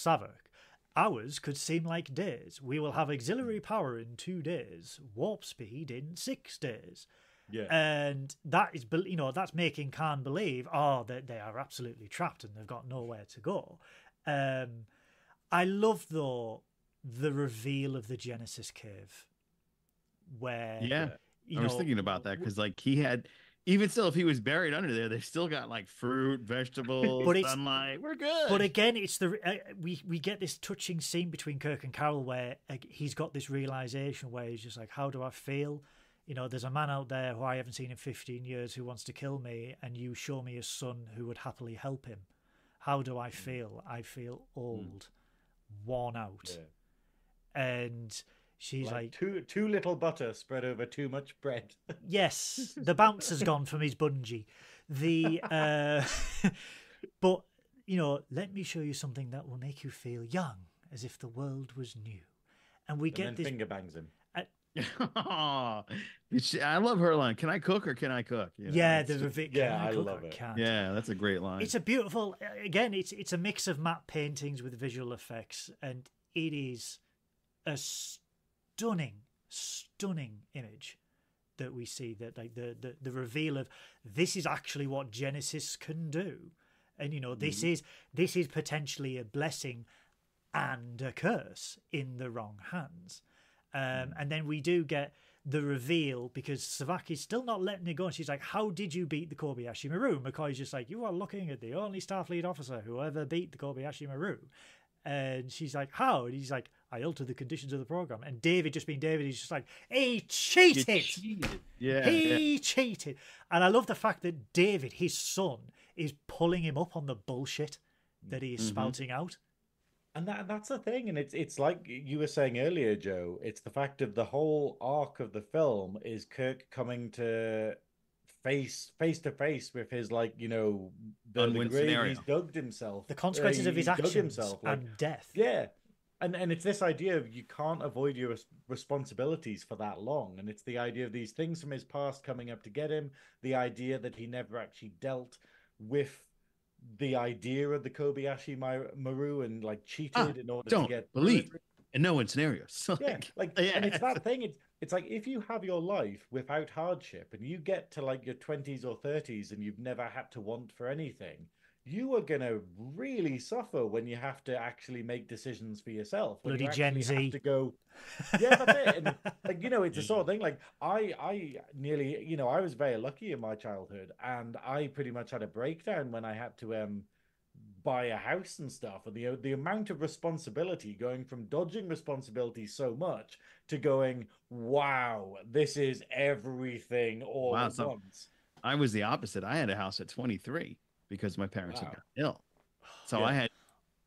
[0.98, 2.62] Hours could seem like days.
[2.62, 7.06] We will have auxiliary power in two days, warp speed in six days.
[7.50, 11.60] Yeah, And that is, you know, that's making Khan believe, ah, oh, that they are
[11.60, 13.78] absolutely trapped and they've got nowhere to go.
[14.28, 14.86] Um,
[15.52, 16.64] I love though
[17.04, 19.26] the reveal of the Genesis cave,
[20.40, 21.10] where Yeah,
[21.58, 23.28] I was know, thinking about that because, like, he had
[23.68, 27.38] even still, if he was buried under there, they still got like fruit, vegetables, But
[27.38, 28.00] it's- sunlight.
[28.02, 28.50] We're good.
[28.50, 32.24] But again, it's the uh, we we get this touching scene between Kirk and Carol
[32.24, 35.84] where uh, he's got this realization where he's just like, "How do I feel?"
[36.28, 38.84] You know, there's a man out there who I haven't seen in 15 years who
[38.84, 42.20] wants to kill me, and you show me a son who would happily help him.
[42.86, 43.84] How do I feel?
[43.90, 45.10] I feel old,
[45.88, 47.60] worn out, yeah.
[47.60, 48.24] and
[48.60, 51.74] she's like, like, too too little butter spread over too much bread.
[52.08, 54.46] Yes, the bounce has gone from his bungee.
[54.88, 56.04] The uh,
[57.22, 57.42] but
[57.88, 61.18] you know, let me show you something that will make you feel young, as if
[61.18, 62.20] the world was new.
[62.88, 63.48] And we and get this.
[63.48, 64.10] finger bangs him.
[66.32, 67.36] It's- I love her line.
[67.36, 68.52] Can I cook or can I cook?
[68.58, 70.32] You know, yeah, it's the just- yeah, can I love it.
[70.32, 70.58] can't?
[70.58, 71.62] yeah, that's a great line.
[71.62, 72.36] It's a beautiful.
[72.64, 77.00] Again, it's it's a mix of matte paintings with visual effects, and it is
[77.66, 80.98] a stunning, stunning image
[81.58, 82.16] that we see.
[82.16, 83.70] That like the the, the reveal of
[84.04, 86.52] this is actually what Genesis can do,
[86.98, 87.74] and you know this mm-hmm.
[87.74, 87.84] is
[88.14, 89.86] this is potentially a blessing
[90.54, 93.22] and a curse in the wrong hands.
[93.76, 95.14] Um, And then we do get
[95.46, 98.06] the reveal because Saavik's still not letting it go.
[98.06, 100.20] And she's like, How did you beat the Kobayashi Maru?
[100.20, 103.58] McCoy's just like, You are looking at the only Starfleet officer who ever beat the
[103.58, 104.38] Kobayashi Maru.
[105.06, 106.26] And she's like, How?
[106.26, 108.24] And he's like, I altered the conditions of the program.
[108.24, 111.04] And David, just being David, he's just like, He cheated.
[111.04, 111.60] cheated.
[111.78, 112.08] Yeah.
[112.10, 112.38] yeah.
[112.38, 113.18] He cheated.
[113.52, 115.60] And I love the fact that David, his son,
[115.96, 117.78] is pulling him up on the bullshit
[118.28, 118.70] that he is Mhm.
[118.70, 119.38] spouting out.
[120.16, 123.38] And that that's the thing, and it's it's like you were saying earlier, Joe.
[123.44, 127.74] It's the fact of the whole arc of the film is Kirk coming to
[128.42, 130.92] face face to face with his like you know
[131.34, 132.10] the, the grave scenario.
[132.10, 135.30] he's dug himself, The uh, consequences of his dug actions himself, like, and death.
[135.36, 135.66] yeah,
[136.22, 140.40] and and it's this idea of you can't avoid your res- responsibilities for that long,
[140.40, 143.12] and it's the idea of these things from his past coming up to get him,
[143.42, 145.38] the idea that he never actually dealt
[145.78, 146.24] with
[146.98, 148.58] the idea of the Kobayashi
[148.96, 151.52] Maru and like cheated Ah, in order to get believe
[151.94, 152.68] in no one scenarios.
[152.70, 153.72] So yeah, like, like yeah.
[153.76, 154.42] and it's that thing.
[154.42, 158.26] It's it's like if you have your life without hardship and you get to like
[158.26, 161.48] your twenties or thirties and you've never had to want for anything,
[161.86, 162.60] you are gonna
[162.96, 166.40] really suffer when you have to actually make decisions for yourself.
[166.42, 167.32] When Bloody you Gen Z.
[167.32, 167.74] to go.
[168.42, 168.96] Yeah, that's it.
[169.06, 170.42] And like you know, it's a sort of thing.
[170.42, 174.88] Like I, I nearly, you know, I was very lucky in my childhood, and I
[174.88, 177.04] pretty much had a breakdown when I had to um
[177.84, 182.66] buy a house and stuff, and the the amount of responsibility going from dodging responsibility
[182.68, 183.40] so much
[183.70, 188.28] to going, wow, this is everything all Wow, at so- once.
[188.64, 189.44] I was the opposite.
[189.44, 190.76] I had a house at 23
[191.10, 191.88] because my parents Wow.
[191.88, 192.42] had got ill.
[193.06, 193.26] So Yeah.
[193.26, 193.50] I had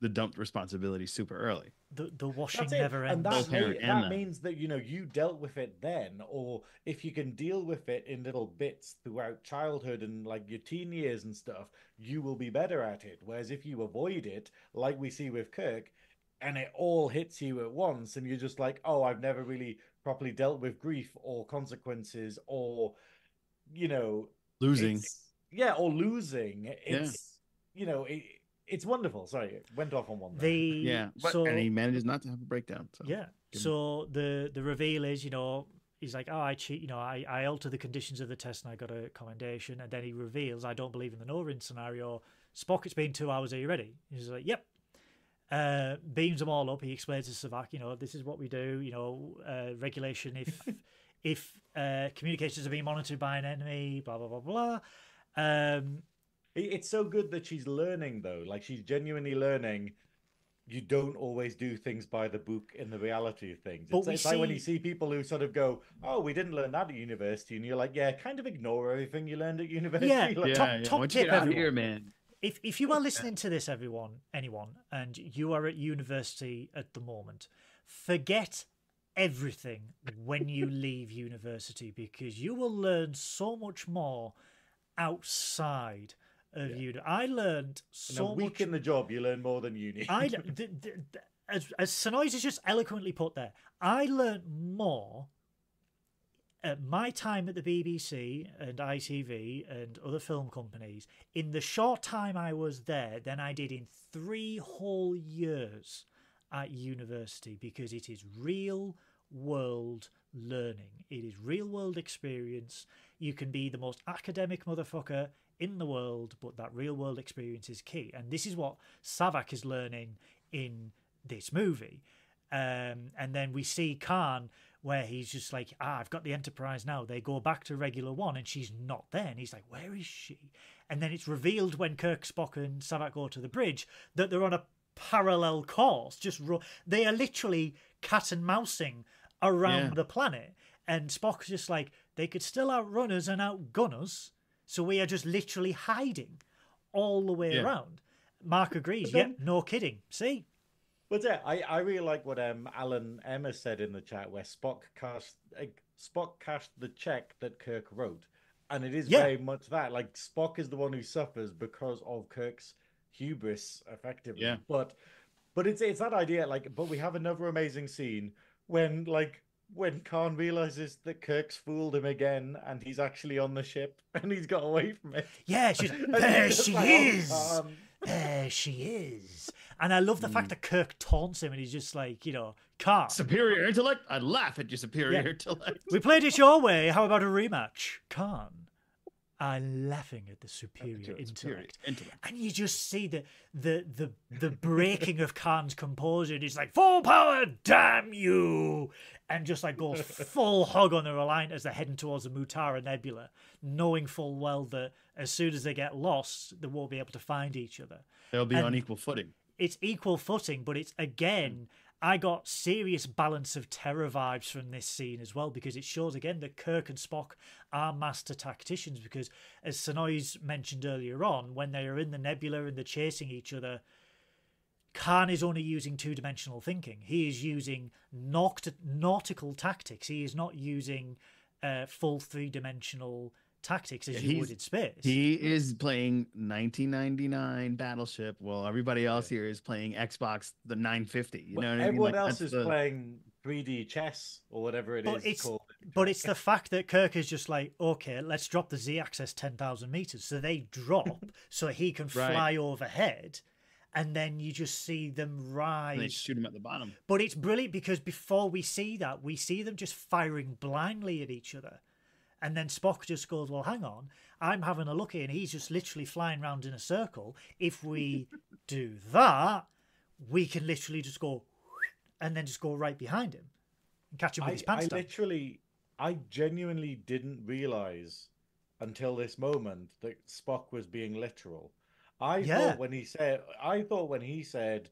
[0.00, 1.72] the dumped responsibility super early.
[1.90, 3.16] The the washing That's never ends.
[3.16, 6.62] and that, Both may- that means that you know you dealt with it then, or
[6.84, 10.92] if you can deal with it in little bits throughout childhood and like your teen
[10.92, 13.18] years and stuff, you will be better at it.
[13.22, 15.90] Whereas if you avoid it, like we see with Kirk,
[16.40, 19.78] and it all hits you at once, and you're just like, oh, I've never really
[20.04, 22.94] properly dealt with grief or consequences, or
[23.72, 24.28] you know,
[24.60, 25.00] Losing.
[25.50, 26.66] It's- yeah, or losing.
[26.86, 27.38] It's
[27.74, 28.22] you know, it,
[28.66, 29.26] it's wonderful.
[29.26, 30.36] Sorry, it went off on one.
[30.36, 30.50] there.
[30.50, 31.08] The Yeah.
[31.22, 32.88] But so and he manages not to have a breakdown.
[32.92, 33.26] So yeah.
[33.52, 35.66] give him- So the the reveal is, you know,
[36.00, 38.64] he's like, oh, I cheat, you know, I I alter the conditions of the test
[38.64, 41.60] and I got a commendation, and then he reveals, I don't believe in the no-win
[41.60, 42.22] scenario.
[42.54, 43.52] Spock, it's been two hours.
[43.52, 43.94] Are you ready?
[44.10, 44.64] He's like, yep.
[45.50, 46.82] Uh, beams them all up.
[46.82, 48.80] He explains to Saavik, you know, this is what we do.
[48.80, 50.62] You know, uh, regulation if
[51.24, 54.80] if uh, communications are being monitored by an enemy, blah blah blah blah.
[55.38, 56.02] Um,
[56.54, 58.42] It's so good that she's learning though.
[58.52, 59.92] Like she's genuinely learning.
[60.66, 63.86] You don't always do things by the book in the reality of things.
[63.90, 65.68] But It's, we it's like when you see- see people who sort of go,
[66.02, 69.26] "Oh, we didn't learn that at university," and you're like, "Yeah, kind of ignore everything
[69.28, 70.82] you learned at university." Yeah, Like, yeah, top- yeah.
[70.84, 72.12] top Once you tip, get out here, man.
[72.42, 76.92] if if you are listening to this, everyone, anyone, and you are at university at
[76.92, 77.48] the moment,
[77.86, 78.66] forget
[79.16, 79.94] everything
[80.24, 84.34] when you leave university because you will learn so much more
[84.98, 86.14] outside
[86.52, 86.76] of Yeah.
[86.76, 86.98] uni.
[87.00, 88.60] I learned in a so week much.
[88.60, 90.06] in the job, you learn more than uni.
[90.08, 90.94] I th- th- th-
[91.48, 93.52] as as Synoiz has just eloquently put there.
[93.80, 94.44] I learned
[94.76, 95.28] more
[96.64, 102.02] at my time at the BBC and ITV and other film companies in the short
[102.02, 106.04] time I was there than I did in three whole years
[106.52, 108.96] at university because it is real
[109.30, 111.04] world learning.
[111.10, 112.86] It is real world experience.
[113.18, 115.28] You can be the most academic motherfucker
[115.58, 118.12] in the world, but that real world experience is key.
[118.14, 120.16] And this is what Saavik is learning
[120.52, 120.92] in
[121.26, 122.02] this movie.
[122.50, 124.50] Um, and then we see Khan
[124.82, 127.04] where he's just like, ah, I've got the Enterprise now.
[127.04, 129.26] They go back to Regula One and she's not there.
[129.26, 130.38] And he's like, where is she?
[130.88, 134.44] And then it's revealed when Kirk, Spock, and Saavik go to the bridge that they're
[134.44, 134.62] on a
[134.94, 136.16] parallel course.
[136.16, 136.40] Just
[136.86, 139.04] they are literally cat and mousing
[139.42, 139.94] around Yeah.
[139.96, 140.54] the planet.
[140.86, 144.32] And Spock's just like, they could still outrun us and outgun us.
[144.66, 146.40] So we are just literally hiding
[146.92, 147.62] all the way Yeah.
[147.62, 148.00] around.
[148.42, 149.12] Mark agrees.
[149.12, 150.02] But then- Yep, no kidding.
[150.10, 150.44] See?
[151.08, 154.42] But yeah, I, I really like what um Alan Emma said in the chat where
[154.42, 155.66] Spock cashed uh,
[155.98, 158.26] Spock cashed the check that Kirk wrote,
[158.68, 159.20] and it is Yeah.
[159.22, 159.92] very much that.
[159.92, 162.74] Like Spock is the one who suffers because of Kirk's
[163.12, 164.42] hubris, effectively.
[164.42, 164.56] Yeah.
[164.68, 164.96] But
[165.54, 166.46] but it's it's that idea.
[166.46, 168.32] Like, but we have another amazing scene
[168.66, 169.42] when like
[169.74, 174.30] when Khan realizes that Kirk's fooled him again, and he's actually on the ship, and
[174.32, 175.26] he's got away from it.
[175.46, 176.50] Yeah, she's there.
[176.50, 177.28] She like, "Oh, is.
[177.28, 179.50] Khan." There she is.
[179.80, 180.32] And I love the Mm.
[180.32, 183.10] fact that Kirk taunts him, and he's just like, you know, Khan.
[183.10, 184.02] Superior intellect?
[184.08, 185.30] I'd laugh at your superior Yeah.
[185.30, 185.80] intellect.
[185.90, 186.88] We played it your way.
[186.90, 188.67] How about a rematch, Khan?
[189.40, 191.78] Are laughing at the superior Superior intellect.
[191.86, 192.16] intellect.
[192.26, 193.22] And you just see the
[193.54, 196.34] the the the breaking of Khan's composure.
[196.34, 198.90] And he's like, "Full power, damn you!"
[199.30, 202.82] And just like goes full hog on the Reliant as they're heading towards the Mutara
[202.82, 203.30] Nebula,
[203.62, 207.18] knowing full well that as soon as they get lost, they won't be able to
[207.18, 208.00] find each other.
[208.32, 209.34] They'll be And- on equal footing.
[209.58, 211.68] It's equal footing, but it's again.
[212.00, 216.14] I got serious balance of terror vibes from this scene as well because it shows
[216.14, 217.32] again that Kirk and Spock
[217.72, 219.00] are master tacticians.
[219.00, 219.30] Because
[219.64, 223.52] as Synoiz mentioned earlier on, when they are in the nebula and they're chasing each
[223.52, 223.80] other,
[224.94, 226.98] Khan is only using two dimensional thinking.
[227.02, 230.06] He is using naut- nautical tactics.
[230.06, 231.16] He is not using
[231.62, 234.94] uh, full three dimensional tactics as Yeah, you would in space.
[235.02, 241.40] He is playing 1999 Battleship, while everybody else here is playing Xbox the 950.
[241.46, 241.80] You know what I mean?
[241.86, 245.62] everyone Like, else is the- playing 3D chess or whatever it is But it's- called.
[245.94, 249.32] But it's the fact that Kirk is just like, okay, let's drop the Z axis
[249.32, 250.24] 10,000 meters.
[250.24, 252.32] So they drop so he can Right.
[252.32, 253.40] fly overhead.
[253.94, 256.92] And then you just see them and they shoot him at the bottom.
[257.06, 261.30] But it's brilliant because before we see that, we see them just firing blindly at
[261.30, 261.80] each other.
[262.40, 264.08] And then Spock just goes, Well, hang on,
[264.40, 267.36] I'm having a look here, and he's just literally flying around in a circle.
[267.58, 268.28] If we
[268.66, 269.66] do that,
[270.28, 271.42] we can literally just go
[272.20, 273.44] and then just go right behind him
[274.10, 274.98] and catch him with I, his pants I down.
[274.98, 275.60] literally,
[275.98, 278.28] I genuinely didn't realize
[278.80, 281.72] until this moment that Spock was being literal.
[282.20, 282.56] I Yeah.
[282.58, 284.90] thought when he said, I thought when he said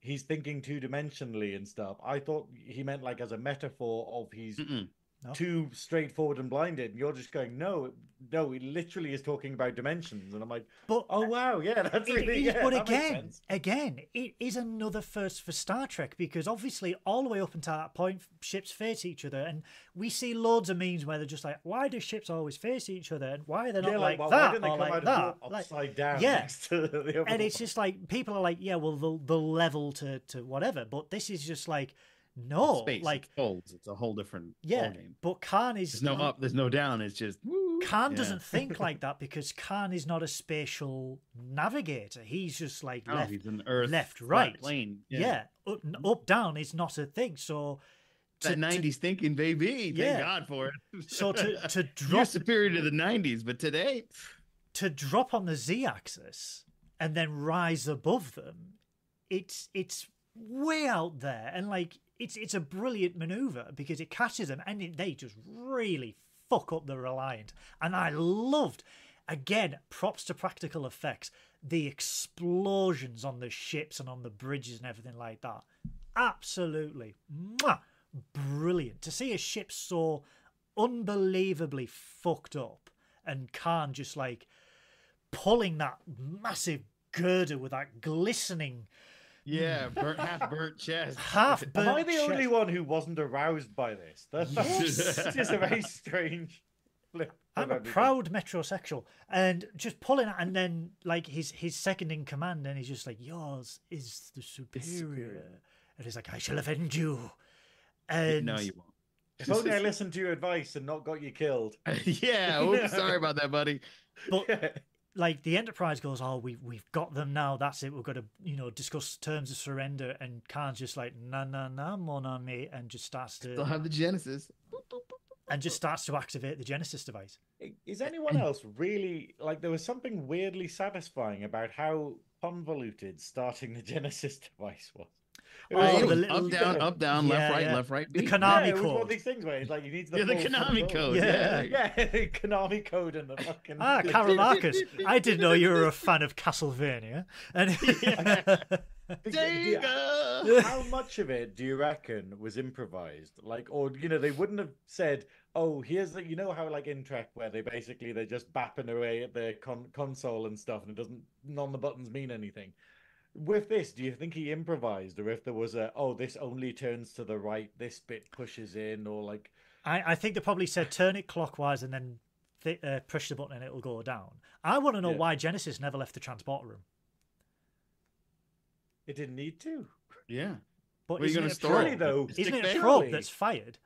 [0.00, 4.32] he's thinking two dimensionally and stuff, I thought he meant like as a metaphor of
[4.32, 4.88] he's Mm-mm.
[5.24, 5.32] No.
[5.32, 6.90] too straightforward and blinded.
[6.90, 7.92] And you're just going, no,
[8.32, 10.34] no, he literally is talking about dimensions.
[10.34, 14.00] And I'm like, But oh wow, yeah, that's It really is, yeah, but again, again,
[14.14, 17.94] it is another first for Star Trek because obviously all the way up until that
[17.94, 19.62] point, ships face each other, and
[19.94, 23.12] we see loads of memes where they're just like, "Why do ships always face each
[23.12, 23.26] other?
[23.26, 24.92] And why are they not Yeah, like, like, why that didn't they or come like
[24.92, 26.34] out that?" the Like, down yeah.
[26.40, 29.52] next to the other and it's just like people are like, "Yeah, well, they'll, they'll
[29.52, 31.94] level to to whatever," but this is just like,
[32.36, 33.72] no, Space, like, it folds.
[33.72, 35.12] It's a whole different yeah, ballgame.
[35.22, 37.00] but Khan is There's no up, there's no down.
[37.00, 37.80] It's just woo.
[37.84, 38.16] Khan Yeah.
[38.16, 42.22] doesn't think like that because Khan is not a spatial navigator.
[42.22, 44.58] He's just like No, left he's an Earth left, right.
[44.60, 45.00] plane.
[45.08, 47.36] Yeah, up, up down is not a thing.
[47.36, 47.80] So
[48.40, 49.84] to, that to- '90s thinking, baby.
[49.92, 50.20] Thank Yeah.
[50.20, 50.74] God for it.
[51.10, 54.04] so to to You're drop superior to the '90s, but today,
[54.74, 56.64] to drop on the z-axis
[56.98, 58.74] and then rise above them,
[59.30, 60.06] it's it's
[60.36, 64.94] way out there, and like it's it's a brilliant maneuver because it catches them and
[64.96, 66.16] they just really
[66.48, 68.82] fuck up the Reliant, and I loved.
[69.26, 71.30] Again, props to practical effects.
[71.62, 75.62] The explosions on the ships and on the bridges and everything like that.
[76.14, 77.14] Absolutely.
[77.34, 77.78] Mwah!
[78.34, 79.00] Brilliant.
[79.00, 80.24] To see a ship so
[80.76, 82.90] unbelievably fucked up
[83.26, 84.46] and Khan just like
[85.30, 86.82] pulling that massive
[87.12, 88.86] girder with that glistening
[89.44, 91.18] yeah, burnt, half burnt chest.
[91.18, 94.26] half Am I the only one who wasn't aroused by this?
[94.32, 95.16] That, Yes.
[95.16, 96.62] That's just a very strange
[97.12, 97.32] flip.
[97.56, 102.24] I'm a proud metrosexual, and just pulling it, and then like his his second in
[102.24, 105.60] command, and he's just like, "Yours is the superior,", superior.
[105.96, 107.30] and he's like, "I shall avenge you."
[108.08, 108.90] And no, you won't.
[109.38, 111.76] If only I listened to your advice and not got you killed.
[112.04, 112.62] yeah.
[112.62, 113.80] Oops, sorry about that, buddy.
[114.30, 114.80] but
[115.16, 117.56] like the Enterprise goes, "Oh, we we've got them now.
[117.56, 117.92] That's it.
[117.92, 121.68] We've got to you know discuss terms of surrender." And Khan's just like, "Na na
[121.68, 124.50] na, mon ami," and just starts They'll to have the Genesis.
[125.50, 127.38] and just starts to activate the Genesis device.
[127.86, 129.60] Is anyone else really like?
[129.60, 135.08] There was something weirdly satisfying about how convoluted starting the Genesis device was.
[135.70, 137.74] It Oh, was the little- up, down, up, down, Yeah, left, right, yeah.
[137.74, 138.12] left, right.
[138.12, 138.26] The.
[138.26, 139.02] Konami yeah, it was one code.
[139.02, 140.88] of these things where it's like you need the Yeah, the Konami control.
[140.88, 141.16] code.
[141.16, 141.62] Yeah.
[141.62, 141.90] Yeah.
[141.96, 144.82] Yeah, the Konami code and the fucking Ah, Carol Marcus.
[145.06, 147.24] I didn't know you were a fan of Castlevania.
[147.54, 147.70] And
[149.26, 150.62] Sega!
[150.62, 153.32] How much of it do you reckon was improvised?
[153.42, 156.86] Like, or you know, they wouldn't have said, "Oh, here's the," you know how like
[156.86, 160.82] in Trek where they basically they're just bapping away at their con- console and stuff,
[160.82, 162.72] and it doesn't none of the buttons mean anything.
[163.34, 166.72] With this, do you think he improvised, or if there was a, "Oh, this only
[166.72, 169.50] turns to the right, this bit pushes in," or like,
[169.84, 172.18] I, I think they probably said turn it clockwise and then
[172.62, 174.30] th- uh, push the button and it'll go down.
[174.62, 175.16] I want to know Yeah.
[175.16, 176.84] why Genesis never left the transporter room.
[179.06, 179.86] it didn't need to?
[180.28, 180.54] Yeah.
[181.06, 181.98] But Where are you isn't gonna it a store probe?
[181.98, 183.78] Though, Isn't it a probe that's fired?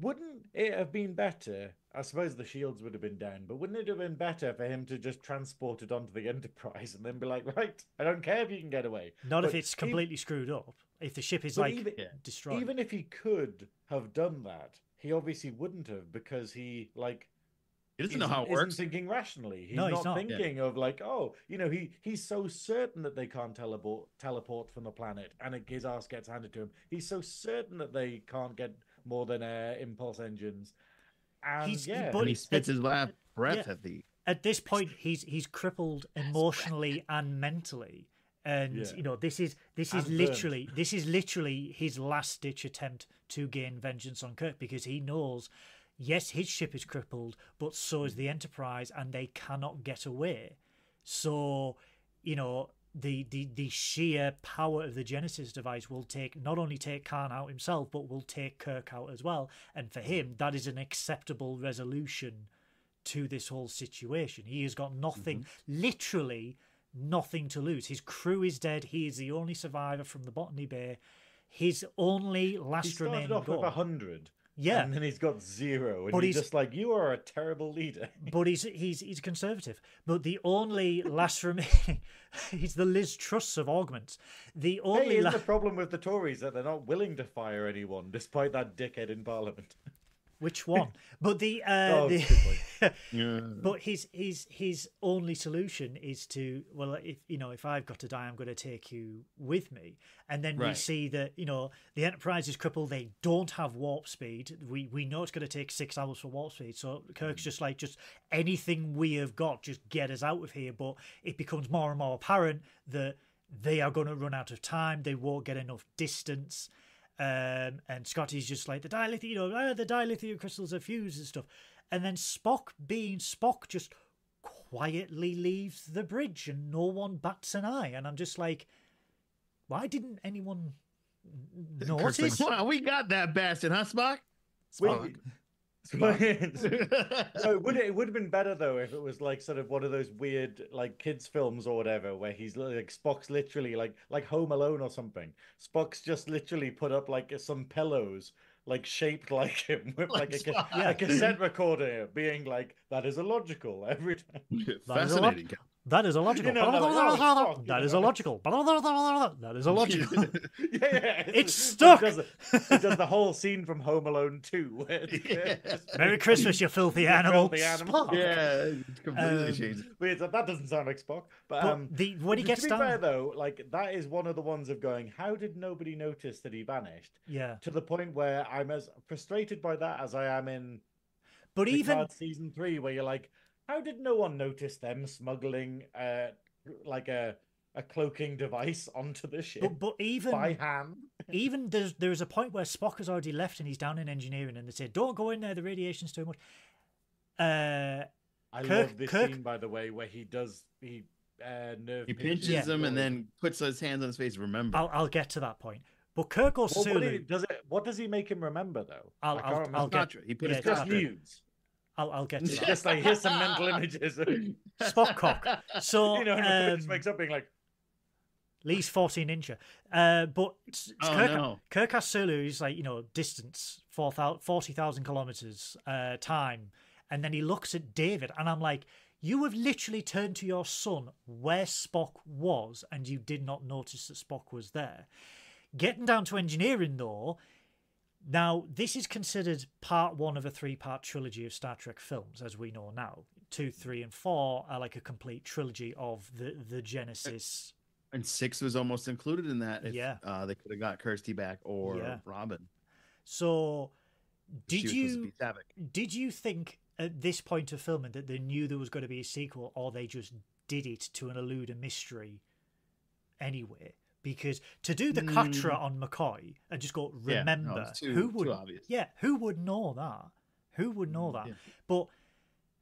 [0.00, 1.74] Wouldn't it have been better?
[1.94, 4.64] I suppose the shields would have been down, but wouldn't it have been better for
[4.64, 8.22] him to just transport it onto the Enterprise and then be like, right, I don't
[8.22, 9.12] care if you can get away.
[9.28, 10.74] Not if But it's even- completely screwed up.
[11.00, 12.60] If the ship is like even- destroyed.
[12.62, 17.28] Even if he could have done that, he obviously wouldn't have because he like
[17.98, 18.76] He doesn't know isn't- how it isn't works.
[18.76, 19.66] thinking rationally.
[19.66, 20.30] He's No, he's not, not.
[20.30, 20.36] Yeah.
[20.38, 24.70] thinking of like, oh, you know, he he's so certain that they can't teleport teleport
[24.70, 26.70] from the planet, and it, his ass gets handed to him.
[26.88, 28.74] He's so certain that they can't get
[29.04, 30.72] more than air impulse engines,
[31.44, 33.72] and He's- yeah, but and he it's- spits his last breath yeah.
[33.72, 34.04] at the.
[34.26, 38.08] At this point, he's he's crippled emotionally and mentally,
[38.44, 38.94] and Yeah.
[38.96, 40.30] you know this is this is And burnt.
[40.30, 45.00] literally this is literally his last ditch attempt to gain vengeance on Kirk because he
[45.00, 45.50] knows.
[45.98, 48.18] Yes, his ship is crippled, but so is mm.
[48.18, 50.56] the Enterprise, and they cannot get away.
[51.04, 51.76] So,
[52.22, 56.76] you know, the, the the sheer power of the Genesis device will take not only
[56.76, 59.50] take Khan out himself, but will take Kirk out as well.
[59.74, 62.48] And for him, that is an acceptable resolution
[63.04, 64.44] to this whole situation.
[64.46, 65.80] He has got nothing, mm-hmm.
[65.82, 66.58] literally
[66.94, 67.86] nothing to lose.
[67.86, 68.84] His crew is dead.
[68.84, 70.98] He is the only survivor from the Botany Bay.
[71.48, 73.64] His only he last started remaining off with goal.
[73.64, 77.12] a hundred, Yeah, and then he's got zero, and But he's just like, you are
[77.12, 78.08] a terrible leader.
[78.30, 79.80] but he's he's he's conservative.
[80.06, 82.02] But the only last remaining,
[82.50, 84.18] he's the Liz Truss of augments.
[84.54, 87.66] The only isn't la- the problem with the Tories that they're not willing to fire
[87.66, 89.74] anyone, despite that dickhead in Parliament?
[90.42, 90.88] which one?
[91.22, 92.92] But the uh, Oh, the good point.
[93.12, 93.40] Yeah.
[93.62, 98.00] but his his his only solution is to well if you know if I've got
[98.00, 99.98] to die I'm going to take you with me.
[100.28, 102.90] And then we see that you know the Enterprise is crippled.
[102.90, 104.56] They don't have warp speed.
[104.60, 106.76] We we know it's going to take six hours for warp speed.
[106.76, 107.96] So Kirk's just like just
[108.32, 110.72] anything we have got just get us out of here.
[110.72, 113.14] But it becomes more and more apparent that
[113.62, 115.02] they are going to run out of time.
[115.04, 116.68] They won't get enough distance
[117.22, 121.18] um, and Scotty's just like the dilithium, you know, ah, the dilithium crystals are fused
[121.18, 121.44] and stuff.
[121.92, 123.92] And then Spock, being Spock, just
[124.42, 127.92] quietly leaves the bridge, and no one bats an eye.
[127.94, 128.66] And I'm just like,
[129.68, 130.72] why didn't anyone
[131.86, 132.40] notice?
[132.40, 134.18] like, wow, we got that bastard, huh, Spock?
[134.76, 134.80] Spock.
[134.80, 135.08] no,
[135.92, 139.82] it would it would have been better though if it was like sort of one
[139.82, 144.24] of those weird like kids films or whatever where he's like Spock's literally like like
[144.26, 145.32] Home Alone or something.
[145.60, 148.32] Spock's just literally put up like some pillows
[148.66, 150.90] like shaped like him with like, Like a, Spock.
[150.90, 154.42] a cassette recorder being like that is illogical every time.
[154.86, 155.48] That is a Fascinating.
[155.86, 156.54] That is illogical.
[156.54, 157.98] You know, like, oh, Spock, that know.
[157.98, 158.42] illogical.
[159.40, 160.24] That is illogical.
[160.72, 162.00] yeah, yeah, It's it stuck.
[162.00, 164.86] does, it does the whole scene from Home Alone 2
[165.28, 165.56] Yeah.
[165.98, 167.48] Merry Christmas, you filthy animal.
[167.48, 168.06] filthy animal.
[168.06, 168.12] Spock.
[168.12, 169.84] yeah, it's completely Um, changed.
[169.98, 171.24] Wait, that that doesn't sound like Spock.
[171.48, 173.94] But, But um, the when he gets to gets be down, fair though, like that
[173.94, 177.10] is one of the ones of going, how did nobody notice that he vanished?
[177.26, 177.56] yeah.
[177.62, 180.78] To the point where I'm as frustrated by that as I am in
[181.56, 183.30] But even season three, where you're like,
[183.68, 186.28] how did no one notice them smuggling uh
[186.84, 187.36] like a
[187.74, 190.96] a cloaking device onto the ship but, but even by hand?
[191.32, 194.56] even there's there's a point where Spock has already left and he's down in engineering,
[194.56, 195.54] and they say, "Don't go in there.
[195.54, 196.36] The radiation's too much."
[197.38, 198.04] Uh,
[198.52, 201.04] I Kirk- love this Kirk- scene by the way, where he does he
[201.44, 202.64] uh nerve He pinches Yeah.
[202.64, 204.36] him and then puts his hands on his face.
[204.36, 205.80] Remember, I'll I'll get to that point.
[206.14, 207.64] But Kirk or Well, what, Sulu, it- does it?
[207.68, 209.12] What does he make him remember though?
[209.22, 209.78] I'll- I can't I'll- remember.
[209.78, 210.26] I'll get- Sinatra.
[210.26, 210.94] He put yeah, his it's just cock in.
[211.04, 211.42] nudes.
[211.96, 212.66] I'll I'll get to that.
[212.66, 214.18] just like here's some mental images.
[214.18, 214.28] Of,
[214.80, 215.46] Spock cock.
[215.80, 217.46] So you know, and um, just wakes up being like,
[218.64, 219.56] least 14 incher.
[219.92, 220.54] Uh, but
[221.02, 221.58] Oh, Kirk, no.
[221.70, 226.70] Kirk asks Sulu, he's like, you know, distance, 4,000 40,000 kilometers, uh, time.
[227.10, 228.84] And then he looks at David, and I'm like,
[229.20, 234.08] you have literally turned to your son where Spock was, and you did not notice
[234.08, 235.06] that Spock was there.
[235.76, 237.38] Getting down to engineering, though,
[238.28, 242.42] now this is considered part one of a three part trilogy of Star Trek films,
[242.42, 243.24] as we know now.
[243.50, 247.74] Two, three, and four are like a complete trilogy of the, the Genesis.
[248.12, 249.84] And six was almost included in that.
[249.84, 250.16] If, Yeah.
[250.22, 252.18] uh, they could have got Kirsty back or Yeah.
[252.24, 252.68] Robin.
[253.24, 253.90] So,
[254.68, 258.26] did she was supposed to you did you think at this point of filming that
[258.28, 260.32] they knew there was going to be a sequel, or they just
[260.68, 262.40] did it to elude a mystery
[263.40, 263.94] anyway?
[264.22, 267.28] Because to do the Katra on McCoy and just go Mm.
[267.28, 268.46] Yeah, no, remember too- who would
[268.88, 270.30] yeah who would know that
[270.76, 271.54] who would know that yeah.
[271.86, 272.06] but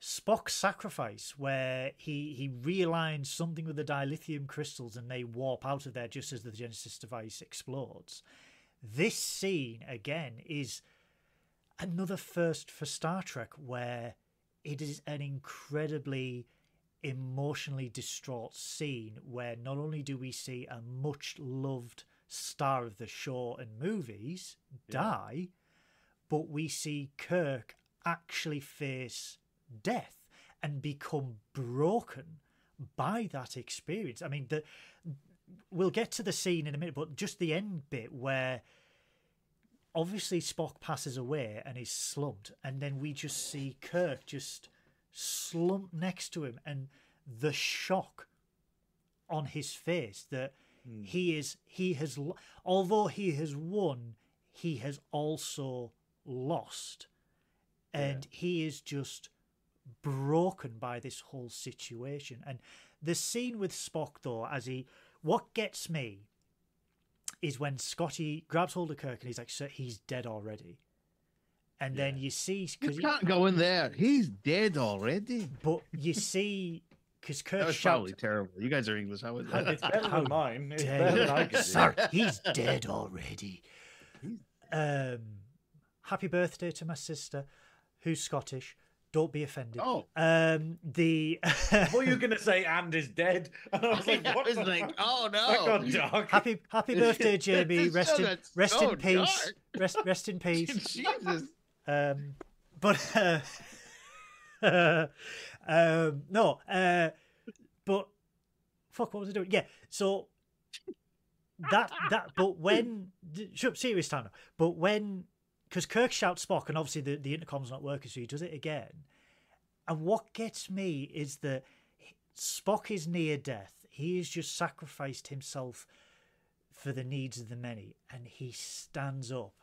[0.03, 5.85] Spock's sacrifice, where he he realigns something with the dilithium crystals and they warp out
[5.85, 8.23] of there just as the Genesis device explodes.
[8.83, 10.81] This scene again is
[11.79, 14.15] another first for Star Trek, where
[14.65, 16.47] it is an incredibly
[17.03, 23.07] emotionally distraught scene where not only do we see a much loved star of the
[23.07, 24.57] show and movies
[24.89, 25.49] die,
[26.29, 29.39] but we see Kirk actually face
[29.83, 30.17] death
[30.63, 32.39] and become broken
[32.97, 34.23] by that experience.
[34.23, 34.63] I mean, the
[35.71, 38.63] we'll get to the scene in a minute, but just the end bit where
[39.95, 44.69] obviously Spock passes away and is slumped, and then we just see Kirk just
[45.13, 46.89] slumped next to him and
[47.27, 48.27] the shock
[49.29, 50.55] on his face that
[50.85, 51.03] Hmm.
[51.03, 52.19] he is he has
[52.65, 54.15] although he has won
[54.53, 55.93] he has also
[56.25, 57.07] lost.
[57.93, 59.31] And he is just
[60.01, 62.45] broken by this whole situation.
[62.47, 62.61] And
[63.03, 64.87] the scene with spock though as he
[65.23, 66.27] what gets me
[67.43, 70.79] is when scotty grabs hold of kirk and he's like sir he's dead already
[71.81, 73.91] and then you see You can't go in there.
[73.97, 75.49] He's dead already.
[75.63, 76.83] but you see
[77.21, 78.63] because That kirk was shouts probably terrible.
[78.63, 79.23] You guys are English.
[79.23, 79.93] How was It's that?
[79.93, 80.73] better How than mine.
[80.73, 80.99] It's dead.
[81.01, 81.63] better than I could do.
[81.63, 83.63] Sir, he's dead already.
[84.73, 85.19] Um,
[86.03, 87.45] happy birthday to my sister,
[88.01, 88.77] who's Scottish.
[89.13, 89.81] Don't be offended.
[89.85, 90.07] Oh.
[90.15, 91.41] Um, the
[91.71, 92.65] What were you going to say?
[92.65, 93.51] And is dead.
[93.73, 94.95] And I was like, I what was the like, fuck?
[95.01, 95.67] oh That no.
[95.67, 96.31] got dark.
[96.31, 97.89] happy happy birthday, Jamie.
[97.89, 99.53] This Rest show in got rest so in peace.
[99.77, 100.73] Rest rest in peace.
[100.87, 101.43] Jesus.
[101.91, 102.35] Um,
[102.81, 103.41] but uh,
[105.69, 107.11] um, no, uh,
[107.85, 108.07] but
[108.91, 109.51] fuck, what was I doing?
[109.51, 110.29] Yeah, so
[111.71, 113.09] that that, but when
[113.75, 114.31] serious time now.
[114.57, 115.25] But when
[115.69, 118.55] because Kirk shouts Spock, and obviously the the intercom's not working, so he does it
[118.55, 119.05] again.
[119.89, 121.65] And what gets me is that
[122.37, 123.85] Spock is near death.
[123.91, 125.89] He has just sacrificed himself
[126.73, 129.55] for the needs of the many, and he stands up,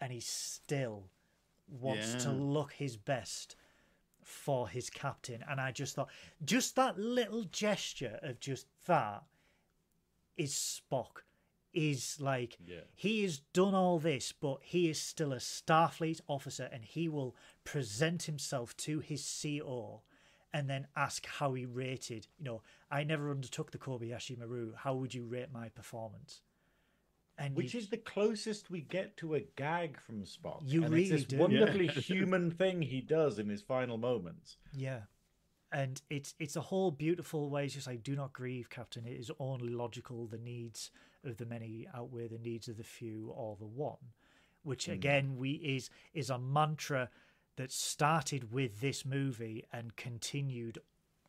[0.00, 1.10] and he's still
[1.68, 3.56] wants to look his best
[4.22, 5.44] for his captain.
[5.48, 6.10] And I just thought,
[6.44, 9.24] just that little gesture of just that
[10.36, 11.22] is Spock.
[11.72, 12.82] Is like Yeah.
[12.94, 17.34] he has done all this, but he is still a Starfleet officer, and he will
[17.64, 20.02] present himself to his CO
[20.52, 22.28] and then ask how he rated.
[22.38, 22.62] You know,
[22.92, 24.74] I never undertook the Kobayashi Maru.
[24.76, 26.42] How would you rate my performance?
[27.36, 30.62] And Which you- is the closest we get to a gag from Spock.
[30.64, 31.38] You and really it's this do.
[31.38, 31.92] wonderfully Yeah.
[32.00, 34.56] human thing he does in his final moments.
[34.72, 35.02] Yeah.
[35.72, 37.64] And it's it's a whole beautiful way.
[37.64, 39.04] It's just like, do not grieve, Captain.
[39.04, 40.26] It is only logical.
[40.26, 40.92] The needs
[41.24, 44.12] of the many outweigh the needs of the few or the one.
[44.62, 44.92] Which hmm.
[44.92, 47.10] again, we is is a mantra
[47.56, 50.78] that started with this movie and continued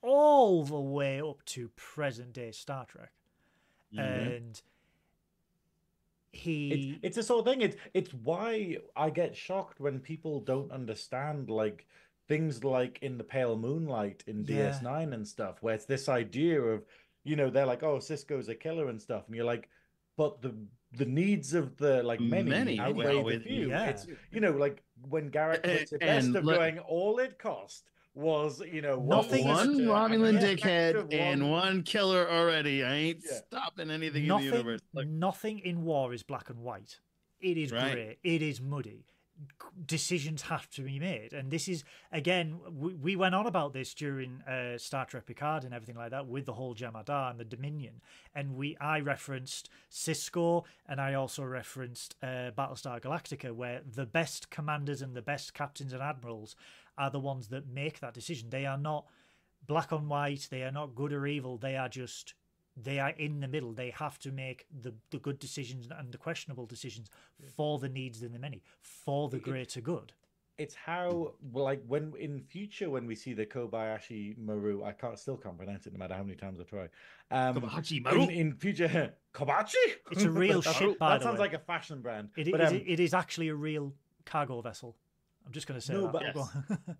[0.03, 3.11] all the way up to present day Star Trek.
[3.97, 4.61] And
[6.35, 7.61] he It's, it's sort of thing.
[7.61, 11.85] It's it's why I get shocked when people don't understand like
[12.27, 14.71] things like in the pale moonlight in Yeah.
[14.71, 16.83] DS9 and stuff, where it's this idea of,
[17.23, 19.69] you know, they're like, oh, Sisko's a killer and stuff, and you're like,
[20.17, 20.53] but the
[20.93, 23.69] the needs of the like many, Many outweigh outweigh the few.
[23.69, 23.85] Yeah.
[23.89, 27.89] It's you know, like when Garak puts it best of let- going, all it cost
[28.15, 31.51] was, you know, what Nothing was one it to- Romulan an dickhead extra and one-
[31.51, 32.83] one killer already.
[32.83, 33.37] I ain't Yeah.
[33.47, 34.81] stopping anything in nothing, the universe.
[34.93, 36.99] Like, nothing in war is black and white.
[37.41, 37.91] It is Right.
[37.93, 38.17] grey.
[38.23, 39.05] It is muddy.
[39.85, 42.57] Decisions have to be made, and this is again.
[42.71, 46.25] We, we went on about this during uh, Star Trek Picard and everything like that
[46.27, 48.01] with the whole Jem'Hadar and the Dominion,
[48.33, 54.49] and we I referenced Sisko and I also referenced uh, Battlestar Galactica, where the best
[54.49, 56.55] commanders and the best captains and admirals
[56.97, 58.49] are the ones that make that decision.
[58.49, 59.05] They are not
[59.67, 60.47] black and white.
[60.49, 61.57] They are not good or evil.
[61.57, 62.33] They are just
[62.77, 63.71] they are in the middle.
[63.71, 67.09] They have to make the, the good decisions and the questionable decisions
[67.55, 70.11] for the needs of the many, for the greater good.
[70.57, 75.37] it's how like when in future when we see the Kobayashi Maru, I can't still
[75.37, 76.87] can't pronounce it no matter how many times I try.
[77.31, 78.27] Um, Kobayashi in, Maru.
[78.27, 79.75] in future, Kobachi.
[80.11, 81.45] It's a real ship, by That the sounds way.
[81.45, 82.29] like a fashion brand.
[82.37, 83.93] It, but, it- um, it is actually a real
[84.25, 84.95] cargo vessel.
[85.45, 86.13] I'm just going to say No, that.
[86.13, 86.97] but- Go on.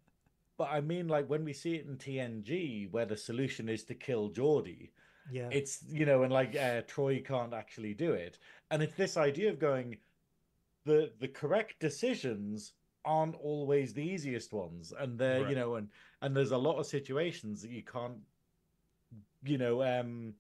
[0.58, 3.96] but I mean, like when we see it in TNG, where the solution is to
[3.96, 4.90] kill Geordi,
[5.32, 8.38] yeah, it's you know, and like uh, Troi can't actually do it,
[8.70, 9.98] and it's this idea of going,
[10.86, 12.74] the the correct decisions
[13.04, 15.50] aren't always the easiest ones, and they're Right.
[15.50, 15.90] you know, and
[16.22, 18.18] and there's a lot of situations that you can't,
[19.44, 20.36] you know, um,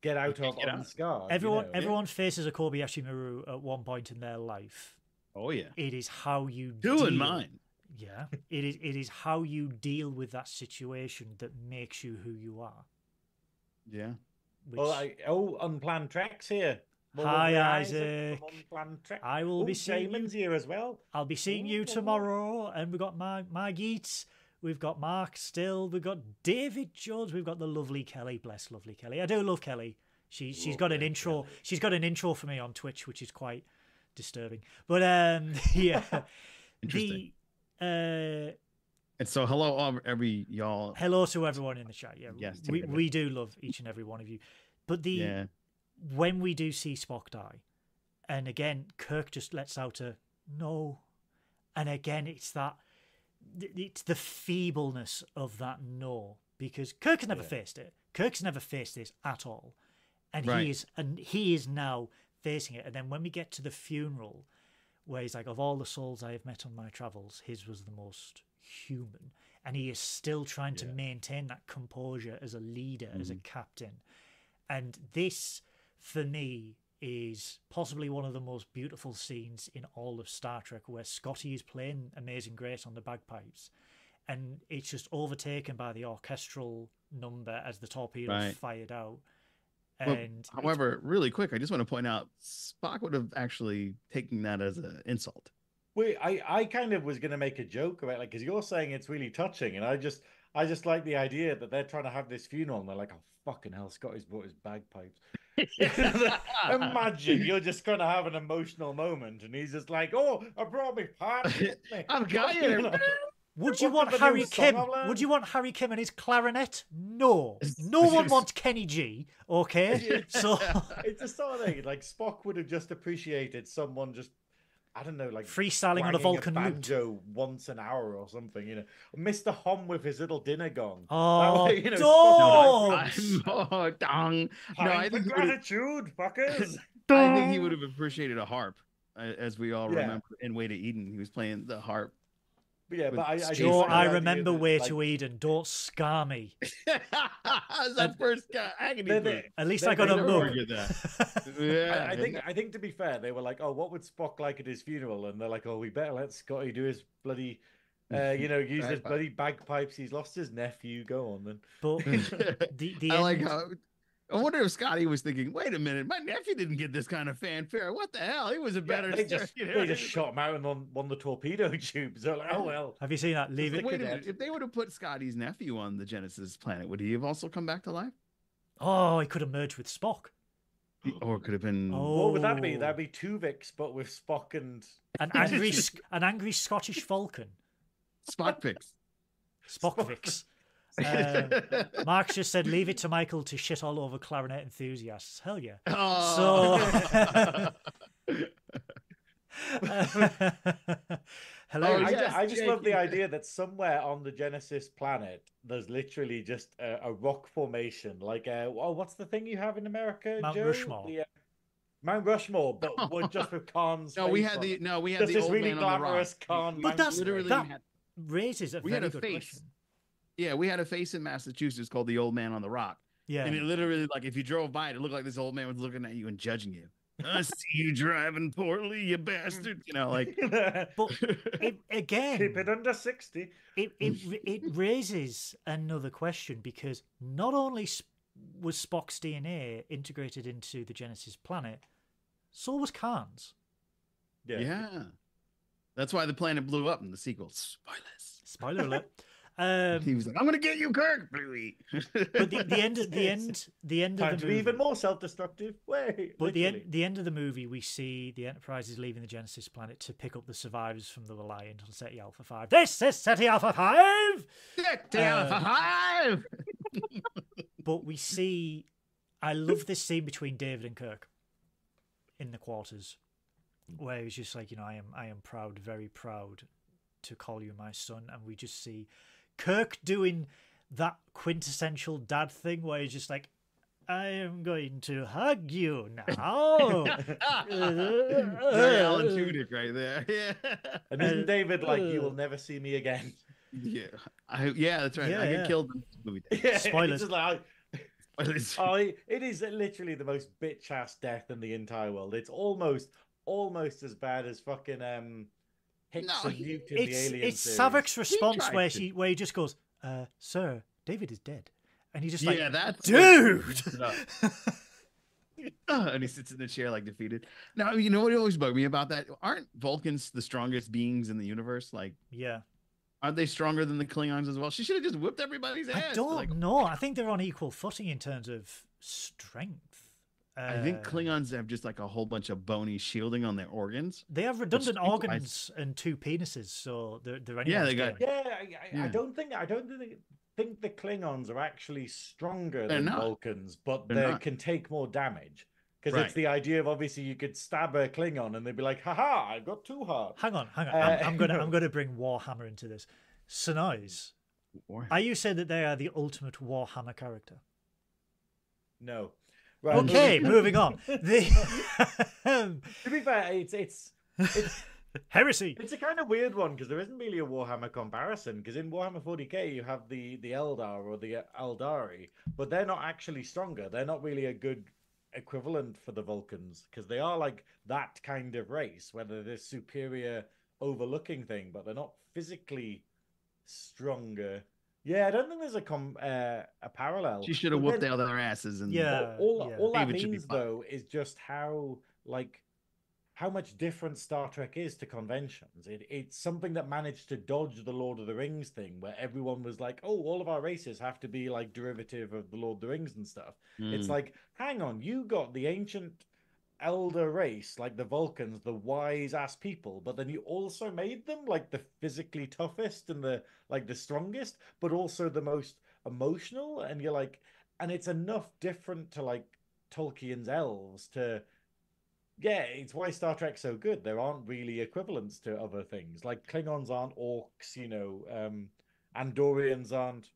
[0.00, 0.78] get out of get out.
[0.78, 1.22] unscarred.
[1.30, 1.70] you everyone know?
[1.74, 4.93] everyone faces a Kobayashi Maru at one point in their life.
[5.34, 7.06] Oh yeah, It is how you two deal.
[7.06, 7.58] in mine.
[7.96, 8.76] Yeah, it is.
[8.82, 12.84] It is how you deal with that situation that makes you who you are.
[13.90, 14.12] Yeah.
[14.68, 16.80] Which Well, I, oh, unplanned tracks here.
[17.14, 18.38] More Hi, lovely Isaac.
[18.40, 19.20] from Unplanned Trek.
[19.22, 20.98] I will Oh, be seeing you here as well.
[21.12, 21.84] I'll be seeing you Ooh.
[21.84, 22.66] tomorrow.
[22.74, 24.26] And we've got Mark, Mark Eats,
[24.62, 28.38] we've got Mark Still, we've got David Jones, we've got the lovely Kelly.
[28.38, 29.20] Bless lovely Kelly.
[29.20, 29.96] I do love Kelly.
[30.28, 31.42] She she's got an intro.
[31.42, 31.54] Kelly.
[31.62, 33.64] She's got an intro for me on Twitch, which is quite
[34.14, 34.60] disturbing.
[34.86, 36.02] But um, yeah,
[36.82, 37.32] Interesting.
[37.80, 37.84] the
[38.50, 38.52] uh,
[39.18, 40.94] And so, hello, all- every y'all.
[40.96, 42.16] hello to everyone in the chat.
[42.18, 44.38] Yeah, Yes, we we do love each and every one of you.
[44.86, 45.44] But the Yeah.
[46.14, 47.62] when we do see Spock die,
[48.28, 50.16] and again, Kirk just lets out a
[50.48, 51.00] no,
[51.76, 52.76] and again, it's that
[53.60, 57.48] it's the feebleness of that no because Kirk has never Yeah.
[57.48, 57.92] faced it.
[58.12, 59.74] Kirk's never faced this at all,
[60.32, 60.64] and Right.
[60.64, 62.08] he is and he is now
[62.44, 62.86] facing it.
[62.86, 64.46] And then when we get to the funeral,
[65.06, 67.82] where he's like, "Of all the souls I have met on my travels, his was
[67.82, 69.32] the most human,"
[69.64, 73.42] and he is still trying to maintain that composure as a leader, as a mm-hmm.
[73.42, 74.00] captain.
[74.68, 75.62] And this,
[75.98, 80.82] for me, is possibly one of the most beautiful scenes in all of Star Trek,
[80.86, 83.70] where Scotty is playing Amazing Grace on the bagpipes,
[84.28, 88.56] and it's just overtaken by the orchestral number as the torpedoes Right.
[88.56, 89.20] fired out.
[90.00, 93.28] Well, And it's- However, really quick, I just want to point out Spock would have
[93.36, 95.50] actually taken that as an insult.
[95.94, 98.90] Wait, I, I kind of was gonna make a joke about like because you're saying
[98.90, 100.22] it's really touching, and I just
[100.54, 103.12] I just like the idea that they're trying to have this funeral and they're like,
[103.12, 105.20] oh fucking hell, Scotty's brought his bagpipes.
[106.70, 110.96] Imagine you're just gonna have an emotional moment, and he's just like, oh, I brought
[110.96, 111.44] me pipe.
[111.44, 112.98] with me."
[113.56, 113.62] I've got you.
[113.62, 113.64] know?
[113.66, 114.76] Would you want Harry Kim?
[115.08, 116.84] Would you want Harry Kim and his clarinet?
[116.92, 117.58] No.
[117.78, 119.26] No one wants Kenny G.
[119.48, 120.24] Okay.
[120.28, 120.58] So
[121.04, 124.30] It's the sort of thing like Spock would have just appreciated someone just.
[124.96, 126.62] I don't know, like freestyling on a twanging Vulcan lute.
[126.74, 128.84] banjo once an hour or something, you know.
[129.18, 129.52] Mr.
[129.52, 131.06] Homn with his little dinner gong.
[131.10, 133.42] Oh, way, you know, don't.
[133.44, 134.50] Oh, dong.
[134.78, 136.76] No, I think, he would have, gratitude, fuckers.
[137.08, 138.76] I think he would have appreciated a harp,
[139.18, 139.98] uh, as we all Yeah.
[140.02, 141.08] remember in Way to Eden.
[141.08, 142.14] He was playing the harp.
[142.88, 145.36] But yeah, but I, I Joe, I remember that, Way like, to Eden.
[145.38, 146.54] Don't scar me.
[146.86, 148.70] That's that first guy.
[148.78, 149.08] Agony.
[149.10, 150.54] they- they- At least They- I got a never mug.
[151.58, 154.02] Yeah, I, I think I think to be fair, they were like, "Oh, what would
[154.02, 157.04] Spock like at his funeral?" And they're like, "Oh, we better let Scotty do his
[157.24, 157.60] bloody,
[158.12, 159.96] uh, you know, use his bloody bagpipes.
[159.96, 161.04] He's lost his nephew.
[161.04, 162.04] Go on then." But
[162.76, 163.62] the the I like how.
[164.32, 167.28] I wonder if Scotty was thinking, "Wait a minute, my nephew didn't get this kind
[167.28, 167.92] of fanfare.
[167.92, 168.50] What the hell?
[168.50, 169.80] He was a Yeah, better." they star," just you know?
[169.80, 172.22] they just shot him out and on one the torpedo tubes.
[172.22, 173.52] They're like, "Oh well." have you seen that?
[173.52, 173.84] Leave it.
[173.84, 174.24] Wait a minute.
[174.26, 177.48] If they would have put Scotty's nephew on the Genesis planet, would he have also
[177.48, 178.12] come back to life?
[178.80, 180.26] Oh, he could have merged with Spock.
[181.20, 181.92] Or it could have been.
[181.92, 182.22] Oh.
[182.24, 182.76] What would that be?
[182.76, 182.80] Oh.
[182.80, 184.82] That'd be Tuvix, but with Spock and
[185.20, 185.70] An angry,
[186.12, 187.48] an angry Scottish Falcon.
[188.22, 188.94] Spot fix.
[189.68, 190.44] Spockvix.
[191.04, 191.50] Um,
[192.06, 195.40] Mark's just said, leave it to Michael to shit all over clarinet enthusiasts.
[195.40, 195.76] Hell yeah.
[195.86, 197.70] Oh.
[201.68, 201.88] Hello.
[201.88, 205.50] Oh, I, ju- yes, I just love the idea that somewhere on the Genesis planet,
[205.64, 209.76] there's literally just a, a rock formation, like uh, oh, what's the thing you have
[209.78, 210.38] in America?
[210.42, 210.66] Mount Joe?
[210.66, 211.04] Rushmore.
[211.08, 211.24] The, uh,
[212.02, 214.16] Mount Rushmore, but with- just with Khan's.
[214.16, 214.82] no, we had the it.
[214.82, 216.00] no, we had Just the this old really man on the rock.
[216.00, 216.80] glamorous Khan.
[216.80, 217.80] But that's- literally that- had-
[218.26, 219.32] raises a we very had a good face.
[219.50, 219.62] question.
[220.36, 222.98] Yeah, we had a face in Massachusetts called the old man on the rock.
[223.26, 223.44] Yeah.
[223.44, 225.66] And it literally, like, if you drove by it, it looked like this old man
[225.66, 226.88] was looking at you and judging you.
[227.24, 229.82] I see you driving poorly, you bastard.
[229.86, 230.36] You know, like,
[230.96, 231.10] But
[231.60, 233.50] it, again, Keep it under sixty.
[233.76, 237.88] it, it, it raises another question because not only
[238.60, 241.80] was Spock's DNA integrated into the Genesis planet,
[242.50, 243.54] so was Khan's.
[244.46, 244.58] Yeah.
[244.58, 245.02] yeah.
[245.96, 247.50] That's why the planet blew up in the sequel.
[247.50, 248.42] Spoilers.
[248.44, 249.10] Spoiler alert.
[249.56, 251.76] Um, He was like, I'm going to get you, Kirk, Bluey.
[251.92, 254.60] but the, the end, of, the end, the end Time of to the be movie.
[254.70, 255.74] even more self-destructive.
[255.86, 259.22] Wait, But the end, the end of the movie, we see the Enterprise is leaving
[259.22, 262.70] the Genesis planet to pick up the survivors from the Reliant on Ceti Alpha Five.
[262.70, 264.44] This is Ceti Alpha Five.
[264.76, 266.44] Get Uh, down for five.
[267.84, 268.86] But we see,
[269.42, 271.28] I love this scene between David and Kirk
[272.40, 273.18] in the quarters,
[273.98, 276.62] where he's just like, you know, I am, I am proud, very proud
[277.24, 279.06] to call you my son, and we just see
[279.56, 280.46] Kirk doing
[280.90, 283.48] that quintessential dad thing where he's just like,
[284.08, 287.04] I am going to hug you now.
[287.70, 290.26] Very Alan Tudyk right there.
[290.34, 290.52] Yeah.
[291.10, 293.32] and isn't David like, "You uh, will never see me again"?
[293.72, 294.06] Yeah.
[294.48, 295.30] I, yeah, that's right.
[295.30, 295.66] Yeah, I get yeah.
[295.66, 296.42] killed in this movie.
[296.62, 297.22] Yeah, Spoilers.
[297.22, 297.62] It's like,
[298.38, 298.76] Spoilers.
[298.78, 302.34] Oh, it it is literally the most bitch ass death in the entire world.
[302.34, 303.08] It's almost
[303.46, 305.46] almost as bad as fucking um
[306.14, 307.32] Hicks No, he- it's
[307.64, 307.78] it's.
[307.78, 308.98] Saavik's response where to.
[308.98, 311.70] she where he just goes, uh, "Sir, David is dead,"
[312.14, 313.64] and he just like, yeah, that's "Dude."
[315.88, 317.46] and he sits in the chair like defeated.
[317.76, 319.26] Now, you know what always bugged me about that?
[319.42, 321.92] Aren't Vulcans the strongest beings in the universe?
[321.92, 322.60] Like, yeah,
[323.22, 324.70] aren't they stronger than the Klingons as well?
[324.70, 326.02] She should have just whipped everybody's ass.
[326.10, 326.84] I don't Like, know.
[326.84, 329.93] I think they're on equal footing in terms of strength.
[330.56, 333.68] I think Uh, Klingons have just like a whole bunch of bony shielding on their
[333.68, 334.24] organs.
[334.30, 338.42] they have redundant strength-wise- organs and two penises, so they're they're Yeah, they got- Yeah,
[338.46, 340.18] I, I, I don't think I don't think
[340.56, 343.18] think the Klingons are actually stronger They're than not.
[343.18, 344.40] Vulcans, but They're they not.
[344.40, 345.66] can take more damage.
[346.00, 346.26] Because Right.
[346.26, 349.54] it's the idea of obviously you could stab a Klingon and they'd be like, haha,
[349.54, 350.40] I've got two hearts.
[350.40, 350.94] Hang on, hang on.
[350.94, 353.06] Uh, I'm, I'm gonna I'm gonna bring Warhammer into this.
[353.48, 354.32] Synoiz,
[354.88, 355.08] Warhammer.
[355.10, 357.56] are you saying that they are the ultimate Warhammer character?
[359.00, 359.32] No.
[359.84, 360.98] Right, Okay, moving- on.
[361.06, 361.44] The
[363.04, 364.82] To be fair, it's it's it's
[365.28, 365.76] heresy.
[365.78, 368.56] it's a kind of weird one because there isn't really a Warhammer comparison.
[368.58, 372.86] Because in Warhammer 40k, you have the the Eldar or the uh, Eldari, but they're
[372.86, 373.88] not actually stronger.
[373.90, 374.84] They're not really a good
[375.34, 379.66] equivalent for the Vulcans because they are like that kind of race, whether they're this
[379.66, 380.46] superior
[380.80, 383.04] overlooking thing, but they're not physically
[383.66, 384.62] stronger.
[385.04, 387.42] Yeah, I don't think there's a com uh, a parallel.
[387.42, 389.36] She should have But whooped then- all their asses and Yeah.
[389.38, 389.76] all, all, yeah.
[389.78, 392.60] all that David should means though is just how like
[393.34, 395.88] how much different Star Trek is to conventions.
[395.88, 399.62] It, it's something that managed to dodge the Lord of the Rings thing, where everyone
[399.64, 402.76] was like, "Oh, all of our races have to be like derivative of the Lord
[402.76, 404.10] of the Rings and stuff." It's Mm.
[404.10, 406.12] like, hang on, you got the ancient
[406.80, 411.44] elder race, like the Vulcans, the wise ass people, but then you also made them
[411.46, 415.76] like the physically toughest and the like the strongest, but also the most
[416.06, 416.82] emotional.
[416.82, 417.40] And you're like,
[417.80, 419.46] and it's enough different to like
[419.90, 421.42] Tolkien's elves to
[422.38, 424.02] yeah, it's why Star Trek's so good.
[424.02, 426.24] There aren't really equivalents to other things.
[426.24, 428.68] Like Klingons aren't orcs, you know, um
[429.16, 430.30] Andorians aren't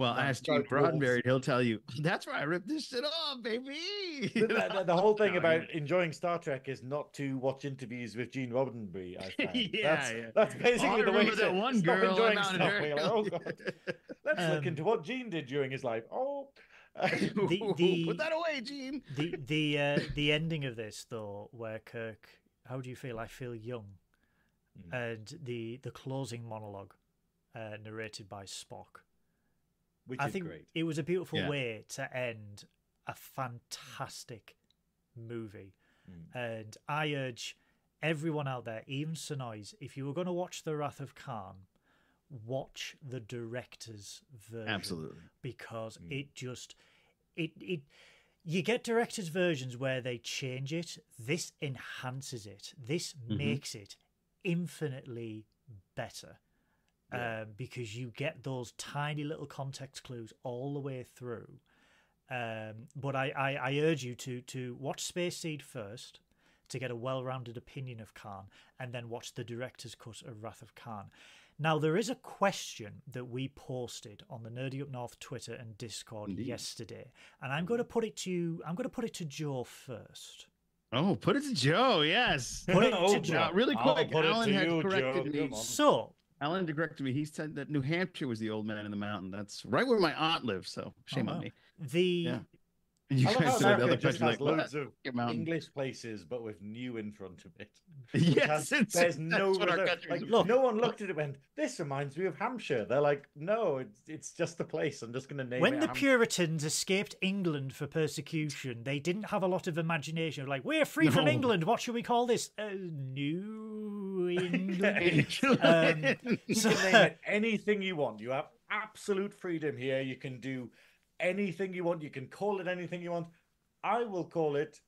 [0.00, 0.86] Well, Like ask Gene Dark Wolves.
[0.96, 3.76] Roddenberry, he'll tell you that's why I ripped this shit off, baby.
[4.34, 7.66] the, the- the whole thing No, about he- enjoying Star Trek is not to watch
[7.66, 9.16] interviews with Gene Roddenberry.
[9.38, 10.26] Yeah, that's, yeah.
[10.34, 12.10] that's Oh, basically the way remember to one stop girl.
[12.12, 12.60] enjoying I'm stuff.
[12.60, 13.54] out of We're like, oh, God.
[14.24, 16.04] Let's look Um, into what Gene did during his life.
[16.10, 16.48] Oh,
[16.96, 19.02] The- the- Put that away, Gene.
[19.16, 22.26] the the uh, the ending of this though, where Kirk,
[22.66, 23.18] how do you feel?
[23.18, 23.84] I feel young,
[24.78, 25.10] Mm.
[25.10, 26.94] and the the closing monologue,
[27.54, 29.02] uh, narrated by Spock.
[30.10, 30.66] Which I think great.
[30.74, 31.48] it was a beautiful Yeah.
[31.48, 32.64] way to end
[33.06, 34.56] a fantastic
[35.16, 35.74] movie,
[36.10, 36.34] Mm.
[36.34, 37.56] and I urge
[38.02, 41.66] everyone out there, even Synoiz, if you were going to watch The Wrath of Khan,
[42.28, 45.22] watch the director's version Absolutely.
[45.42, 46.10] because Mm.
[46.12, 46.74] it just
[47.36, 47.82] it it
[48.42, 53.36] you get directors versions where they change it this enhances it this Mhm.
[53.36, 53.96] makes it
[54.44, 55.46] infinitely
[55.94, 56.38] better
[57.12, 57.42] Yeah.
[57.42, 61.48] um, because you get those tiny little context clues all the way through
[62.30, 66.20] um, but I, I, I urge you to to watch Space Seed first
[66.68, 68.44] to get a well-rounded opinion of Khan
[68.78, 71.10] and then watch the director's cut of Wrath of Khan
[71.62, 75.76] now, there is a question that we posted on the Nerdy Up North Twitter and
[75.76, 76.46] Discord Indeed.
[76.46, 77.12] yesterday,
[77.42, 78.62] and I'm going to put it to you.
[78.66, 80.46] I'm going to put it to Joe first.
[80.90, 82.00] Oh, put it to Joe.
[82.00, 82.64] Yes.
[82.66, 83.50] Put it to Joe.
[83.52, 85.48] Really quick, Alan to had corrected Joe.
[85.48, 85.50] me.
[85.54, 87.12] So, Alan corrected me.
[87.12, 89.30] He said that New Hampshire was the old man in the mountain.
[89.30, 90.70] That's right where my aunt lives.
[90.70, 91.38] So shame oh, wow.
[91.38, 91.52] on me.
[91.78, 92.38] the Yeah.
[93.12, 94.92] You I guys said the other just question has like, loads of
[95.30, 97.70] English places, but with new in front of it.
[98.14, 100.20] Yes, has- it's, there's no that's what our like.
[100.22, 103.28] Look, no one looked at it and went, "This reminds me of Hampshire." They're like,
[103.34, 105.02] "No, it's it's just a place.
[105.02, 105.60] I'm just going to name it.
[105.60, 109.76] when it." the Hampshire." Puritans escaped England for persecution, they didn't have a lot of
[109.76, 110.46] imagination.
[110.46, 111.64] Like, we're free from England.
[111.64, 112.50] What should we call this?
[112.56, 114.86] Uh, New England.
[115.60, 118.20] Um, you so- can name it anything you want.
[118.20, 120.00] You have absolute freedom here.
[120.00, 120.70] You can do
[121.20, 122.02] anything you want.
[122.02, 123.26] You can call it anything you want.
[123.84, 124.80] I will call it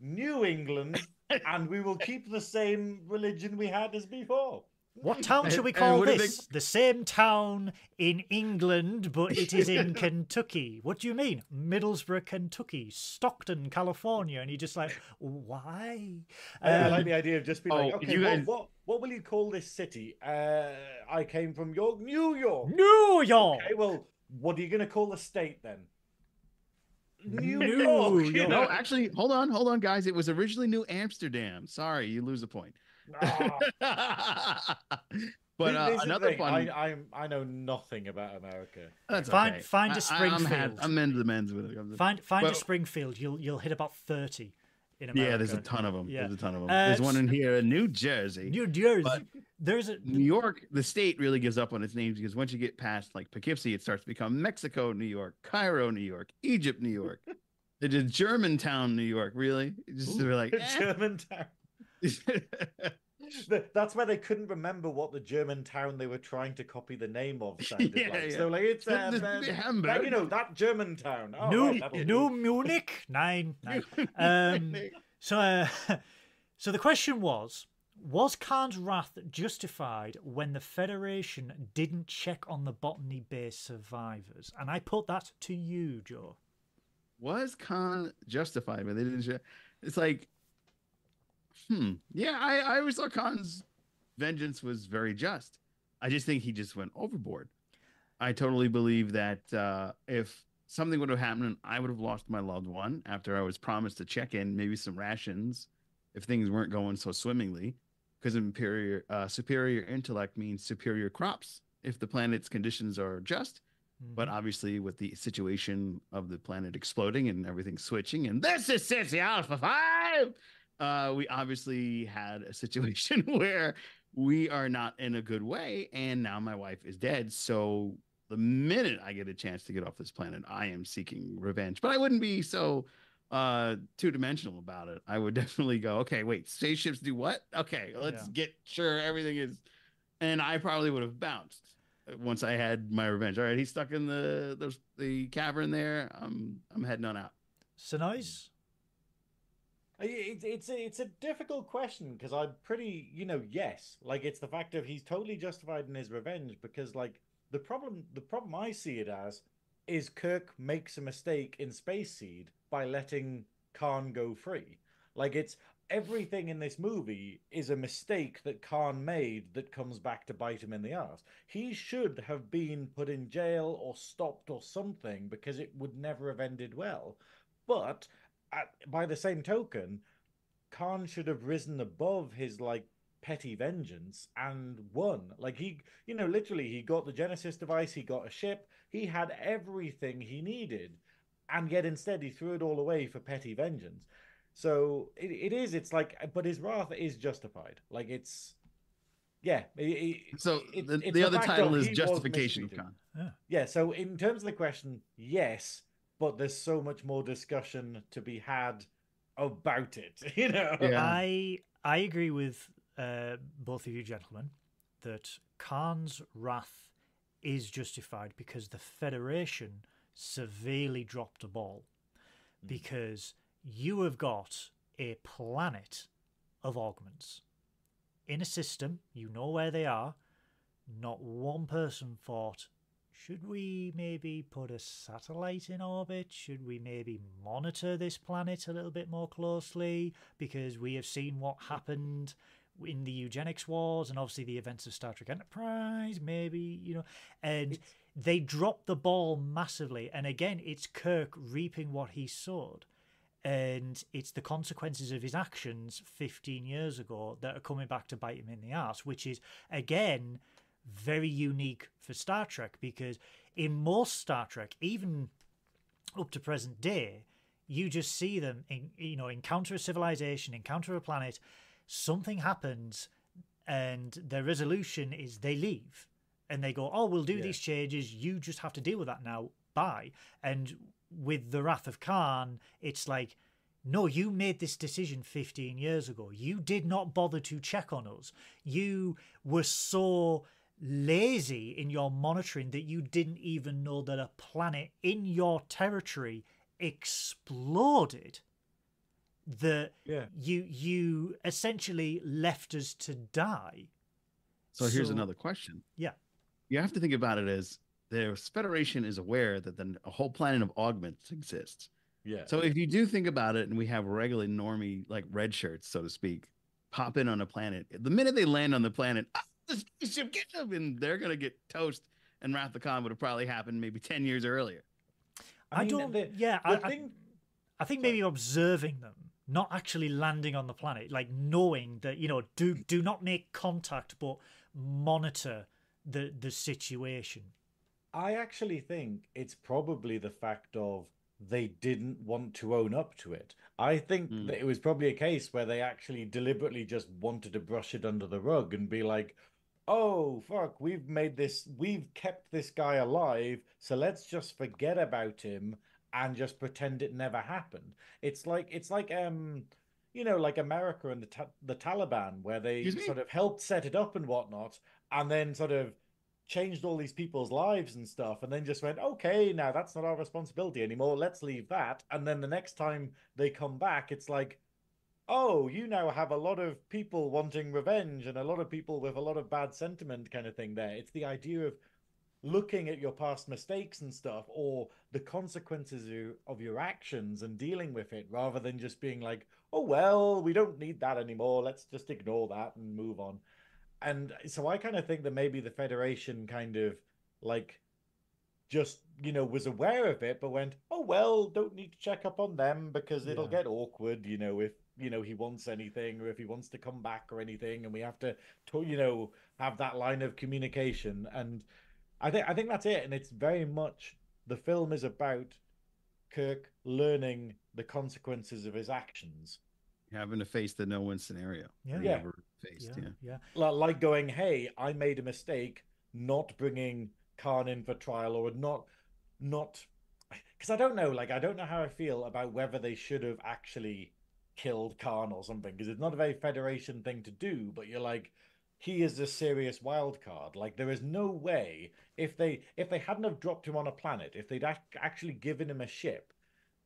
[0.00, 1.00] New England,
[1.46, 4.64] and we will keep the same religion we had as before.
[5.00, 6.46] What town should we And- and call what do they- this?
[6.48, 10.80] The same town in England, but it is in Kentucky.
[10.82, 11.44] What do you mean?
[11.54, 14.40] Middlesbrough, Kentucky, Stockton, California.
[14.40, 16.16] And you're just like, why?
[16.60, 18.68] I, I Um, like the idea of just being like, oh, okay, you what, what
[18.86, 20.16] what will you call this city?
[20.20, 20.70] Uh,
[21.08, 22.70] I came from York, New York.
[22.74, 23.60] New York.
[23.66, 24.04] Okay, well,
[24.40, 25.78] what are you going to call the state then?
[27.24, 28.24] New New York.
[28.26, 28.48] you York.
[28.48, 30.06] No, actually, hold on, hold on, guys.
[30.06, 31.66] It was originally New Amsterdam.
[31.66, 32.74] Sorry, you lose a point.
[33.20, 33.58] Ah.
[35.58, 36.68] but uh, this is the another thing, fun.
[36.70, 38.80] I, I'm I know nothing about America.
[39.08, 39.62] That's Find- okay.
[39.62, 40.78] find a I- I- I'm, had- Springfield.
[40.82, 41.96] I'm into the men's with it.
[41.98, 43.18] Find find a Springfield.
[43.18, 44.54] You'll you'll hit about thirty
[45.00, 45.30] in America.
[45.30, 46.08] Yeah, there's a ton of them.
[46.08, 46.20] Yeah.
[46.22, 46.70] There's a ton of them.
[46.70, 48.50] Uh, there's one in here in New Jersey.
[48.50, 49.02] New Jersey.
[49.02, 49.22] But-
[49.60, 52.58] there's a New York, the state really gives up on its names because once you
[52.60, 56.80] get past like Poughkeepsie, it starts to become Mexico, New York, Cairo, New York, Egypt,
[56.80, 57.20] New York.
[57.80, 59.34] It is Germantown, New York.
[59.36, 59.72] Really?
[59.86, 60.78] It's Just they're like, eh.
[60.80, 61.46] Germantown.
[63.48, 66.96] The- That's where they couldn't remember what the German town they were trying to copy
[66.96, 68.30] the name of sounded Yeah, like.
[68.30, 68.36] yeah.
[68.36, 70.04] So like it's This- um, this um, be that, Hamburg.
[70.04, 71.34] you know that German town.
[71.38, 72.30] Oh, New right, New.
[72.30, 73.04] Munich.
[73.08, 73.54] Nine.
[73.62, 73.82] nine.
[74.16, 74.74] Um,
[75.20, 75.66] So, uh,
[76.58, 77.66] so the question was:
[78.00, 84.52] Was Khan's wrath justified when the Federation didn't check on the Botany Bay survivors?
[84.60, 86.36] And I put that to you, Joe.
[87.18, 88.86] was Khan justified?
[88.86, 89.22] when they didn't.
[89.22, 89.38] Show,
[89.82, 90.28] it's like,
[91.68, 92.38] hmm, yeah.
[92.40, 93.62] I I always thought Khan's
[94.18, 95.58] vengeance was very just.
[96.00, 97.48] I just think he just went overboard.
[98.20, 102.40] I totally believe that uh, if something would have happened, I would have lost my
[102.40, 105.68] loved one after I was promised to check in, maybe some rations,
[106.14, 107.74] if things weren't going so swimmingly,
[108.20, 113.60] because superior uh, superior intellect means superior crops if the planet's conditions are just.
[114.14, 114.32] But Mhm.
[114.32, 119.18] obviously, with the situation of the planet exploding and everything switching, and this is Ceti
[119.18, 120.34] Alpha Five,
[120.80, 123.74] uh, we obviously had a situation where
[124.14, 127.32] we are not in a good way, and now my wife is dead.
[127.32, 127.96] So
[128.30, 131.80] the minute I get a chance to get off this planet, I am seeking revenge.
[131.80, 132.86] But I wouldn't be so
[133.30, 135.02] uh two dimensional about it.
[135.06, 137.44] I would definitely go, okay, wait, spaceships do what?
[137.54, 138.32] Okay, let's Yeah.
[138.32, 139.56] get sure everything is
[140.20, 141.62] and I probably would have bounced
[142.10, 143.38] uh, once I had my revenge.
[143.38, 146.10] All right, he's stuck in the the, the cavern there.
[146.20, 147.32] I'm I'm heading on out.
[147.78, 148.48] Synoiz?
[150.00, 154.38] It's it's a, it's a difficult question because I'm pretty you know yes like it's
[154.38, 157.20] the fact of he's totally justified in his revenge because like
[157.50, 159.42] the problem the problem I see it as
[159.88, 163.44] is Kirk makes a mistake in Space Seed by letting
[163.74, 164.78] Khan go free
[165.16, 165.56] like it's
[165.90, 170.62] everything in this movie is a mistake that Khan made that comes back to bite
[170.62, 171.24] him in the ass.
[171.46, 176.28] He should have been put in jail or stopped or something because it would never
[176.28, 177.16] have ended well.
[177.66, 178.06] But
[178.52, 180.00] at, by the same token,
[180.70, 182.84] Khan should have risen above his like
[183.22, 185.30] petty vengeance and won.
[185.38, 189.06] Like he, you know, literally, he got the Genesis device, he got a ship, he
[189.06, 190.92] had everything he needed,
[191.50, 194.04] and yet instead he threw it all away for petty vengeance.
[194.54, 195.74] So it, it is.
[195.74, 197.80] It's like, but his wrath is justified.
[197.90, 198.54] Like it's,
[199.42, 199.62] yeah.
[199.76, 199.84] it-
[200.32, 202.92] it- So it- the, it's the other title is Justification of mistreated.
[203.14, 203.32] Khan.
[203.48, 205.82] Yeah, so in terms of the question, yes,
[206.18, 208.84] but there's so much more discussion to be had
[209.36, 210.76] about it, you know?
[210.80, 211.02] Yeah.
[211.02, 214.50] I I agree with uh, both of you gentlemen
[215.02, 215.28] that
[215.58, 216.88] Khan's wrath
[217.42, 219.84] is justified because the Federation
[220.14, 221.84] severely dropped a ball
[222.64, 222.68] Mm.
[222.68, 226.08] because you have got a planet
[226.64, 227.42] of augments
[228.26, 230.16] in a system, you know where they are.
[231.00, 232.66] Not one person thought,
[233.18, 236.28] should we maybe put a satellite in orbit?
[236.30, 240.14] Should we maybe monitor this planet a little bit more closely?
[240.38, 242.34] Because we have seen what happened
[242.86, 247.04] in the eugenics wars and obviously the events of Star Trek Enterprise, maybe, you know,
[247.42, 250.10] and It's- they dropped the ball massively.
[250.12, 252.86] And again, it's Kirk reaping what he sowed.
[253.44, 258.16] And it's the consequences of his actions 15 years ago that are coming back to
[258.16, 259.40] bite him in the ass, which is,
[259.70, 260.38] again,
[260.94, 263.18] very unique for Star Trek because
[263.56, 265.28] in most Star Trek, even
[266.16, 267.24] up to present day,
[267.66, 271.38] you just see them, in, you know, encounter a civilization, encounter a planet,
[271.86, 273.08] something happens,
[273.66, 276.06] and their resolution is they leave
[276.48, 277.42] and they go, "Oh, we'll do Yeah.
[277.42, 278.14] these changes.
[278.14, 279.50] You just have to deal with that now.
[279.74, 280.12] Bye."
[280.42, 283.36] And with the Wrath of Khan, it's like,
[283.84, 286.30] no, you made this decision 15 years ago.
[286.30, 288.32] You did not bother to check on us.
[288.64, 290.44] You were so
[290.80, 296.44] lazy in your monitoring that you didn't even know that a planet in your territory
[296.78, 298.40] exploded.
[299.60, 300.26] That Yeah.
[300.36, 303.88] you you essentially left us to die.
[304.72, 305.82] So here's another question.
[305.96, 306.12] Yeah.
[306.68, 307.78] You have to think about it as
[308.10, 311.88] the Federation is aware that then a whole planet of augments exists.
[312.24, 312.44] Yeah.
[312.46, 315.88] So if you do think about it, and we have regular normie like red shirts,
[315.88, 316.44] so to speak,
[316.90, 320.32] pop in on a planet, the minute they land on the planet, ah, the spaceship
[320.32, 322.02] get them, and they're gonna get toast.
[322.40, 324.82] And Wrath of Khan would have probably happened maybe ten years earlier.
[325.70, 326.12] I, mean, don't.
[326.12, 327.10] the- yeah, the I, I- thing-
[327.80, 329.14] I think maybe observing them,
[329.46, 333.52] not actually landing on the planet, like knowing that you know, do do not make
[333.52, 334.38] contact, but
[334.74, 335.66] monitor
[336.06, 337.42] the the situation.
[338.14, 341.06] I actually think it's probably the fact of
[341.50, 343.54] they didn't want to own up to it.
[343.78, 344.46] I think Mm.
[344.48, 348.04] that it was probably a case where they actually deliberately just wanted to brush it
[348.04, 349.36] under the rug and be like,
[349.88, 355.40] oh, fuck, we've made this, we've kept this guy alive, so let's just forget about
[355.40, 355.74] him
[356.12, 357.94] and just pretend it never happened.
[358.22, 359.64] It's like, it's like, um,
[360.12, 363.86] you know, like America and the, ta- the Taliban, where they sort of helped set
[363.86, 364.78] it up and whatnot,
[365.10, 365.92] and then sort of
[366.48, 370.04] changed all these people's lives and stuff and then just went okay now that's not
[370.04, 374.30] our responsibility anymore let's leave that and then the next time they come back it's
[374.30, 374.58] like
[375.28, 379.00] oh you now have a lot of people wanting revenge and a lot of people
[379.00, 380.94] with a lot of bad sentiment kind of thing there.
[380.96, 381.74] It's the idea of
[382.42, 387.42] looking at your past mistakes and stuff or the consequences of your, of your actions
[387.42, 391.18] and dealing with it rather than just being like oh well we don't need that
[391.18, 391.62] anymore.
[391.62, 393.38] Let's just ignore that and move on.
[394.02, 396.96] And so I kind of think that maybe the Federation kind of
[397.42, 397.80] like
[398.70, 402.24] just you know was aware of it, but went, oh well, don't need to check
[402.24, 403.50] up on them because it'll Yeah.
[403.50, 406.78] get awkward, you know, if you know he wants anything or if he wants to
[406.78, 408.34] come back or anything, and we have to,
[408.66, 411.26] to you know, have that line of communication.
[411.32, 411.62] And
[412.20, 414.16] I think I think that's it, and it's very much
[414.46, 415.54] the film is about
[416.30, 419.58] Kirk learning the consequences of his actions.
[420.12, 421.66] Having to face the no win scenario.
[421.84, 422.00] Yeah.
[422.00, 422.22] Yeah.
[422.62, 422.92] faced.
[422.96, 423.36] Yeah, Yeah.
[423.54, 423.68] yeah.
[423.68, 428.86] Like going, "Hey, I made a mistake not bringing Khan in for trial, or not,
[429.38, 429.84] not."
[430.56, 433.22] Because I don't know, like I don't know how I feel about whether they should
[433.22, 434.12] have actually
[434.58, 435.72] killed Khan or something.
[435.72, 438.30] Because it's not a very Federation thing to do, but you're like,
[438.76, 440.54] he is a serious wild card.
[440.54, 443.92] Like there is no way if they if they hadn't have dropped him on a
[443.92, 446.32] planet, if they'd ac- actually given him a ship.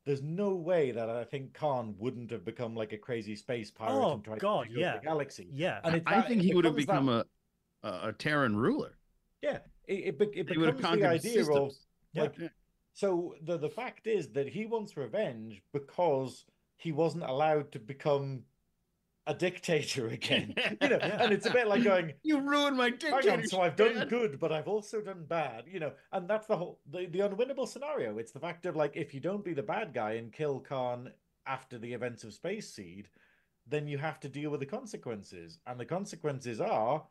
[0.04, 3.92] There's no way that I think Khan wouldn't have become like a crazy space pirate
[3.92, 4.96] Oh, and tried God, to yeah.
[4.96, 5.48] the galaxy.
[5.52, 5.78] Yeah.
[5.84, 7.26] And it's I that- think he would have becomes that-
[7.84, 8.96] become a, a a Terran ruler.
[9.42, 11.86] Yeah, it it, be- it He would have becomes the conquered idea systems.
[12.14, 12.22] Yeah.
[12.22, 12.48] like Yeah.
[12.94, 16.44] so the the fact is that he wants revenge because
[16.82, 18.42] he wasn't allowed to become
[19.28, 20.54] a dictator again.
[20.80, 21.22] You know, Yeah.
[21.22, 24.40] and it's a bit like going, You ruined my on, so I've done man." good,
[24.40, 28.18] but I've also done bad, you know, and that's the whole the, the unwinnable scenario.
[28.18, 31.12] It's the fact of like if you don't be the bad guy and kill Khan
[31.46, 33.08] after the events of Space Seed,
[33.66, 35.58] then you have to deal with the consequences.
[35.68, 37.04] And the consequences are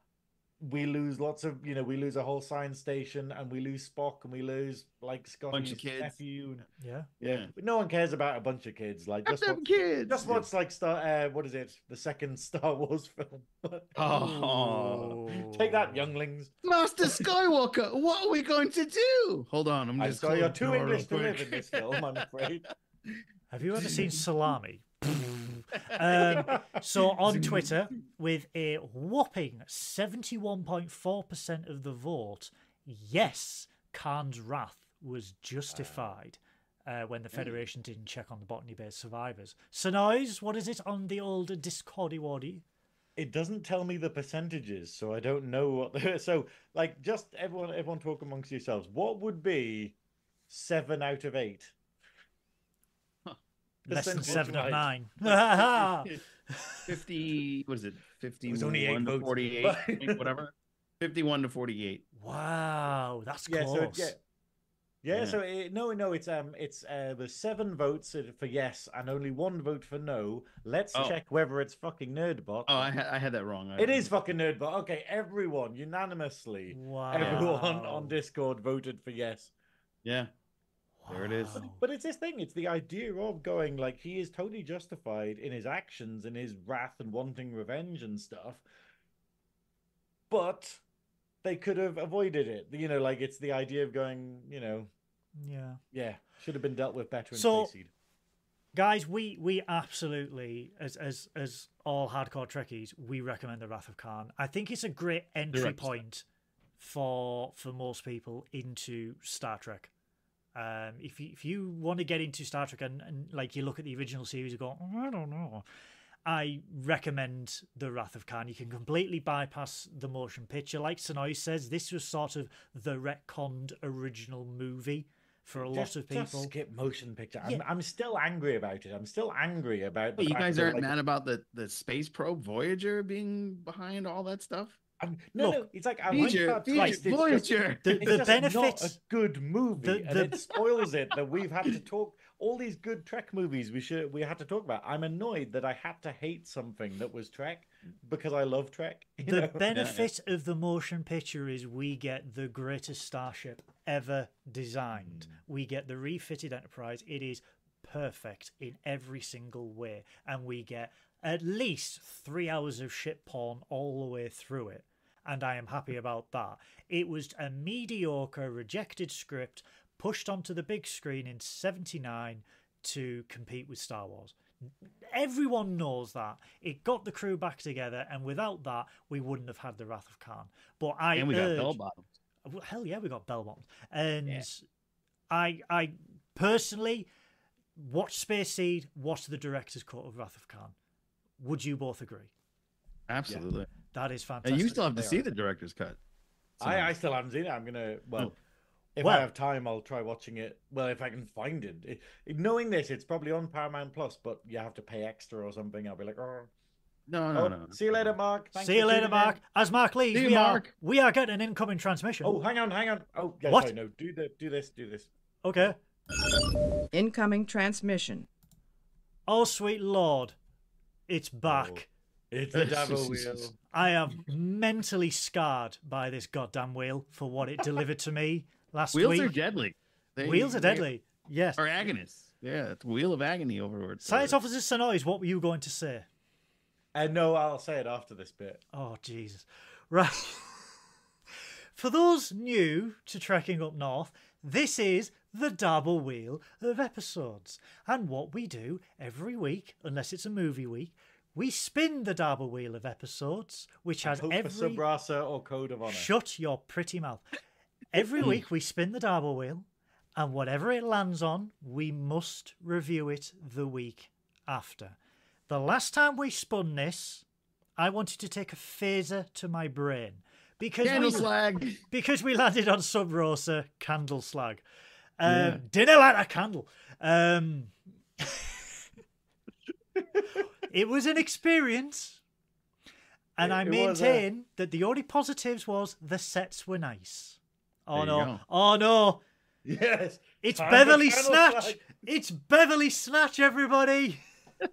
[0.70, 3.90] we lose lots of you know, we lose a whole science station and we lose
[3.90, 6.00] Spock and we lose like Scotty's kids.
[6.02, 6.52] nephew.
[6.52, 7.02] and- Yeah.
[7.20, 7.46] Yeah.
[7.56, 9.08] But no one cares about a bunch of kids.
[9.08, 10.10] Like just them watch, kids.
[10.10, 11.74] just watch like Star uh, what is it?
[11.90, 13.42] The second Star Wars film.
[13.98, 15.30] Oh.
[15.58, 16.52] Take that, younglings.
[16.64, 19.48] Master Skywalker, what are we going to do?
[19.50, 20.22] Hold on, I'm I'm just.
[20.22, 21.46] sorry, you're close the too English to real live quick.
[21.48, 22.66] in this film, I'm afraid.
[23.52, 24.82] Have you ever seen Salami?
[26.00, 26.46] Um,
[26.82, 27.88] so on Twitter,
[28.18, 32.50] with a whopping 71.4% of the vote,
[32.86, 36.38] yes, Khan's wrath was justified
[36.86, 39.56] uh, when the Federation didn't check on the Botany Bay survivors.
[39.72, 42.64] Synoiz, what is it on the old Discordy Waddy?
[43.18, 45.94] it doesn't tell me the percentages, so I don't know what.
[45.94, 48.88] The, so, like, just everyone, everyone talk amongst yourselves.
[48.92, 49.96] What would be
[50.48, 51.64] seven out of eight?
[53.88, 55.10] Less than Percentage seven of nine.
[56.86, 57.64] Fifty.
[57.66, 57.94] What is it?
[58.20, 59.24] Fifty-one was only eight to votes.
[59.24, 59.66] forty-eight.
[60.18, 60.54] whatever.
[61.00, 62.04] Fifty-one to forty-eight.
[62.22, 63.78] wow, that's Yeah, close.
[63.78, 64.06] so it, yeah.
[65.04, 65.26] Yeah, Yeah.
[65.26, 69.32] so it, no, no, it's um, it's uh, there's seven votes for yes and only
[69.32, 70.44] one vote for no.
[70.64, 71.08] Let's Oh.
[71.08, 72.66] check whether it's fucking Nerdbot.
[72.68, 73.72] Oh, I had I had that wrong.
[73.72, 74.82] I- It is fucking Nerdbot.
[74.82, 77.14] Okay, everyone unanimously, Wow.
[77.14, 79.52] everyone on Discord voted for yes.
[80.04, 80.28] Yeah.
[81.10, 81.48] There it is.
[81.56, 81.64] Wow.
[81.80, 82.40] But it's this thing.
[82.40, 86.56] It's the idea of going like he is totally justified in his actions and his
[86.66, 88.56] wrath and wanting revenge and stuff.
[90.30, 90.80] But
[91.44, 92.68] they could have avoided it.
[92.72, 94.42] You know, like it's the idea of going.
[94.50, 94.88] You know,
[95.48, 95.76] Yeah.
[95.92, 97.88] yeah, should have been dealt with better in So- Space Seed.
[98.74, 103.98] guys we we absolutely as as as all hardcore trekkies we recommend the wrath of
[103.98, 105.78] khan i think it's a great entry Direct.
[105.78, 106.24] point
[106.78, 109.90] for for most people into star trek
[110.56, 113.64] um if you if you want to get into star trek and, and like you
[113.64, 115.64] look at the original series and go "Oh, i don't know
[116.26, 118.48] I recommend The Wrath of Khan.
[118.48, 120.80] You can completely bypass the motion picture.
[120.80, 125.08] Like Synoiz says, this was sort of the retconned original movie
[125.44, 126.24] for a lot of people.
[126.24, 127.42] Just skip motion picture.
[127.44, 127.58] I'm, Yeah.
[127.68, 128.94] I'm still angry about it.
[128.94, 130.18] I'm still angry about.
[130.18, 134.24] The you guys aren't like, mad about the the space probe Voyager being behind all
[134.24, 134.80] that stuff?
[135.02, 135.68] I'm, no, Look, no.
[135.74, 136.94] It's like I Voyager, like that Voyager, twist.
[136.94, 137.80] It's just- Voyager.
[137.84, 141.52] The- it's just benefits- not a good movie, the- and it spoils it that we've
[141.52, 143.72] had to talk all these good Trek movies.
[143.72, 144.82] We should we had to talk about.
[144.86, 147.68] I'm annoyed that I had to hate something that was Trek
[148.10, 149.06] because I love Trek.
[149.18, 149.48] The know?
[149.56, 155.28] benefit of the motion picture is we get the greatest starship ever designed.
[155.30, 155.54] Hmm.
[155.54, 157.04] We get the refitted Enterprise.
[157.08, 157.42] It is
[157.84, 160.04] perfect in every single way.
[160.26, 160.92] And we get
[161.24, 164.84] at least three hours of shit porn all the way through it.
[165.26, 166.58] And I am happy about that.
[166.90, 169.64] It was a mediocre, rejected script
[170.02, 172.42] pushed onto the big screen in 79
[172.84, 174.34] to compete with Star Wars.
[175.14, 176.38] Everyone knows that.
[176.62, 180.08] It got the crew back together, and without that, we wouldn't have had the Wrath
[180.10, 180.46] of Khan.
[180.80, 182.64] But I and we got bell bottoms.
[182.64, 183.68] hell yeah, we got bell bottoms.
[183.92, 184.42] And Yeah.
[185.30, 185.92] I, I
[186.34, 187.08] personally
[187.92, 190.72] watch Space Seed, watch the director's cut of Wrath of Khan.
[191.44, 192.30] Would you both agree?
[193.10, 193.66] Absolutely.
[193.94, 194.52] That is fantastic.
[194.54, 195.24] And you still have to They see are.
[195.24, 195.98] the director's cut.
[196.62, 197.50] I, I still haven't seen it.
[197.50, 198.28] I'm gonna well.
[198.28, 198.34] Oh.
[198.96, 200.60] If Well- I have time, I'll try watching it.
[200.70, 201.78] Well, if I can find it.
[202.26, 205.52] It- Knowing this, it's probably on Paramount Plus, but you have to pay extra or
[205.54, 205.88] something.
[205.88, 206.42] I'll be like, oh,
[207.08, 207.68] No, no, Oh, no.
[207.72, 208.52] See you later, Mark.
[208.52, 209.26] Thanks See you later, tuning in.
[209.26, 209.40] Mark.
[209.56, 210.76] As Mark leaves, See you, we are Mark.
[210.82, 212.26] we are getting an incoming transmission.
[212.26, 213.02] Oh, hang on, hang on.
[213.16, 213.64] Oh, yeah, What?
[213.64, 215.08] sorry, no, do the, do this, do this.
[215.46, 215.74] Okay.
[216.92, 218.28] Incoming transmission.
[219.28, 220.34] Oh, sweet lord,
[221.08, 221.70] it's back.
[221.72, 222.01] Oh.
[222.32, 223.36] It's a double wheel.
[223.74, 228.96] I am mentally scarred by this goddamn wheel for what it delivered to me last
[228.96, 229.20] Wheels week.
[229.22, 229.76] Wheels are deadly.
[230.16, 231.04] They- Wheels are they- deadly.
[231.30, 231.58] Yes.
[231.58, 232.24] Are agonists.
[232.42, 234.02] Yeah, it's wheel of agony overlord.
[234.02, 236.04] Science Officer Synoiz, what were you going to say?
[236.96, 238.64] Uh, no, I'll say it after this bit.
[238.74, 239.46] Oh, Jesus.
[239.90, 240.10] Right.
[241.76, 244.12] For those new to Trekking Up North,
[244.44, 247.60] this is the double wheel of episodes.
[247.88, 250.94] And what we do every week, unless it's a movie week,
[251.36, 254.50] we spin the double wheel of episodes, which has Hope every.
[254.50, 255.92] for Sub Rosa or Code of Honor.
[255.94, 257.22] Shut your pretty mouth.
[257.94, 259.64] Every week we spin the double wheel,
[260.16, 264.12] and whatever it lands on, we must review it the week
[264.48, 264.92] after.
[265.48, 267.26] The last time we spun this,
[267.78, 270.12] I wanted to take a phaser to my brain
[270.60, 271.78] because Candle we, slag.
[271.90, 274.62] because we landed on Sub Rosa Candle Slag.
[275.20, 275.58] Um, Yeah.
[275.72, 276.68] Dinner light a candle.
[277.02, 277.68] Um,
[280.74, 282.20] it was an experience,
[283.38, 286.78] and It- I it was a- maintain that the only positives was the sets were
[286.78, 287.40] nice.
[287.88, 288.26] Oh There no!
[288.26, 288.40] go.
[288.50, 289.22] Oh no!
[289.64, 290.20] Yes.
[290.42, 291.64] It's Time Beverly Snatch!
[291.64, 291.80] Slag.
[292.06, 294.20] It's Beverly Snatch, everybody!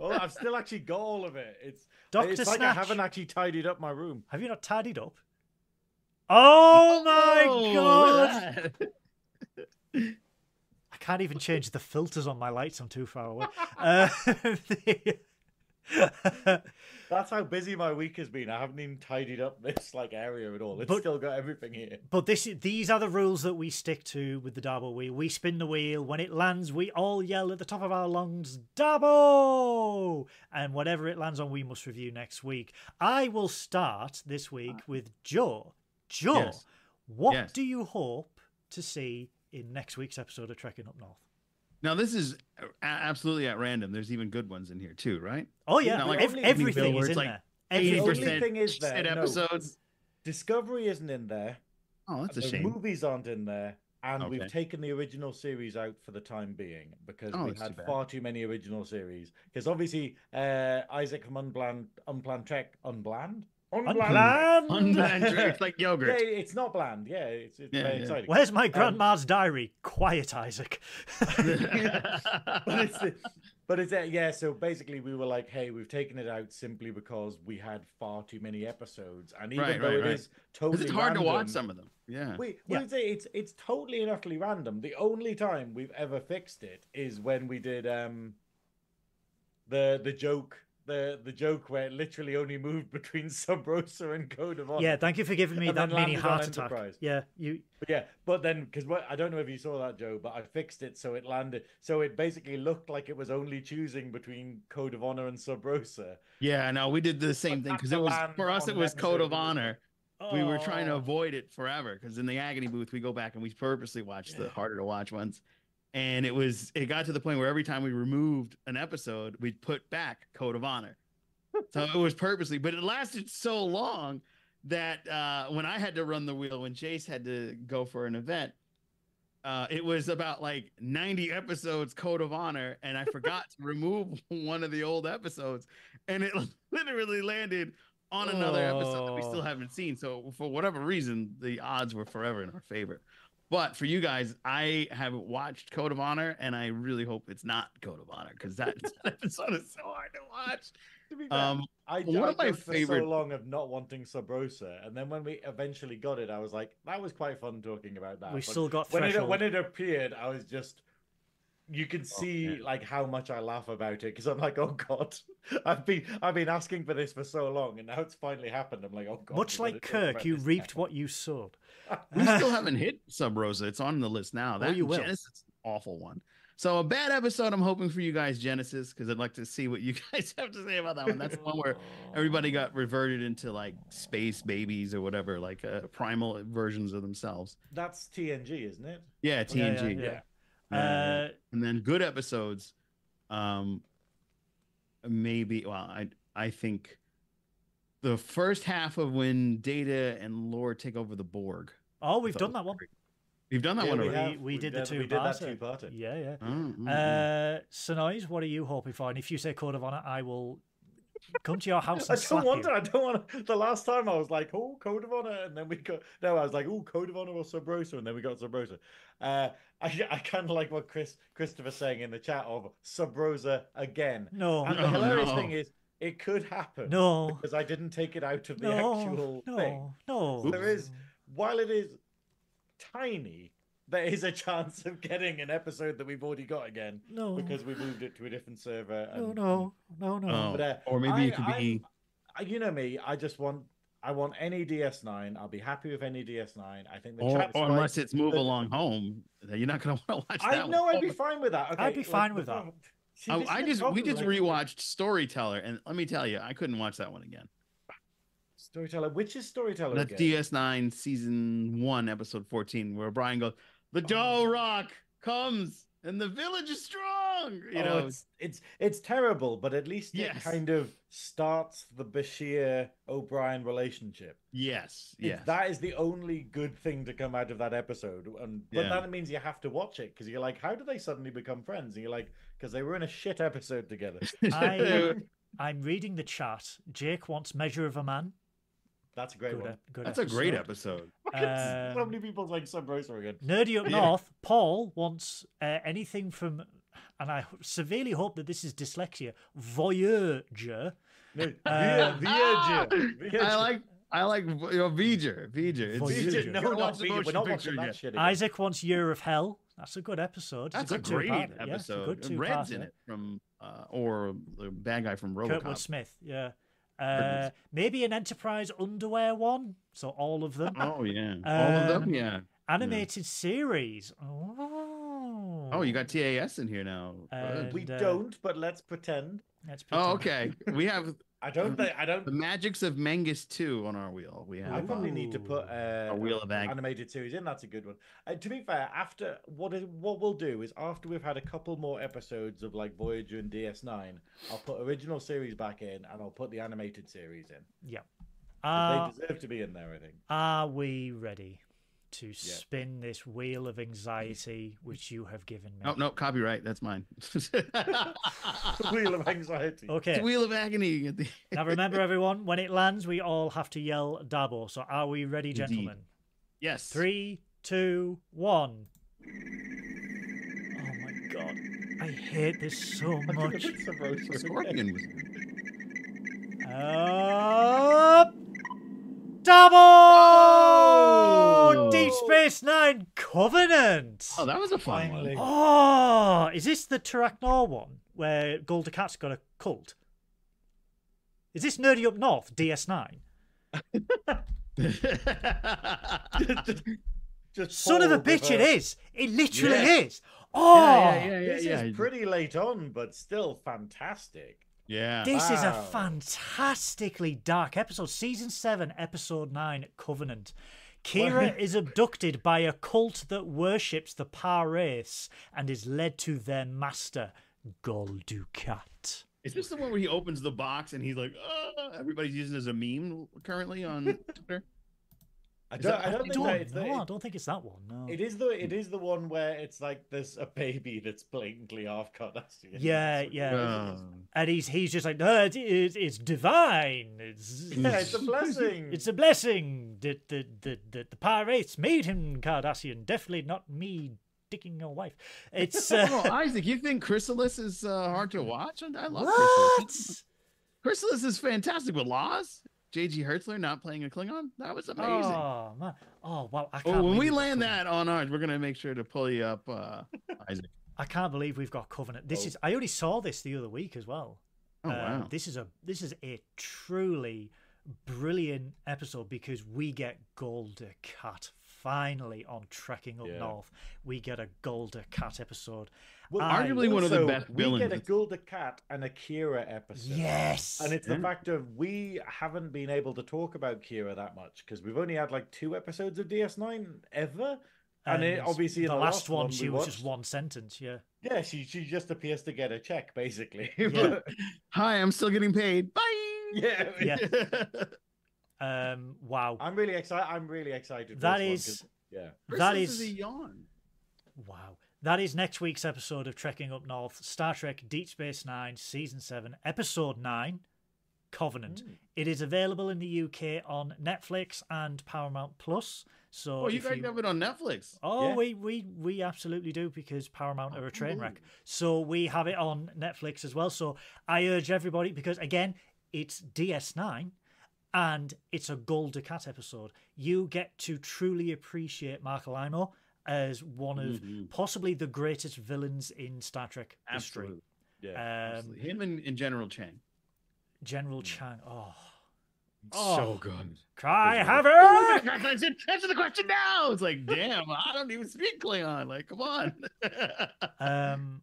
[0.00, 1.56] Oh, I've still actually got all of it.
[1.62, 2.30] It's Dr.
[2.30, 2.76] It's like Snatch.
[2.76, 4.24] I haven't actually tidied up my room.
[4.28, 5.14] Have you not tidied up?
[6.30, 8.72] Oh my Oh, god!
[9.94, 12.80] I can't even change the filters on my lights.
[12.80, 13.46] I'm too far away.
[13.78, 15.18] Uh, the-
[17.10, 18.50] That's how busy my week has been.
[18.50, 20.78] I haven't even tidied up this like area at all.
[20.80, 21.98] It's But- still got everything here.
[22.10, 25.14] but this, these are the rules that we stick to with the double wheel.
[25.14, 26.02] We spin the wheel.
[26.04, 31.08] When it lands, we all yell at the top of our lungs, "Double!" And whatever
[31.08, 32.72] it lands on, we must review next week.
[33.00, 35.74] I will start this week with Joe.
[36.08, 36.66] Joe, Yes.
[37.06, 37.52] what Yes.
[37.52, 38.40] do you hope
[38.70, 41.16] to see in next week's episode of Trekking Up North?
[41.82, 43.92] Now this is a- absolutely at random.
[43.92, 45.46] There's even good ones in here too, right?
[45.66, 47.42] Oh yeah, like ev- everything is it's in like there.
[47.70, 48.00] The Everything.
[48.00, 48.96] only 80% thing is there.
[48.96, 49.78] shit no, episodes.
[50.24, 51.58] Discovery isn't in there.
[52.08, 52.62] Oh, that's a the shame.
[52.62, 53.76] movies aren't in there.
[54.02, 54.38] And Okay.
[54.38, 57.80] we've taken the original series out for the time being because Oh, we've that's too
[57.80, 59.32] had far too many original series.
[59.52, 63.44] Because obviously, uh, Isaac from Unplanned, Unplanned Trek, Unplanned?
[63.70, 64.70] Unplanned.
[64.70, 66.20] Unplanned it's like Yeah, yogurt.
[66.22, 67.06] it's not bland.
[67.06, 68.02] Yeah, it's, it's Yeah, very yeah.
[68.02, 68.24] exciting.
[68.26, 69.72] Where's Um, my grandma's diary?
[69.82, 70.80] Quiet, Isaac.
[71.20, 72.98] but it's
[73.66, 76.90] but it's uh, yeah so basically we were like hey we've taken it out simply
[76.90, 80.10] because we had far too many episodes and even Right, though right, it right.
[80.12, 81.90] is totally Because it's hard to watch some of them.
[82.06, 82.36] Yeah.
[82.38, 82.78] we, Yeah.
[82.80, 86.84] we'd say it's it's totally and utterly random the only time we've ever fixed it
[86.94, 88.32] is when we did um
[89.68, 90.58] the the joke
[90.88, 94.82] the the joke where it literally only moved between Sub Rosa and Code of Honor.
[94.82, 96.64] yeah, thank you for giving me And that mini heart attack.
[96.64, 96.96] Enterprise.
[97.00, 97.60] Yeah, you.
[97.78, 100.42] But yeah, but then because I don't know if you saw that, Joe, but I
[100.42, 101.62] fixed it so it landed.
[101.82, 105.64] So it basically looked like it was only choosing between Code of Honor and Sub
[105.64, 106.16] Rosa.
[106.40, 108.66] Yeah, no, we did the same thing because it was for us.
[108.66, 109.78] It was code of of- honor.
[110.32, 110.96] We were trying to Oh.
[110.96, 114.32] avoid it forever because in the agony booth we go back and we purposely watch
[114.32, 115.42] the harder to watch ones.
[115.94, 119.36] And it was it got to the point where every time we removed an episode,
[119.40, 120.96] we'd put back Code of Honor.
[121.72, 124.20] So it was purposely, but it lasted so long
[124.64, 128.06] that uh, when I had to run the wheel, when Chase had to go for
[128.06, 128.52] an event,
[129.44, 134.20] uh, it was about like 90 episodes Code of Honor, and I forgot to remove
[134.28, 135.66] one of the old episodes,
[136.06, 136.32] and it
[136.70, 137.72] literally landed
[138.12, 139.42] on another episode that we still Oh.
[139.42, 139.96] haven't seen.
[139.96, 143.00] So for whatever reason, the odds were forever in our favor.
[143.50, 147.44] But for you guys, I haven't watched Code of Honor, and I really hope it's
[147.44, 150.70] not Code of Honor because that, that episode is so hard to watch.
[151.10, 153.70] To be fair, Um, I, one I of my for favorite- so long of not
[153.70, 157.12] wanting Sub Rosa, and then when we eventually got it, I was like, that was
[157.14, 158.34] quite fun talking about that.
[158.34, 160.82] We But still got when it when it appeared, I was just.
[161.70, 162.64] You can see yeah.
[162.64, 165.14] like how much I laugh about it because I'm like, oh god,
[165.66, 168.84] I've been I've been asking for this for so long, and now it's finally happened.
[168.84, 169.36] I'm like, oh god.
[169.36, 170.82] Much like Kirk, you reaped now.
[170.82, 171.56] what you sowed.
[172.14, 173.66] we still haven't hit Sub Rosa.
[173.66, 174.58] It's on the list now.
[174.58, 174.98] That Oh, you will.
[174.98, 176.20] Genesis is an awful one.
[176.58, 177.52] So a bad episode.
[177.52, 180.50] I'm hoping for you guys, Genesis, because I'd like to see what you guys have
[180.50, 181.16] to say about that one.
[181.16, 181.76] That's the one where
[182.16, 187.56] everybody got reverted into like space babies or whatever, like uh, primal versions of themselves.
[187.70, 189.02] That's TNG, isn't it?
[189.22, 189.82] Yeah, Yeah, yeah, TNG.
[189.82, 190.02] yeah.
[190.02, 190.20] Yeah, yeah.
[190.70, 192.74] Uh, and then good episodes.
[193.30, 193.82] Um,
[195.06, 195.64] maybe.
[195.64, 196.98] Well, I I think
[198.02, 201.72] the first half of when Data and Lore take over the Borg.
[202.02, 202.76] oh, we've done that one.
[202.76, 202.90] great.
[203.50, 204.36] You've done that Yeah, one we already.
[204.36, 205.58] We, We did the two we did that parter.
[205.58, 205.90] two-parter.
[205.94, 206.36] Yeah, yeah.
[206.42, 206.86] Oh, mm, mm.
[206.88, 209.08] Uh, Synoiz, what are you hoping for?
[209.08, 210.58] And if you say Code of Honor, I will
[211.42, 212.70] come to your house I and don't want you.
[212.70, 212.72] to.
[212.72, 213.42] I don't want to.
[213.42, 215.44] The last time I was like, oh, Code of Honor.
[215.44, 217.98] And then we got, no, I was like, oh, Code of Honor or Sub Rosa.
[217.98, 218.78] And then we got Sub Rosa.
[219.20, 219.48] Uh,
[219.80, 223.64] I, I kind of like what Chris Christopher's saying in the chat of Sub Rosa
[223.74, 224.28] again.
[224.32, 225.36] No, And the Oh, hilarious no.
[225.36, 225.70] thing is,
[226.00, 226.90] it could happen.
[226.90, 229.94] no, Because I didn't take it out of the no, actual no, thing.
[230.06, 230.50] no.
[230.50, 230.90] There is,
[231.34, 231.90] while it is
[232.92, 233.52] tiny,
[233.90, 237.64] there is a chance of getting an episode that we've already got again no, because
[237.64, 239.08] we moved it to a different server.
[239.16, 240.28] no, and- no, no, no.
[240.28, 241.52] Oh, But, uh, or maybe I- it could be.
[241.52, 241.86] I'm-
[242.36, 242.98] I- you know me.
[243.04, 243.62] I just want.
[244.00, 245.36] I want any DS9.
[245.36, 246.84] I'll be happy with any DS9.
[246.86, 247.70] I think the Or, chat's or right.
[247.72, 250.54] unless it's Move the- Along Home, then you're not going to want to watch that.
[250.54, 250.70] I one.
[250.70, 251.72] know I'd be fine with that.
[251.72, 252.64] Okay, I'd be fine the with that.
[253.14, 256.38] See, I, I just we problem, just like, rewatched Storyteller, and let me tell you,
[256.40, 257.48] I couldn't watch that one again.
[258.56, 259.08] Storyteller.
[259.10, 259.94] Which is Storyteller?
[259.96, 260.42] That's again?
[260.42, 263.54] DS9 season one, episode 14, where Brian goes,
[263.92, 264.88] "The Dal'Rok
[265.22, 269.86] comes, and the village is strong." You Oh, know, it's, it's it's terrible, but at
[269.88, 270.42] least it Yes.
[270.42, 274.36] kind of starts the Bashir O'Brien relationship.
[274.52, 278.26] yes, It- yes, That is the only good thing to come out of that episode.
[278.40, 278.88] And but Yeah.
[279.00, 281.62] that means you have to watch it because you're like, how do they suddenly become
[281.62, 281.94] friends?
[281.96, 284.20] And you're like, because they were in a shit episode together.
[284.52, 285.14] I,
[285.58, 286.64] I'm reading the chat.
[286.92, 288.32] Jake wants Measure of a Man.
[289.16, 289.70] That's a great Good, one.
[289.72, 291.10] ep- good That's a great episode.
[291.34, 291.94] episode.
[291.94, 293.34] so Um, many people like Sub Rosa again.
[293.44, 294.00] Nerdy up Yeah.
[294.00, 296.62] north, Paul wants uh, anything from,
[297.18, 300.92] and I severely hope that this is dyslexia, Voyager.
[301.34, 303.18] No, Uh, Via- Viager.
[303.18, 303.40] Viager.
[303.42, 305.50] I like I like you know, V'ger.
[305.50, 305.80] V'ger.
[305.80, 306.50] It's Voyager.
[306.50, 307.00] No, not watch.
[307.00, 308.24] We're not picture watching that shit again.
[308.24, 309.60] Isaac wants Year of Hell.
[309.76, 310.66] That's a good episode.
[310.66, 311.66] It's That's a good great two-parter.
[311.66, 312.22] Yeah, it's a episode.
[312.22, 315.62] good Red's in it from uh, or the bad guy from RoboCop.
[315.62, 316.52] Kurtwood Smith, yeah.
[317.00, 319.74] Kurtwood Uh, maybe an Enterprise underwear one.
[319.92, 320.74] So all of them.
[320.80, 322.02] Oh yeah, all of them.
[322.04, 322.40] Um, Yeah.
[322.68, 324.12] Animated series.
[324.22, 325.70] Oh.
[325.72, 327.14] Oh, you got TAS in here now.
[327.30, 327.72] Good.
[327.72, 329.40] we uh, don't, but let's pretend.
[329.66, 330.08] Let's pretend.
[330.08, 330.52] oh, okay.
[330.72, 334.44] We have I don't think I don't the Magicks of Megas-Tu on our wheel.
[334.48, 337.44] We have I probably need to put uh, A Wheel of Ag- animated series in.
[337.44, 337.94] That's a good one.
[338.26, 341.40] Uh, to be fair, after what is what we'll do is after we've had a
[341.40, 344.14] couple more episodes of like Voyager and DS9,
[344.50, 347.58] I'll put original series back in and I'll put the animated series in.
[347.86, 348.00] Yeah,
[348.64, 350.14] Uh, they deserve to be in there, I think.
[350.30, 351.60] are we ready
[352.12, 355.82] to spin this wheel of anxiety which you have given me?
[355.84, 356.64] Oh no, copyright.
[356.64, 357.04] That's mine.
[358.92, 359.88] Wheel of anxiety.
[359.88, 360.18] Okay.
[360.20, 361.10] a wheel of agony.
[361.52, 364.70] Now remember, everyone, when it lands, we all have to yell Dabo.
[364.70, 365.60] So are we ready, Indeed.
[365.68, 365.96] gentlemen?
[366.60, 366.88] Yes.
[366.88, 368.86] Three, two, one.
[369.26, 371.56] Oh my god.
[372.02, 373.64] I hate this so much.
[373.64, 374.38] It's a roast The again.
[374.38, 375.02] scorpion was.
[376.70, 378.34] Up!
[379.42, 379.76] Double!
[382.20, 384.28] Deep Space Nine Covenant!
[384.38, 385.36] Oh, that was a fun Finally.
[385.36, 385.46] one.
[385.48, 389.94] Oh, is this the Terok Nor one where Gul Dukat's got a cult?
[391.54, 393.08] Is this Nerdy Up North DS9?
[394.78, 395.02] just,
[397.54, 398.96] just Son of a Paul with bitch, it is.
[399.14, 399.96] It literally Yeah.
[399.98, 400.20] is.
[400.54, 401.82] Oh, yeah, ah, yeah, yeah, This yeah.
[401.82, 404.60] is pretty late on, but still fantastic.
[404.86, 405.22] Yeah.
[405.24, 408.08] this is a fantastically dark episode.
[408.08, 410.54] Season 7, Episode 9 Covenant.
[411.04, 416.64] Kira is abducted by a cult that worships the Pah-wraiths and is led to their
[416.64, 417.32] master,
[417.82, 419.24] Gul Dukat.
[419.44, 422.54] Is this the one where he opens the box and he's like, oh, everybody's using
[422.54, 424.64] it as a meme currently on Twitter?
[425.70, 427.34] I don't, that- I I don't think don't, that it's the, no, I don't think
[427.34, 427.80] it's that one.
[427.90, 428.06] No.
[428.12, 431.84] it is the it is the one where it's like there's a baby that's blatantly
[431.84, 432.76] half Cardassian.
[432.78, 433.92] Yeah, That's what it yeah.
[433.94, 434.00] is.
[434.34, 437.08] and he's he's just like, no, it, it, it's divine.
[437.20, 438.88] It's Yeah, it's a blessing.
[438.92, 443.04] it's a blessing that the the the, the Pah-wraiths made him Cardassian.
[443.04, 444.12] Definitely not me
[444.50, 445.12] dicking your wife.
[445.52, 448.82] It's uh, Oh, Isaac, you think Chrysalis is uh, hard to watch?
[448.82, 450.08] I love Chrysalis.
[450.08, 450.22] what?
[450.82, 452.60] Chrysalis is fantastic with Laas.
[452.94, 454.48] JG Hertzler not playing a Klingon.
[454.58, 455.32] That was amazing.
[455.32, 455.94] Oh man!
[456.24, 456.68] Oh wow!
[456.72, 456.96] I can't.
[456.96, 459.68] Oh, when we land that on ours, we're gonna make sure to pull you up,
[459.68, 460.02] uh,
[460.50, 460.66] Isaac.
[460.96, 462.26] I can't believe we've got Covenant.
[462.28, 462.46] This Oh.
[462.48, 462.56] is.
[462.62, 464.38] I already saw this the other week as well.
[464.84, 465.26] Oh Um, wow.
[465.28, 467.50] This is a this is a truly
[468.06, 471.50] brilliant episode because we get Gul Dukat
[471.82, 473.38] finally on Trekking Up Yeah.
[473.38, 473.70] North.
[474.04, 475.90] We get a Gul Dukat episode.
[476.30, 479.08] Well, I- Arguably one of the also, best We get a Gul Dukat and a
[479.08, 480.10] Kira episode.
[480.16, 480.80] Yes.
[480.82, 481.20] And it's the Yeah.
[481.22, 485.14] fact of we haven't been able to talk about Kira that much because we've only
[485.14, 487.58] had like two episodes of DS9 ever.
[488.06, 490.80] And, it, obviously, the, the, last, one, we she was just one sentence.
[490.80, 490.98] Yeah.
[491.20, 493.70] Yeah, she she just appears to get a check basically.
[493.76, 494.20] Yeah.
[494.70, 495.92] Hi, I'm still getting paid.
[495.92, 496.50] Bye.
[496.54, 497.16] yeah, Yeah.
[498.60, 499.16] Um.
[499.22, 499.56] Wow.
[499.60, 500.26] I'm really excited.
[500.28, 501.20] I'm really excited.
[501.20, 501.84] That is, That this is.
[502.10, 502.20] yeah.
[502.20, 503.64] That Chrysalis is- a yawn.
[504.46, 504.76] Wow.
[505.02, 509.20] That is next week's episode of Trekking Up North, Star Trek Deep Space Nine, Season
[509.20, 510.58] 7, Episode 9,
[511.30, 511.82] Covenant.
[511.84, 511.94] Mm.
[512.16, 516.04] It is available in the UK on Netflix and Paramount Plus.
[516.30, 517.96] So Oh, you if guys have it on Netflix.
[518.02, 518.34] Oh, Yeah.
[518.34, 521.40] we, we we absolutely do because Paramount are a train wreck.
[521.64, 523.70] So we have it on Netflix as well.
[523.70, 525.74] So I urge everybody because again,
[526.12, 527.30] it's DS9
[527.94, 529.92] and it's a Gul Dukat episode.
[530.16, 532.92] You get to truly appreciate Marc Alaimo
[533.26, 534.50] as one of Mhm.
[534.50, 537.60] possibly the greatest villains in Star Trek history.
[538.00, 538.10] Yeah.
[538.12, 538.16] Um,
[538.56, 538.82] Absolutely.
[538.90, 540.00] Him and, and General Chang.
[540.82, 541.60] General Chang.
[541.66, 541.94] Oh,
[542.92, 542.98] so
[543.32, 543.38] Oh.
[543.40, 543.76] good.
[543.96, 545.26] cry havoc!
[545.26, 546.92] Answer, answer the question now.
[546.92, 549.08] It's like, damn, I don't even speak Klingon.
[549.08, 549.72] Like, come on.
[550.80, 551.42] Um,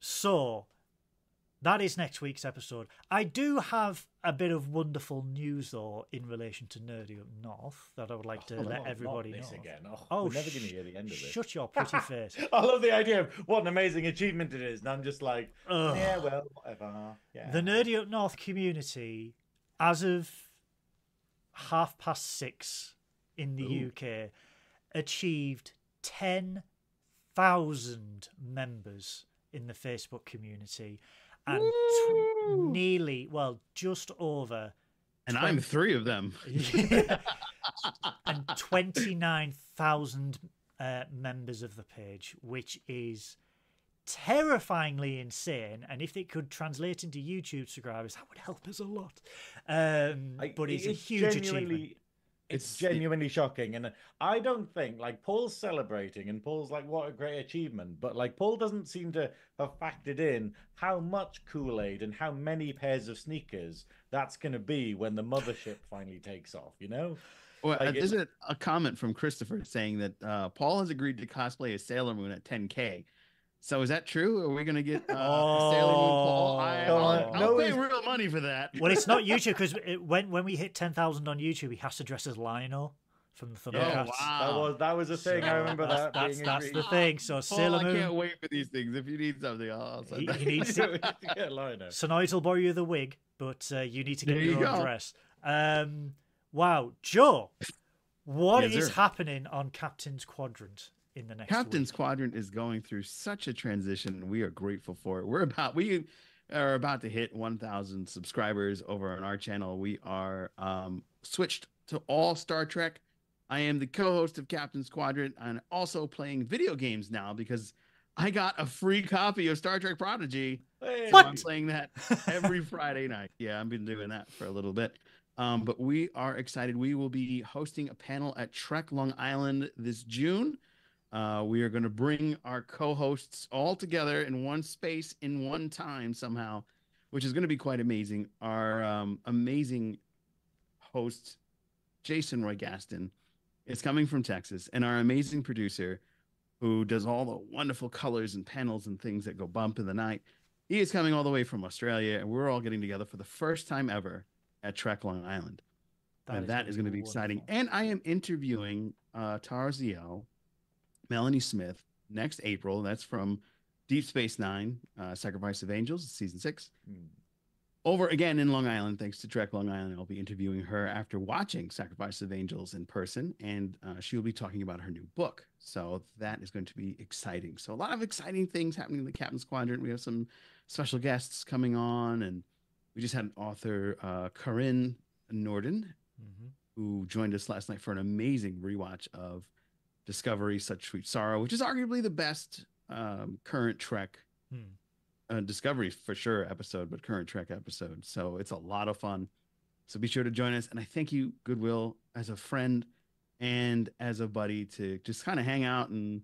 [0.00, 0.66] so
[1.64, 2.86] that is next week's episode.
[3.10, 7.90] I do have a bit of wonderful news though in relation to Nerdy Up North
[7.96, 9.38] that I would like to Oh, let not- everybody know.
[9.52, 9.80] again.
[9.90, 11.30] Oh, Oh, we're never going to hear the end of this.
[11.30, 12.36] Shut your pretty face.
[12.52, 15.52] I love the idea of what an amazing achievement it is, and I'm just like,
[15.68, 15.96] Ugh.
[15.96, 17.16] yeah, well, whatever.
[17.34, 17.50] Yeah.
[17.50, 19.34] The Nerdy Up North community,
[19.80, 20.30] as of
[21.52, 22.94] half past six
[23.36, 23.88] in the Ooh.
[23.88, 24.30] UK,
[24.94, 25.72] achieved
[26.02, 31.00] 10,000 members in the Facebook community
[31.46, 32.70] and tw- Woo!
[32.72, 34.72] nearly, well, just over
[35.26, 36.34] and I'm three of them.
[38.26, 40.38] and 29,000
[40.80, 43.36] uh, members of the page, which is
[44.06, 45.86] terrifyingly insane.
[45.88, 49.20] And if it could translate into YouTube subscribers, that would help us a lot.
[49.68, 51.96] Um, I- but it's, it- a huge achievement.
[52.50, 53.90] It's, It's- genuinely shocking, and
[54.20, 58.36] I don't think like Paul's celebrating, and Paul's like, "What a great achievement!" But like
[58.36, 63.08] Paul doesn't seem to have factored in how much Kool Aid and how many pairs
[63.08, 66.74] of sneakers that's going to be when the mothership finally takes off.
[66.80, 67.16] You know?
[67.62, 70.90] Well, Like uh, there's it- a, a comment from Christopher saying that uh, Paul has
[70.90, 73.04] agreed to cosplay as Sailor Moon at 10K.
[73.66, 74.42] So is that true?
[74.42, 76.60] Are we gonna get uh, Sailor Moon Paul?
[76.60, 76.96] I, Oh.
[76.98, 78.72] I'll, I'll No, pay it's- real money for that.
[78.78, 81.96] Well, it's not YouTube because when when we hit ten thousand on YouTube, he has
[81.96, 82.92] to dress as Lion-O
[83.32, 84.08] from the Yeah, Thundercats.
[84.20, 84.38] wow.
[84.40, 85.44] That was that was a thing.
[85.44, 86.12] I remember that's, that.
[86.12, 87.18] That's, being that's the thing.
[87.18, 88.94] So Paul, Sailor I can't wait for these things.
[88.94, 91.86] If you need something, I'll, I'll send He- he needs We need to get Lion-O.
[91.86, 94.66] Synoiz will borrow you the wig, but uh, you need to get There your you
[94.66, 94.82] own go.
[94.82, 95.14] dress.
[95.42, 96.12] Um,
[96.52, 97.48] wow, Joe,
[98.26, 98.92] what is Yes, sir.
[98.92, 101.96] happening on Captain's Quadrant in the next Captain's week?
[101.96, 104.14] Quadrant is going through such a transition.
[104.14, 105.26] and We are grateful for it.
[105.26, 106.04] We're about we
[106.52, 109.78] are about to hit 1,000 subscribers over on our channel.
[109.78, 113.00] We are um, switched to all Star Trek.
[113.50, 117.74] I am the co-host of Captain's Quadrant and also playing video games now because
[118.16, 120.62] I got a free copy of Star Trek Prodigy.
[120.80, 121.08] Hey.
[121.10, 121.90] So I'm playing that
[122.26, 123.30] every Friday night.
[123.38, 124.98] Yeah, I've been doing that for a little bit.
[125.36, 126.76] Um, but we are excited.
[126.76, 130.58] We will be hosting a panel at Trek Long Island this June.
[131.14, 135.70] Uh, we are going to bring our co-hosts all together in one space in one
[135.70, 136.64] time somehow,
[137.10, 138.26] which is going to be quite amazing.
[138.42, 139.98] Our um, amazing
[140.80, 141.36] host,
[142.02, 143.12] Jason Roy Gaston,
[143.64, 146.00] is coming from Texas, and our amazing producer,
[146.60, 149.94] who does all the wonderful colors and panels and things that go bump in the
[149.94, 150.20] night,
[150.68, 153.24] he is coming all the way from Australia, and we're all getting together for the
[153.24, 154.24] first time ever
[154.64, 155.62] at Trek Long Island.
[156.38, 157.42] and that is going to be exciting.
[157.48, 160.24] And I am interviewing uh, Tarziel,
[161.10, 162.82] Melanie Smith next April.
[162.82, 163.40] That's from
[163.88, 166.70] Deep Space Nine, uh, Sacrifice of Angels, season six.
[166.88, 167.06] Hmm.
[167.86, 169.96] Over again in Long Island, thanks to Trek Long Island.
[169.98, 174.22] I'll be interviewing her after watching Sacrifice of Angels in person, and uh, she will
[174.22, 175.46] be talking about her new book.
[175.58, 177.58] So that is going to be exciting.
[177.58, 179.82] So a lot of exciting things happening in the Captain's Quadrant.
[179.82, 180.26] We have some
[180.66, 182.42] special guests coming on, and
[182.96, 184.96] we just had an author uh, Corinne
[185.30, 186.50] Norden Mhm.
[186.76, 189.46] who joined us last night for an amazing rewatch of
[190.06, 194.18] Discovery, Such Sweet Sorrow, which is arguably the best um, current Trek
[194.52, 194.62] Hmm.
[195.30, 198.04] uh, Discovery for sure episode, but current Trek episode.
[198.04, 199.28] So it's a lot of fun.
[199.86, 200.68] So be sure to join us.
[200.70, 202.84] And I thank you, Goodwill, as a friend
[203.40, 206.22] and as a buddy to just kind of hang out and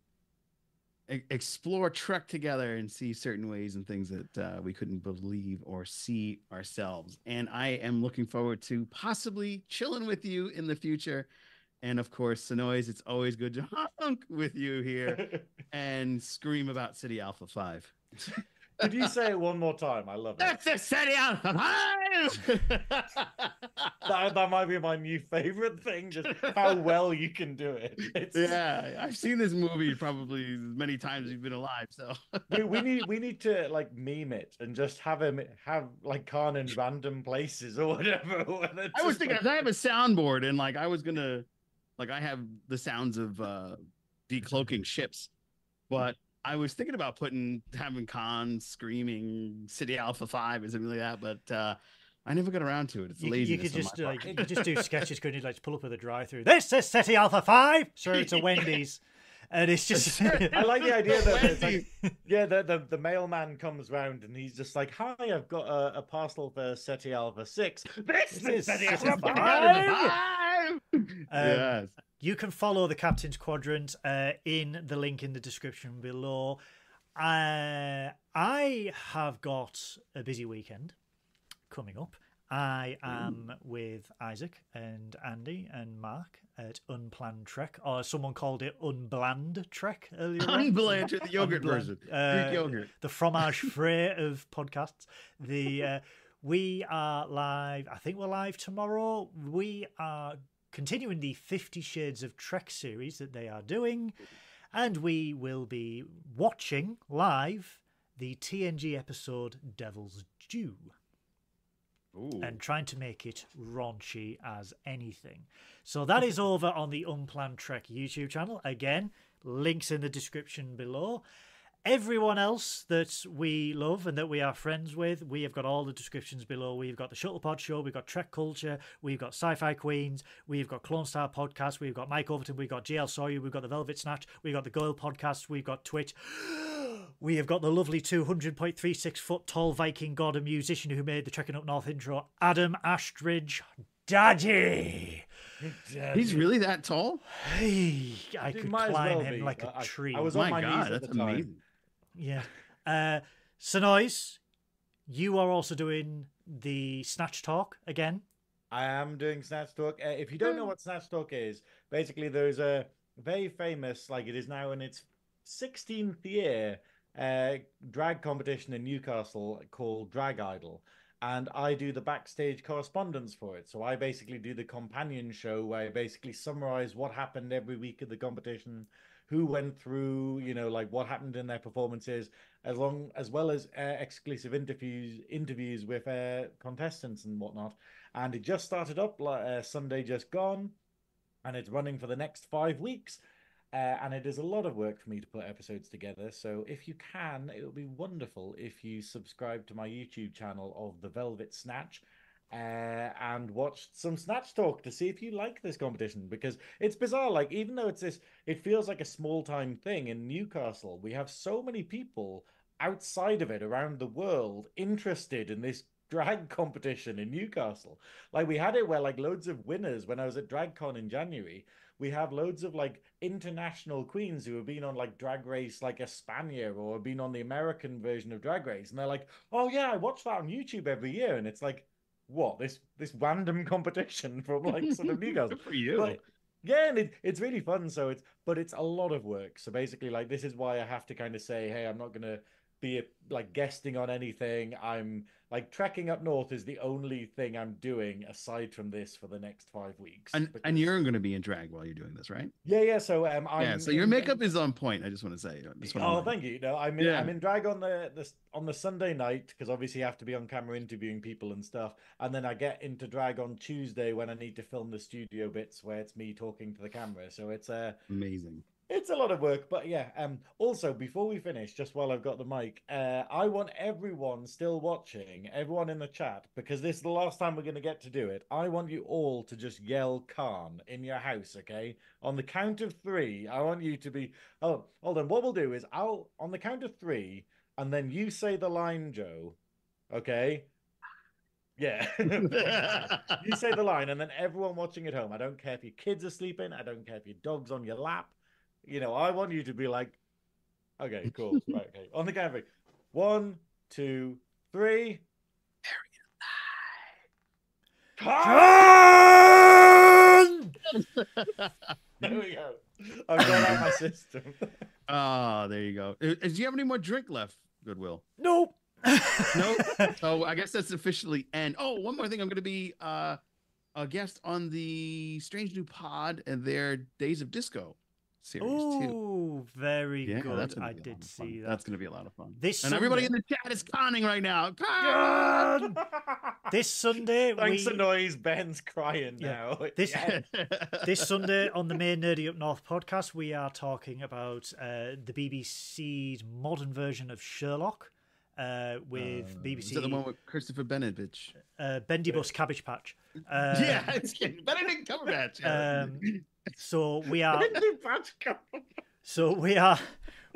[1.11, 5.61] e- explore Trek together and see certain ways and things that uh, we couldn't believe
[5.65, 7.19] or see ourselves.
[7.27, 11.27] And I am looking forward to possibly chilling with you in the future.
[11.83, 13.67] And of course, Synoiz, it's always good to
[13.99, 15.41] honk with you here
[15.73, 17.93] and scream about Ceti Alpha 5.
[18.79, 20.09] Could you say it one more time?
[20.09, 20.39] I love it.
[20.39, 22.61] That's the Ceti Alpha 5!
[24.09, 26.11] That, that might be my new favorite thing.
[26.11, 27.95] Just how well you can do it.
[28.15, 31.87] It's, yeah, I've seen this movie probably as many times as you've been alive.
[31.91, 32.13] So
[32.51, 36.27] we, we need we need to like meme it and just have him have like
[36.27, 38.45] Khan in random places or whatever.
[38.97, 41.45] I was thinking like- I have a soundboard and like I was gonna
[42.01, 43.77] like I have the sounds of uh
[44.29, 45.29] decloaking ships,
[45.89, 50.99] but I was thinking about putting having Khan screaming Ceti Alpha Five or something like
[50.99, 51.75] that, but uh
[52.27, 53.13] I never got around to it.
[53.13, 53.63] It's You, you laziness.
[53.73, 55.45] could just like you could just do sketches, couldn't you?
[55.45, 56.45] Like pull up with a drive-through.
[56.45, 57.87] This is Ceti Alpha Five.
[57.95, 59.01] Sure, it's a Wendy's,
[59.51, 60.21] and it's just
[60.53, 61.87] I like the idea that it's like,
[62.27, 65.99] yeah, the, the the mailman comes round and he's just like, "Hi, I've got a,
[65.99, 67.85] a parcel for Ceti Alpha Six.
[67.97, 70.81] This This is is Ceti Ceti Alpha Alpha Five.
[70.93, 71.87] Um, yes.
[72.21, 76.59] You can follow the Captain's Quadrant uh, in the link in the description below.
[77.19, 79.81] Uh, I have got
[80.15, 80.93] a busy weekend
[81.71, 82.15] coming up.
[82.51, 88.75] I am with Isaac and Andy and Mark at Unplanned Trek, or someone called it
[88.83, 90.43] Unbland Trek earlier.
[90.49, 90.61] on.
[90.73, 91.99] Unblanch, the yogurt Unbland- version.
[92.13, 92.89] uh, Greek yogurt.
[93.03, 95.07] the fromage frais of podcasts.
[95.39, 96.01] The uh,
[96.43, 97.87] we are live.
[97.91, 99.31] I think we're live tomorrow.
[99.49, 100.35] We are
[100.73, 104.13] continuing the Fifty Shades of Trek series that they are doing,
[104.75, 106.03] and we will be
[106.37, 107.79] watching live
[108.19, 110.77] the TNG episode Devil's Due
[112.21, 112.41] Ooh.
[112.43, 115.47] and trying to make it raunchy as anything.
[115.85, 118.61] So that is over on the Unplanned Trek YouTube channel.
[118.65, 119.11] Again,
[119.45, 121.23] links in the description below.
[121.87, 125.87] Everyone else that we love and that we are friends with, we have got all
[125.87, 126.75] the descriptions below.
[126.75, 130.83] We've got the Shuttlepod Show, we've got Trek Culture, we've got Sci-Fi Queens, we've got
[130.83, 133.99] Clone Star Podcast, we've got Mike Overton, we've got GL Sawyer, we've got the Velvet
[133.99, 136.15] Snatch, we've got the Goyle Podcast, we've got Twitch.
[137.19, 141.31] We have got the lovely 200.36 foot tall Viking god and musician who made the
[141.31, 143.63] Trekking Up North intro, Adam Astridge
[144.07, 145.25] Daddy.
[146.15, 147.21] He's really that tall?
[147.59, 149.43] Hey, I It could climb well him be.
[149.43, 150.15] like a I- I- tree.
[150.15, 151.29] I was My on my God, knees at that's the time.
[151.29, 151.57] amazing.
[152.21, 152.43] Yeah.
[152.87, 153.21] Uh,
[153.59, 154.41] Synoiz,
[155.07, 158.21] you are also doing the Snatch Talk again.
[158.71, 159.99] I am doing Snatch Talk.
[160.05, 162.85] Uh, if you don't know what Snatch Talk is, basically there's a
[163.17, 165.05] very famous, like it is now in its
[165.47, 166.79] 16th year,
[167.19, 167.55] uh,
[167.91, 170.83] drag competition in Newcastle called Drag Idol.
[171.23, 173.67] And I do the backstage correspondence for it.
[173.67, 178.03] So I basically do the companion show where I basically summarize what happened every week
[178.03, 178.87] of the competition,
[179.31, 182.31] who went through, you know, like what happened in their performances,
[182.65, 187.75] as long as well as uh, exclusive interviews interviews with uh, contestants and whatnot
[188.15, 190.71] and it just started up uh, Sunday just gone,
[191.45, 193.19] and it's running for the next five weeks.
[193.73, 196.33] Uh, and it is a lot of work for me to put episodes together.
[196.33, 200.75] So if you can, it would be wonderful if you subscribe to my YouTube channel
[200.77, 202.03] of the Velvet Snatch.
[202.53, 206.97] Uh, and watch some Snatch Talk to see if you like this competition because it's
[206.97, 207.31] bizarre.
[207.31, 210.99] Like, even though it's this, it feels like a small time thing in Newcastle.
[211.01, 212.45] We have so many people
[212.81, 218.01] outside of it around the world interested in this drag competition in Newcastle.
[218.33, 221.09] Like we had it where like loads of winners when I was at DragCon in
[221.09, 221.67] January.
[221.99, 226.01] We have loads of like international queens who have been on like Drag Race like
[226.01, 229.93] Espana or been on the American version of Drag Race, and they're like, "Oh yeah,
[229.93, 231.85] I watch that on YouTube every year," and it's like,
[232.31, 235.49] what this this random competition from like sort of Newcastle.
[235.51, 235.97] Good for you.
[235.97, 236.19] But
[236.63, 237.89] yeah, and it, it's really fun.
[237.89, 239.59] So it's but it's a lot of work.
[239.59, 242.13] So basically, like this is why I have to kind of say, hey, I'm not
[242.13, 242.39] gonna
[242.81, 244.75] be like guesting on anything.
[244.83, 249.27] I'm like trekking up north is the only thing I'm doing aside from this for
[249.27, 250.33] the next five weeks.
[250.35, 252.49] and because- and you're going to be in drag while you're doing this, right?
[252.65, 252.99] yeah, yeah.
[252.99, 253.79] So um, I'm yeah.
[253.79, 255.05] So your in- makeup is on point.
[255.05, 255.63] I just want to say.
[255.97, 256.59] Oh, thank you.
[256.61, 257.21] No, I'm in, Yeah.
[257.21, 260.25] I'm in drag on the, the on the Sunday night because obviously I have to
[260.25, 264.13] be on camera interviewing people and stuff, and then I get into drag on Tuesday
[264.13, 267.31] when I need to film the studio bits where it's me talking to the camera.
[267.31, 268.63] So it's uh Amazing.
[268.91, 270.09] It's a lot of work, but yeah.
[270.17, 270.41] Um.
[270.59, 274.81] Also, before we finish, just while I've got the mic, uh, I want everyone still
[274.81, 278.01] watching, everyone in the chat, because this is the last time we're going to get
[278.03, 278.45] to do it.
[278.51, 281.97] I want you all to just yell "Khan" in your house, okay?
[282.23, 284.33] On the count of three, I want you to be.
[284.61, 285.29] Oh, hold on.
[285.29, 287.47] What we'll do is I'll on the count of three,
[287.79, 289.55] and then you say the line, Joe.
[290.13, 290.65] Okay.
[291.79, 292.07] Yeah.
[292.19, 295.33] you say the line, and then everyone watching at home.
[295.33, 296.73] I don't care if your kids are sleeping.
[296.73, 298.29] I don't care if your dog's on your lap.
[298.85, 300.11] You know, I want you to be like,
[301.01, 302.09] okay, cool, right, okay.
[302.15, 302.63] On the count of three.
[303.13, 303.57] One,
[303.91, 304.37] two,
[304.73, 305.21] three.
[308.19, 308.41] Khan!
[312.21, 312.75] There we go.
[313.31, 314.43] I've got out my system.
[315.09, 316.17] Oh, there you go.
[316.21, 318.23] Do you have any more drink left, Goodwill?
[318.37, 318.75] Nope.
[319.57, 319.79] nope.
[320.21, 321.77] so I guess that's officially end.
[321.79, 322.43] Oh, one more thing.
[322.43, 323.39] I'm going to be uh,
[323.95, 327.97] a guest on the Strange New Pod and their Days of Disco
[328.43, 329.11] series too.
[329.11, 330.59] Ooh, very Yeah, good.
[330.59, 331.47] that's gonna I be a lot did of fun.
[331.49, 331.69] see that.
[331.69, 332.55] That's going to be a lot of fun.
[332.61, 334.73] This and everybody in the chat is conning right now.
[334.73, 335.97] Con!
[336.71, 339.75] This Sunday, Thanks we to noise, Ben's crying Yeah.
[339.81, 339.87] now.
[339.97, 340.41] This- Yeah.
[341.05, 345.33] this Sunday on the main Nerdy Up North podcast, we are talking about uh, the
[345.33, 348.13] BBC's modern version of Sherlock.
[348.61, 351.55] Uh, with Uh, BBC Is that the one with Christopher Benedictch?
[351.79, 353.17] uh, Bendy Bus Cabbage Patch.
[353.51, 355.61] Uh, yeah, it's getting Benedict Cumberbatch.
[355.61, 356.07] yeah.
[356.13, 356.45] Um,
[356.77, 357.61] So we are
[359.23, 359.99] so we are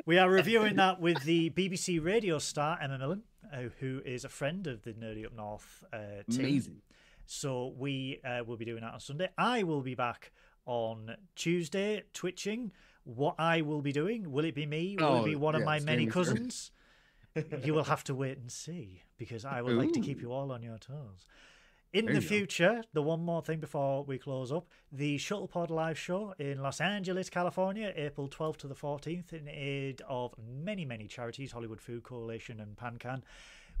[0.05, 4.29] we are reviewing that with the BBC radio star Emma Millen, uh, who is a
[4.29, 5.97] friend of the Nerdy Up North uh,
[6.29, 6.39] team.
[6.41, 6.81] Amazing.
[7.25, 9.29] So we uh, will be doing that on Sunday.
[9.37, 10.31] I will be back
[10.67, 12.71] on Tuesday, twitching.
[13.03, 14.31] What I will be doing?
[14.31, 14.95] Will it be me?
[14.99, 16.71] Will Oh, it be one of my many cousins?
[17.63, 20.51] You will have to wait and see because I would like to keep you all
[20.51, 21.27] on your toes.
[21.93, 22.35] In There the you go.
[22.35, 26.81] future, the one more thing before we close up, the Shuttlepod live show in Los
[26.81, 32.03] Angeles, California, April 12th to the 14th, in aid of many, many charities, Hollywood Food
[32.03, 33.21] Coalition and PanCan.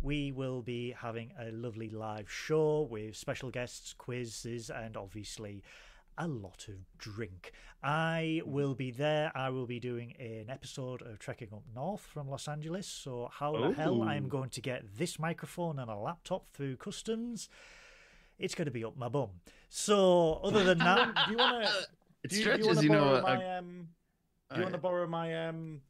[0.01, 5.61] We will be having a lovely live show with special guests, quizzes, and obviously
[6.17, 7.51] a lot of drink.
[7.83, 9.31] I will be there.
[9.35, 12.87] I will be doing an episode of Trekking Up North from Los Angeles.
[12.87, 17.49] So, how the hell I'm going to get this microphone and a laptop through customs?
[18.39, 19.29] It's going to be up my bum.
[19.69, 21.71] So, other than that, do you want to?
[22.23, 22.99] It Do you, do you stretches, want to you know.
[22.99, 23.87] borrow a- my um?
[24.51, 25.81] Do you want to borrow my um?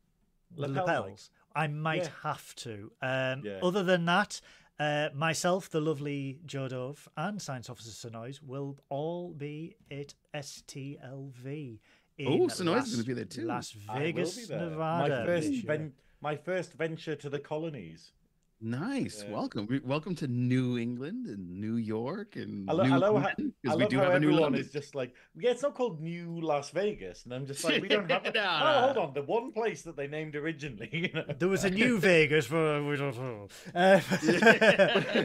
[0.55, 1.29] the lapel lapels.
[1.55, 2.09] I might Yeah.
[2.23, 2.91] have to.
[3.01, 3.59] Um, Yeah.
[3.63, 4.41] Other than that,
[4.79, 11.79] uh, myself, the lovely Joe Dove, and Science Officer Synoiz will all be at STLV.
[12.17, 13.41] in Oh, Synoiz's Las- gonna be there too.
[13.45, 14.69] Las I will Vegas, be there.
[14.69, 15.19] Nevada.
[15.19, 18.11] My first ven- my first venture to the colonies.
[18.61, 19.24] Nice.
[19.27, 19.34] Yeah.
[19.34, 19.67] Welcome.
[19.67, 23.24] We- Welcome to New England and New York and I, lo- New I love how,
[23.27, 24.61] London, I 'cause we love do how have a new everyone London.
[24.61, 27.90] is just like, yeah, it's not called New Las Vegas, and I'm just like, we
[27.90, 28.24] don't have.
[28.24, 30.90] No, oh, hold on, the one place that they named originally.
[30.93, 31.25] You know?
[31.38, 33.48] There was a new Vegas, but we don't know.
[33.75, 34.00] Uh,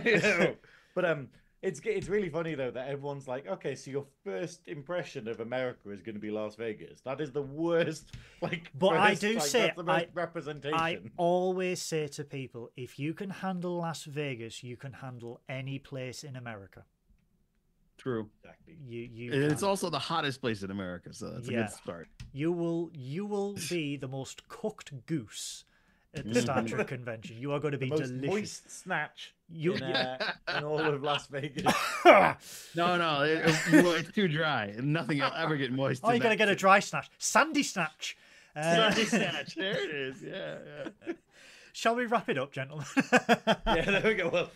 [0.05, 0.57] No.
[0.95, 1.29] but um,
[1.63, 5.91] it's it's really funny though that everyone's like, okay, so your first impression of America
[5.91, 7.01] is going to be Las Vegas.
[7.03, 8.11] That is the worst.
[8.43, 10.79] Like, But I do like, say, the most I- representation.
[10.79, 15.79] I always say to people, if you can handle Las Vegas, you can handle any
[15.79, 16.85] place in America.
[17.99, 18.31] True.
[18.43, 18.79] exactly.
[18.83, 22.09] You, you, And it's also the hottest place in America, so that's a good start.
[22.33, 25.65] you will, you will be the most cooked goose
[26.15, 27.37] at the Star Trek convention.
[27.39, 28.31] You are going to be The be most delicious.
[28.31, 30.19] moist snatch You, in, uh,
[30.59, 31.73] in all of Las Vegas.
[32.75, 34.75] No, no, it, it- it's too dry.
[34.81, 36.03] Nothing will ever get moist.
[36.05, 38.17] oh, in you got to get a dry snatch, sandy snatch.
[38.57, 39.55] Uh, Sandy snatch.
[39.55, 40.23] There it is.
[40.23, 40.59] Yeah,
[41.07, 41.13] yeah.
[41.73, 42.87] shall we wrap it up, gentlemen?
[43.13, 44.29] yeah, there we go.
[44.31, 44.51] Well,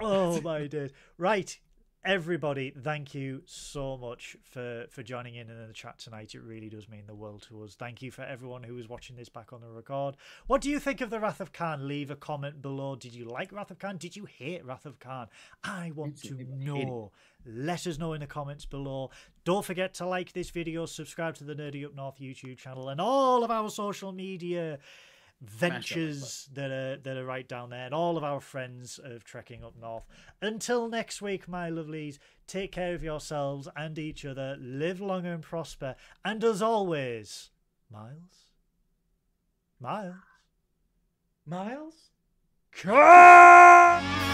[0.00, 0.90] oh my days!
[1.18, 1.58] Right,
[2.04, 6.34] everybody, thank you so much for for joining in in the chat tonight.
[6.34, 7.74] It really does mean the world to us.
[7.74, 10.16] Thank you for everyone who is watching this back on the record.
[10.46, 11.86] What do you think of the Wrath of Khan?
[11.86, 12.96] Leave a comment below.
[12.96, 13.96] Did you like Wrath of Khan?
[13.96, 15.28] Did you hate Wrath of Khan?
[15.62, 17.12] I want to know.
[17.44, 19.10] Let us know in the comments below.
[19.44, 23.00] Don't forget to like this video, subscribe to the Nerdy Up North YouTube channel, and
[23.00, 24.78] all of our social media
[25.42, 29.64] ventures that are that are right down there, and all of our friends of trekking
[29.64, 30.04] up north.
[30.40, 34.56] Until next week, my lovelies, take care of yourselves and each other.
[34.60, 37.50] Live long and prosper, and as always,
[37.90, 38.46] Miles,
[39.80, 40.14] Miles,
[41.44, 42.10] Miles.
[42.70, 44.31] come.